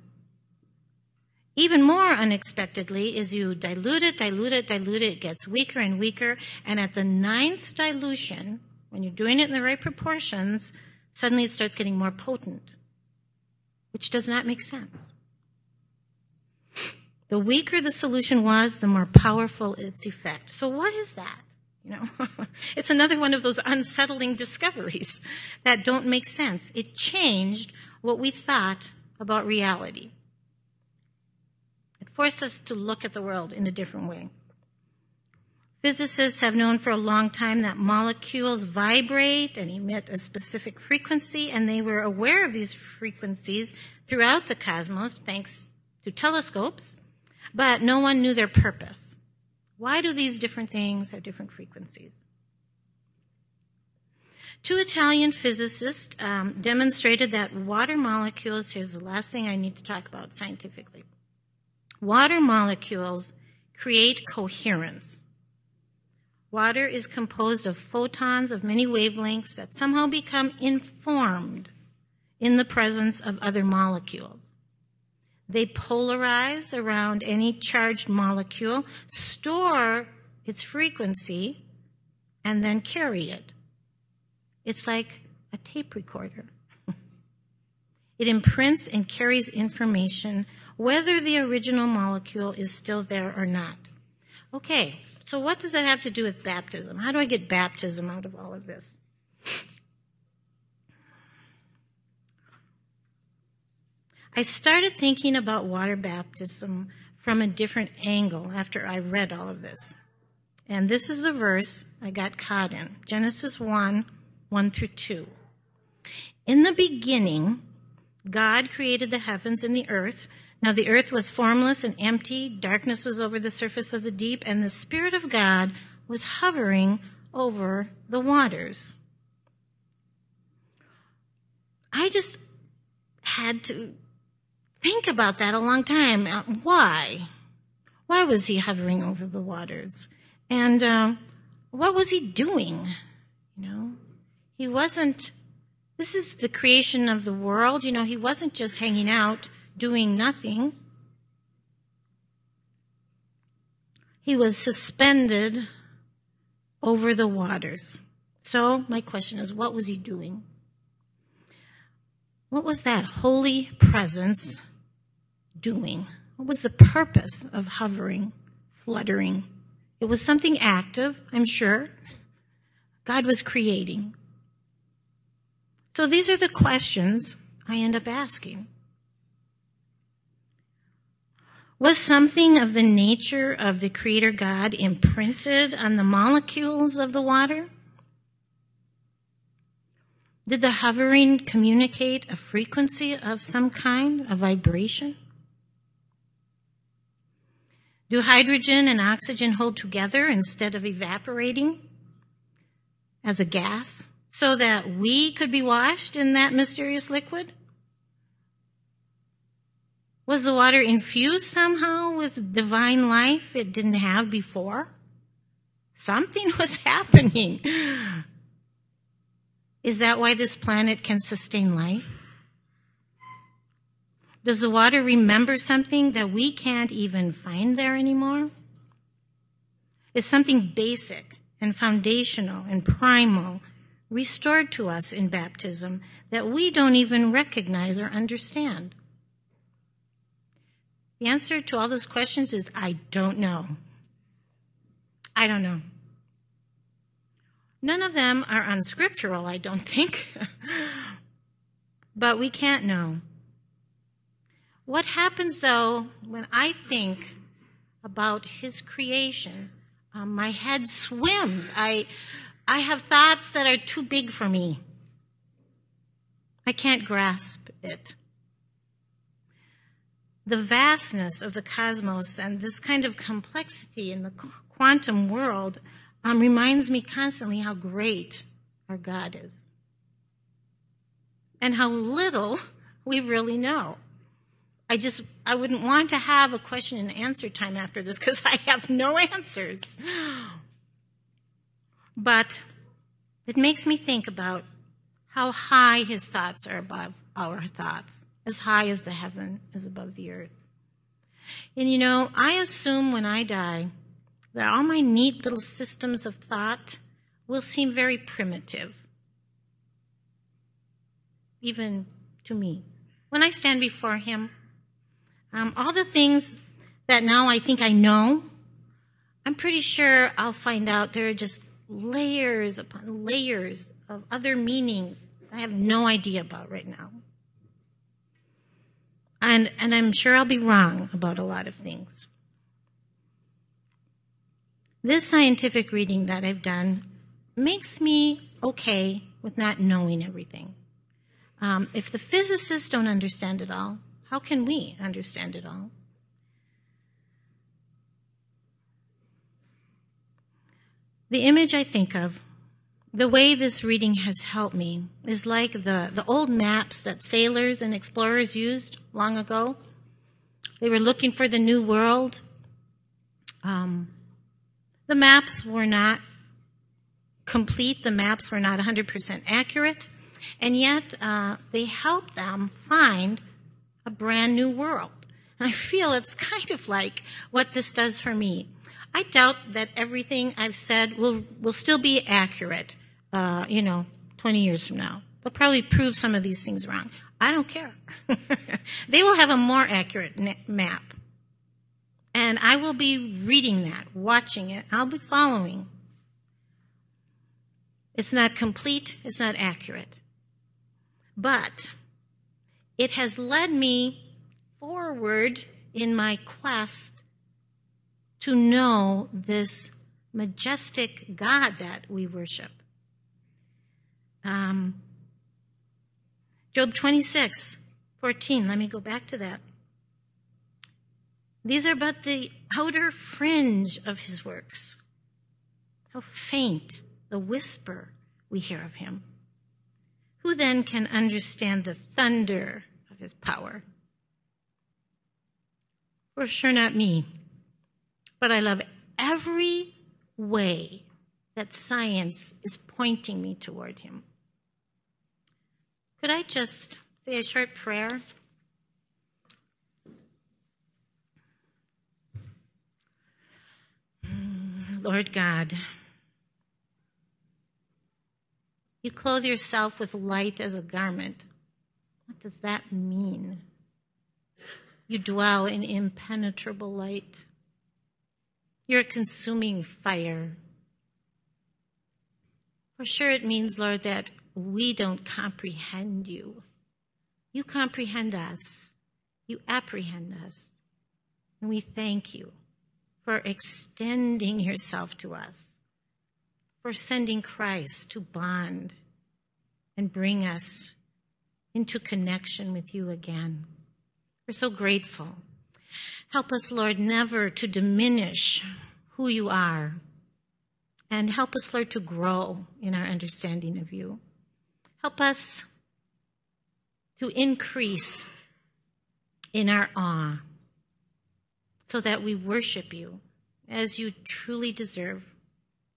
even 1.56 1.82
more 1.82 2.06
unexpectedly 2.06 3.16
is 3.16 3.34
you 3.34 3.54
dilute 3.54 4.02
it, 4.02 4.16
dilute 4.16 4.52
it, 4.52 4.66
dilute 4.66 5.02
it, 5.02 5.12
it 5.12 5.20
gets 5.20 5.46
weaker 5.46 5.80
and 5.80 5.98
weaker, 5.98 6.36
and 6.64 6.80
at 6.80 6.94
the 6.94 7.04
ninth 7.04 7.74
dilution, 7.74 8.60
when 8.90 9.02
you're 9.02 9.12
doing 9.12 9.40
it 9.40 9.48
in 9.48 9.52
the 9.52 9.62
right 9.62 9.80
proportions, 9.80 10.72
suddenly 11.12 11.44
it 11.44 11.50
starts 11.50 11.76
getting 11.76 11.96
more 11.96 12.10
potent, 12.10 12.74
which 13.92 14.10
does 14.10 14.28
not 14.28 14.46
make 14.46 14.62
sense. 14.62 15.12
The 17.28 17.38
weaker 17.38 17.80
the 17.80 17.90
solution 17.90 18.42
was, 18.42 18.78
the 18.78 18.86
more 18.86 19.06
powerful 19.06 19.74
its 19.74 20.06
effect. 20.06 20.52
So 20.52 20.68
what 20.68 20.92
is 20.94 21.14
that? 21.14 21.40
You 21.84 21.90
know, 21.90 22.08
it's 22.76 22.90
another 22.90 23.18
one 23.18 23.34
of 23.34 23.42
those 23.42 23.60
unsettling 23.64 24.34
discoveries 24.34 25.20
that 25.64 25.84
don't 25.84 26.06
make 26.06 26.26
sense. 26.26 26.72
It 26.74 26.94
changed 26.94 27.72
what 28.00 28.18
we 28.18 28.30
thought 28.30 28.90
about 29.20 29.46
reality. 29.46 30.10
It 32.00 32.08
forced 32.14 32.42
us 32.42 32.58
to 32.60 32.74
look 32.74 33.04
at 33.04 33.12
the 33.12 33.22
world 33.22 33.52
in 33.52 33.66
a 33.66 33.70
different 33.70 34.08
way. 34.08 34.30
Physicists 35.82 36.40
have 36.40 36.54
known 36.54 36.78
for 36.78 36.88
a 36.88 36.96
long 36.96 37.28
time 37.28 37.60
that 37.60 37.76
molecules 37.76 38.62
vibrate 38.62 39.58
and 39.58 39.70
emit 39.70 40.08
a 40.08 40.16
specific 40.16 40.80
frequency, 40.80 41.50
and 41.50 41.68
they 41.68 41.82
were 41.82 42.00
aware 42.00 42.46
of 42.46 42.54
these 42.54 42.72
frequencies 42.72 43.74
throughout 44.08 44.46
the 44.46 44.54
cosmos 44.54 45.14
thanks 45.26 45.68
to 46.02 46.10
telescopes, 46.10 46.96
but 47.54 47.82
no 47.82 48.00
one 48.00 48.22
knew 48.22 48.32
their 48.32 48.48
purpose. 48.48 49.13
Why 49.78 50.00
do 50.00 50.12
these 50.12 50.38
different 50.38 50.70
things 50.70 51.10
have 51.10 51.22
different 51.22 51.52
frequencies? 51.52 52.12
Two 54.62 54.78
Italian 54.78 55.32
physicists 55.32 56.16
um, 56.22 56.56
demonstrated 56.60 57.32
that 57.32 57.54
water 57.54 57.96
molecules, 57.96 58.72
here's 58.72 58.92
the 58.92 59.00
last 59.00 59.30
thing 59.30 59.46
I 59.46 59.56
need 59.56 59.76
to 59.76 59.82
talk 59.82 60.08
about 60.08 60.36
scientifically. 60.36 61.04
Water 62.00 62.40
molecules 62.40 63.32
create 63.76 64.26
coherence. 64.26 65.22
Water 66.50 66.86
is 66.86 67.06
composed 67.06 67.66
of 67.66 67.76
photons 67.76 68.52
of 68.52 68.62
many 68.62 68.86
wavelengths 68.86 69.54
that 69.56 69.74
somehow 69.74 70.06
become 70.06 70.52
informed 70.60 71.70
in 72.38 72.56
the 72.56 72.64
presence 72.64 73.20
of 73.20 73.38
other 73.40 73.64
molecules. 73.64 74.43
They 75.48 75.66
polarize 75.66 76.76
around 76.76 77.22
any 77.22 77.52
charged 77.52 78.08
molecule, 78.08 78.84
store 79.08 80.08
its 80.46 80.62
frequency, 80.62 81.64
and 82.44 82.62
then 82.62 82.80
carry 82.80 83.30
it. 83.30 83.52
It's 84.64 84.86
like 84.86 85.20
a 85.52 85.58
tape 85.58 85.94
recorder. 85.94 86.46
it 88.18 88.28
imprints 88.28 88.88
and 88.88 89.06
carries 89.08 89.48
information 89.50 90.46
whether 90.76 91.20
the 91.20 91.38
original 91.38 91.86
molecule 91.86 92.52
is 92.52 92.74
still 92.74 93.02
there 93.02 93.32
or 93.36 93.46
not. 93.46 93.76
Okay, 94.52 95.00
so 95.24 95.38
what 95.38 95.58
does 95.58 95.72
that 95.72 95.84
have 95.84 96.00
to 96.02 96.10
do 96.10 96.22
with 96.22 96.42
baptism? 96.42 96.98
How 96.98 97.12
do 97.12 97.18
I 97.18 97.24
get 97.26 97.48
baptism 97.48 98.10
out 98.10 98.24
of 98.24 98.34
all 98.34 98.54
of 98.54 98.66
this? 98.66 98.94
I 104.36 104.42
started 104.42 104.96
thinking 104.96 105.36
about 105.36 105.66
water 105.66 105.94
baptism 105.94 106.88
from 107.18 107.40
a 107.40 107.46
different 107.46 107.90
angle 108.04 108.50
after 108.52 108.84
I 108.84 108.98
read 108.98 109.32
all 109.32 109.48
of 109.48 109.62
this. 109.62 109.94
And 110.68 110.88
this 110.88 111.08
is 111.08 111.22
the 111.22 111.32
verse 111.32 111.84
I 112.02 112.10
got 112.10 112.36
caught 112.36 112.72
in 112.72 112.96
Genesis 113.06 113.60
1 113.60 114.04
1 114.48 114.70
through 114.70 114.88
2. 114.88 115.26
In 116.46 116.62
the 116.64 116.72
beginning, 116.72 117.62
God 118.28 118.70
created 118.70 119.10
the 119.10 119.18
heavens 119.18 119.62
and 119.62 119.74
the 119.74 119.88
earth. 119.88 120.26
Now 120.60 120.72
the 120.72 120.88
earth 120.88 121.12
was 121.12 121.30
formless 121.30 121.84
and 121.84 121.94
empty, 121.98 122.48
darkness 122.48 123.04
was 123.04 123.20
over 123.20 123.38
the 123.38 123.50
surface 123.50 123.92
of 123.92 124.02
the 124.02 124.10
deep, 124.10 124.42
and 124.46 124.62
the 124.62 124.68
Spirit 124.68 125.14
of 125.14 125.28
God 125.28 125.72
was 126.08 126.24
hovering 126.24 126.98
over 127.32 127.88
the 128.08 128.20
waters. 128.20 128.94
I 131.92 132.08
just 132.08 132.38
had 133.22 133.62
to 133.64 133.94
think 134.84 135.08
about 135.08 135.38
that 135.38 135.54
a 135.54 135.58
long 135.58 135.82
time. 135.82 136.26
Uh, 136.26 136.42
why? 136.62 137.26
Why 138.06 138.24
was 138.24 138.46
he 138.46 138.58
hovering 138.58 139.02
over 139.02 139.24
the 139.24 139.40
waters? 139.40 140.08
And 140.50 140.82
uh, 140.82 141.14
what 141.70 141.94
was 141.94 142.10
he 142.10 142.20
doing? 142.20 142.86
You 143.56 143.66
know, 143.66 143.92
he 144.58 144.68
wasn't. 144.68 145.32
This 145.96 146.14
is 146.14 146.34
the 146.34 146.50
creation 146.50 147.08
of 147.08 147.24
the 147.24 147.32
world. 147.32 147.82
You 147.82 147.92
know, 147.92 148.04
he 148.04 148.18
wasn't 148.18 148.52
just 148.52 148.78
hanging 148.78 149.08
out 149.08 149.48
doing 149.78 150.18
nothing. 150.18 150.74
He 154.20 154.36
was 154.36 154.58
suspended 154.58 155.66
over 156.82 157.14
the 157.14 157.26
waters. 157.26 157.98
So, 158.42 158.84
my 158.88 159.00
question 159.00 159.38
is 159.38 159.54
what 159.54 159.72
was 159.72 159.86
he 159.86 159.96
doing? 159.96 160.42
What 162.50 162.64
was 162.64 162.82
that 162.82 163.04
holy 163.04 163.70
presence 163.78 164.60
doing? 165.64 166.06
What 166.36 166.46
was 166.46 166.60
the 166.60 166.68
purpose 166.68 167.46
of 167.50 167.66
hovering, 167.66 168.32
fluttering? 168.84 169.44
It 169.98 170.04
was 170.04 170.20
something 170.20 170.58
active, 170.58 171.18
I'm 171.32 171.46
sure. 171.46 171.88
God 173.06 173.24
was 173.24 173.40
creating. 173.40 174.14
So 175.96 176.06
these 176.06 176.28
are 176.28 176.36
the 176.36 176.50
questions 176.50 177.36
I 177.66 177.76
end 177.78 177.96
up 177.96 178.06
asking. 178.06 178.66
Was 181.78 181.96
something 181.96 182.58
of 182.58 182.74
the 182.74 182.82
nature 182.82 183.52
of 183.52 183.80
the 183.80 183.88
Creator 183.88 184.32
God 184.32 184.74
imprinted 184.74 185.74
on 185.74 185.96
the 185.96 186.04
molecules 186.04 186.96
of 186.98 187.14
the 187.14 187.22
water? 187.22 187.70
Did 190.46 190.60
the 190.60 190.70
hovering 190.82 191.38
communicate 191.38 192.26
a 192.30 192.36
frequency 192.36 193.16
of 193.16 193.40
some 193.40 193.70
kind, 193.70 194.26
a 194.28 194.36
vibration? 194.36 195.16
Do 198.14 198.20
hydrogen 198.20 198.86
and 198.86 199.00
oxygen 199.00 199.54
hold 199.54 199.76
together 199.76 200.28
instead 200.28 200.76
of 200.76 200.86
evaporating 200.86 201.80
as 203.24 203.40
a 203.40 203.44
gas, 203.44 204.06
so 204.30 204.54
that 204.54 204.88
we 204.88 205.32
could 205.32 205.50
be 205.50 205.62
washed 205.62 206.14
in 206.14 206.34
that 206.34 206.52
mysterious 206.52 207.10
liquid? 207.10 207.52
Was 210.26 210.44
the 210.44 210.54
water 210.54 210.80
infused 210.80 211.46
somehow 211.46 212.16
with 212.16 212.54
divine 212.54 213.08
life 213.08 213.56
it 213.56 213.72
didn't 213.72 213.94
have 213.94 214.30
before? 214.30 214.92
Something 215.96 216.52
was 216.60 216.76
happening. 216.76 217.58
Is 219.82 219.98
that 219.98 220.20
why 220.20 220.34
this 220.34 220.56
planet 220.56 221.02
can 221.02 221.18
sustain 221.18 221.74
life? 221.74 222.04
Does 224.44 224.60
the 224.60 224.68
water 224.68 225.02
remember 225.02 225.56
something 225.56 226.12
that 226.12 226.30
we 226.30 226.52
can't 226.52 226.92
even 226.92 227.32
find 227.32 227.78
there 227.78 227.96
anymore? 227.96 228.50
Is 230.12 230.26
something 230.26 230.72
basic 230.76 231.38
and 231.60 231.74
foundational 231.74 232.64
and 232.68 232.84
primal 232.84 233.62
restored 234.10 234.70
to 234.72 234.90
us 234.90 235.12
in 235.12 235.28
baptism 235.28 236.02
that 236.30 236.46
we 236.46 236.70
don't 236.70 236.94
even 236.94 237.32
recognize 237.32 237.98
or 237.98 238.06
understand? 238.06 238.94
The 241.20 241.26
answer 241.26 241.62
to 241.62 241.78
all 241.78 241.88
those 241.88 242.06
questions 242.06 242.52
is 242.52 242.68
I 242.74 242.98
don't 243.10 243.38
know. 243.38 243.66
I 245.34 245.46
don't 245.46 245.62
know. 245.62 245.80
None 247.80 248.02
of 248.02 248.12
them 248.12 248.44
are 248.48 248.62
unscriptural, 248.62 249.46
I 249.46 249.56
don't 249.56 249.80
think. 249.80 250.28
but 252.16 252.38
we 252.38 252.50
can't 252.50 252.84
know. 252.84 253.20
What 254.86 255.06
happens 255.06 255.60
though 255.60 256.08
when 256.28 256.46
I 256.52 256.72
think 256.72 257.36
about 258.02 258.46
his 258.46 258.82
creation? 258.82 259.70
Um, 260.12 260.34
my 260.34 260.50
head 260.50 260.88
swims. 260.88 261.72
I, 261.74 262.06
I 262.68 262.80
have 262.80 263.00
thoughts 263.00 263.50
that 263.50 263.66
are 263.66 263.76
too 263.76 264.02
big 264.02 264.30
for 264.30 264.48
me. 264.48 264.80
I 266.66 266.72
can't 266.72 267.04
grasp 267.04 267.68
it. 267.82 268.14
The 270.46 270.62
vastness 270.62 271.40
of 271.40 271.54
the 271.54 271.62
cosmos 271.62 272.38
and 272.38 272.60
this 272.60 272.78
kind 272.78 273.04
of 273.04 273.16
complexity 273.16 274.12
in 274.12 274.22
the 274.22 274.32
quantum 274.76 275.30
world 275.30 275.80
um, 276.22 276.40
reminds 276.40 276.90
me 276.90 277.00
constantly 277.00 277.60
how 277.60 277.74
great 277.74 278.42
our 278.88 278.98
God 278.98 279.38
is 279.42 279.60
and 281.60 281.74
how 281.74 281.88
little 281.88 282.58
we 283.06 283.20
really 283.20 283.56
know. 283.56 283.96
I 284.94 284.96
just, 284.96 285.22
I 285.44 285.56
wouldn't 285.56 285.82
want 285.82 286.10
to 286.10 286.18
have 286.18 286.52
a 286.52 286.58
question 286.60 286.98
and 286.98 287.16
answer 287.16 287.48
time 287.48 287.76
after 287.76 288.00
this 288.00 288.16
because 288.16 288.40
I 288.44 288.60
have 288.70 288.88
no 288.88 289.18
answers. 289.18 289.80
But 292.16 292.62
it 293.44 293.56
makes 293.56 293.88
me 293.88 293.96
think 293.96 294.28
about 294.28 294.62
how 295.26 295.50
high 295.50 296.04
his 296.04 296.28
thoughts 296.28 296.68
are 296.68 296.78
above 296.78 297.12
our 297.34 297.62
thoughts, 297.62 298.24
as 298.46 298.60
high 298.60 298.88
as 298.88 299.02
the 299.02 299.10
heaven 299.10 299.58
is 299.72 299.84
above 299.84 300.14
the 300.14 300.30
earth. 300.30 300.54
And 301.76 301.90
you 301.90 301.98
know, 301.98 302.30
I 302.36 302.52
assume 302.52 303.10
when 303.10 303.26
I 303.26 303.42
die 303.42 303.88
that 304.54 304.72
all 304.72 304.84
my 304.84 305.00
neat 305.00 305.42
little 305.42 305.60
systems 305.60 306.24
of 306.24 306.36
thought 306.36 307.00
will 307.48 307.60
seem 307.60 307.92
very 307.92 308.16
primitive, 308.16 308.94
even 311.60 312.06
to 312.44 312.54
me. 312.54 312.84
When 313.30 313.42
I 313.42 313.50
stand 313.50 313.80
before 313.80 314.18
him, 314.18 314.50
um, 315.54 315.72
all 315.76 315.92
the 315.92 316.04
things 316.04 316.58
that 317.06 317.22
now 317.22 317.48
I 317.48 317.60
think 317.60 317.80
I 317.80 317.92
know, 317.92 318.42
I'm 319.46 319.54
pretty 319.54 319.80
sure 319.80 320.32
I'll 320.36 320.52
find 320.52 320.88
out 320.88 321.12
there 321.12 321.28
are 321.28 321.34
just 321.34 321.62
layers 321.88 322.78
upon 322.78 323.24
layers 323.24 323.90
of 324.08 324.24
other 324.30 324.56
meanings 324.56 325.20
I 325.52 325.60
have 325.60 325.72
no 325.72 326.08
idea 326.08 326.40
about 326.40 326.70
right 326.70 326.86
now. 326.86 327.10
And, 329.40 329.70
and 329.78 329.94
I'm 329.94 330.12
sure 330.12 330.34
I'll 330.34 330.44
be 330.44 330.58
wrong 330.58 331.08
about 331.12 331.38
a 331.38 331.44
lot 331.44 331.68
of 331.68 331.74
things. 331.74 332.26
This 335.02 335.26
scientific 335.26 335.92
reading 335.92 336.26
that 336.26 336.44
I've 336.44 336.62
done 336.62 337.04
makes 337.54 338.00
me 338.00 338.50
okay 338.62 339.22
with 339.42 339.56
not 339.56 339.78
knowing 339.78 340.24
everything. 340.24 340.74
Um, 341.60 341.88
if 341.94 342.10
the 342.10 342.18
physicists 342.18 342.88
don't 342.88 343.06
understand 343.06 343.60
it 343.62 343.70
all, 343.70 343.98
how 344.30 344.38
can 344.38 344.64
we 344.64 344.96
understand 345.00 345.54
it 345.54 345.64
all? 345.66 345.90
The 351.30 351.46
image 351.46 351.74
I 351.74 351.84
think 351.84 352.14
of, 352.14 352.40
the 353.12 353.28
way 353.28 353.54
this 353.54 353.82
reading 353.82 354.14
has 354.14 354.42
helped 354.42 354.74
me, 354.74 355.04
is 355.24 355.46
like 355.46 355.72
the, 355.72 356.10
the 356.12 356.24
old 356.26 356.48
maps 356.48 357.00
that 357.00 357.22
sailors 357.22 357.82
and 357.82 357.94
explorers 357.94 358.54
used 358.54 358.98
long 359.12 359.36
ago. 359.36 359.76
They 360.80 360.88
were 360.88 361.00
looking 361.00 361.32
for 361.32 361.48
the 361.48 361.58
new 361.58 361.82
world. 361.82 362.40
Um, 363.62 364.08
the 365.06 365.14
maps 365.14 365.64
were 365.64 365.86
not 365.86 366.20
complete, 367.44 368.02
the 368.02 368.10
maps 368.10 368.50
were 368.50 368.60
not 368.60 368.80
100% 368.80 369.42
accurate, 369.46 370.08
and 370.60 370.78
yet 370.78 371.14
uh, 371.20 371.56
they 371.72 371.84
helped 371.84 372.36
them 372.36 372.70
find 372.88 373.40
a 374.06 374.10
brand 374.10 374.54
new 374.54 374.70
world. 374.70 375.10
And 375.58 375.68
I 375.68 375.72
feel 375.72 376.12
it's 376.12 376.34
kind 376.34 376.70
of 376.70 376.88
like 376.88 377.22
what 377.50 377.74
this 377.74 377.92
does 377.92 378.20
for 378.20 378.34
me. 378.34 378.68
I 379.14 379.22
doubt 379.22 379.56
that 379.72 379.90
everything 379.96 380.54
I've 380.56 380.74
said 380.74 381.16
will, 381.16 381.44
will 381.60 381.72
still 381.72 381.98
be 381.98 382.26
accurate, 382.26 382.96
uh, 383.32 383.64
you 383.68 383.80
know, 383.80 384.06
20 384.38 384.60
years 384.60 384.86
from 384.86 384.96
now. 384.96 385.22
They'll 385.42 385.52
probably 385.52 385.82
prove 385.82 386.16
some 386.16 386.34
of 386.34 386.42
these 386.42 386.62
things 386.62 386.88
wrong. 386.88 387.10
I 387.40 387.52
don't 387.52 387.68
care. 387.68 387.94
they 389.08 389.22
will 389.22 389.36
have 389.36 389.50
a 389.50 389.56
more 389.56 389.82
accurate 389.82 390.38
map. 390.68 391.14
And 392.34 392.58
I 392.60 392.76
will 392.76 392.94
be 392.94 393.40
reading 393.44 393.84
that, 393.84 394.08
watching 394.14 394.70
it. 394.70 394.86
I'll 394.90 395.06
be 395.06 395.18
following. 395.18 395.86
It's 398.14 398.32
not 398.32 398.56
complete, 398.56 399.18
it's 399.24 399.38
not 399.38 399.54
accurate. 399.58 400.16
But 401.36 401.88
it 402.98 403.12
has 403.12 403.38
led 403.38 403.70
me 403.70 404.24
forward 404.80 405.64
in 405.92 406.14
my 406.14 406.38
quest 406.44 407.22
to 408.40 408.54
know 408.54 409.28
this 409.32 409.90
majestic 410.32 411.36
God 411.36 411.76
that 411.78 412.10
we 412.10 412.26
worship. 412.26 412.70
Um, 414.44 415.00
Job 416.74 416.92
26, 416.92 417.78
14. 418.20 418.68
Let 418.68 418.78
me 418.78 418.88
go 418.88 419.00
back 419.00 419.26
to 419.28 419.38
that. 419.38 419.60
These 421.64 421.86
are 421.86 421.94
but 421.94 422.24
the 422.24 422.50
outer 422.76 423.10
fringe 423.10 423.98
of 424.04 424.18
his 424.18 424.44
works. 424.44 424.96
How 426.12 426.20
faint 426.20 427.00
the 427.30 427.38
whisper 427.38 428.10
we 428.50 428.60
hear 428.60 428.82
of 428.82 428.94
him. 428.94 429.22
Who 430.44 430.54
then 430.54 430.82
can 430.82 431.06
understand 431.06 431.84
the 431.84 431.94
thunder 431.94 432.84
of 433.10 433.18
his 433.18 433.32
power? 433.32 433.82
For 436.34 436.46
sure 436.46 436.70
not 436.70 436.94
me. 436.94 437.26
But 438.38 438.52
I 438.52 438.60
love 438.60 438.82
every 439.18 439.94
way 440.36 441.04
that 441.56 441.72
science 441.72 442.52
is 442.62 442.76
pointing 442.76 443.40
me 443.40 443.54
toward 443.54 444.00
him. 444.00 444.22
Could 446.20 446.30
I 446.30 446.42
just 446.42 446.98
say 447.24 447.38
a 447.38 447.42
short 447.42 447.74
prayer? 447.74 448.20
Mm, 454.26 455.02
Lord 455.02 455.32
God, 455.32 455.72
You 459.04 459.10
clothe 459.10 459.44
yourself 459.44 459.98
with 459.98 460.14
light 460.14 460.60
as 460.60 460.74
a 460.74 460.80
garment. 460.80 461.44
What 462.26 462.40
does 462.40 462.56
that 462.62 462.90
mean? 462.90 463.60
You 465.06 465.18
dwell 465.18 465.66
in 465.66 465.82
impenetrable 465.82 466.90
light. 466.90 467.42
You're 468.86 469.02
a 469.02 469.04
consuming 469.04 469.82
fire. 469.82 470.56
For 472.96 473.04
sure, 473.04 473.30
it 473.30 473.44
means, 473.44 473.78
Lord, 473.78 474.04
that 474.04 474.30
we 474.54 474.94
don't 474.94 475.26
comprehend 475.26 476.26
you. 476.26 476.62
You 477.52 477.62
comprehend 477.62 478.34
us. 478.34 478.88
You 479.46 479.60
apprehend 479.68 480.34
us. 480.46 480.70
And 481.60 481.68
we 481.68 481.80
thank 481.80 482.32
you 482.32 482.52
for 483.22 483.42
extending 483.44 484.60
yourself 484.60 485.18
to 485.18 485.34
us 485.34 485.73
for 486.84 486.92
sending 486.92 487.40
Christ 487.40 488.10
to 488.10 488.20
bond 488.20 488.92
and 489.96 490.12
bring 490.12 490.44
us 490.44 490.86
into 491.72 491.98
connection 491.98 492.74
with 492.74 492.94
you 492.94 493.08
again. 493.08 493.64
We're 494.46 494.52
so 494.52 494.68
grateful. 494.68 495.28
Help 496.28 496.52
us, 496.52 496.70
Lord, 496.70 496.98
never 496.98 497.48
to 497.48 497.66
diminish 497.66 498.62
who 499.16 499.28
you 499.28 499.48
are 499.48 499.94
And 501.10 501.30
help 501.30 501.54
us, 501.54 501.72
Lord, 501.72 501.90
to 501.92 502.00
grow 502.00 502.66
in 502.82 502.94
our 502.94 503.04
understanding 503.04 503.78
of 503.78 503.92
you. 503.92 504.18
Help 505.00 505.20
us 505.20 505.64
to 507.20 507.28
increase 507.28 508.26
in 509.52 509.70
our 509.70 509.88
awe 509.94 510.42
so 511.88 512.00
that 512.00 512.22
we 512.22 512.34
worship 512.34 512.92
you 512.92 513.20
as 513.68 513.98
you 513.98 514.12
truly 514.24 514.72
deserve. 514.72 515.33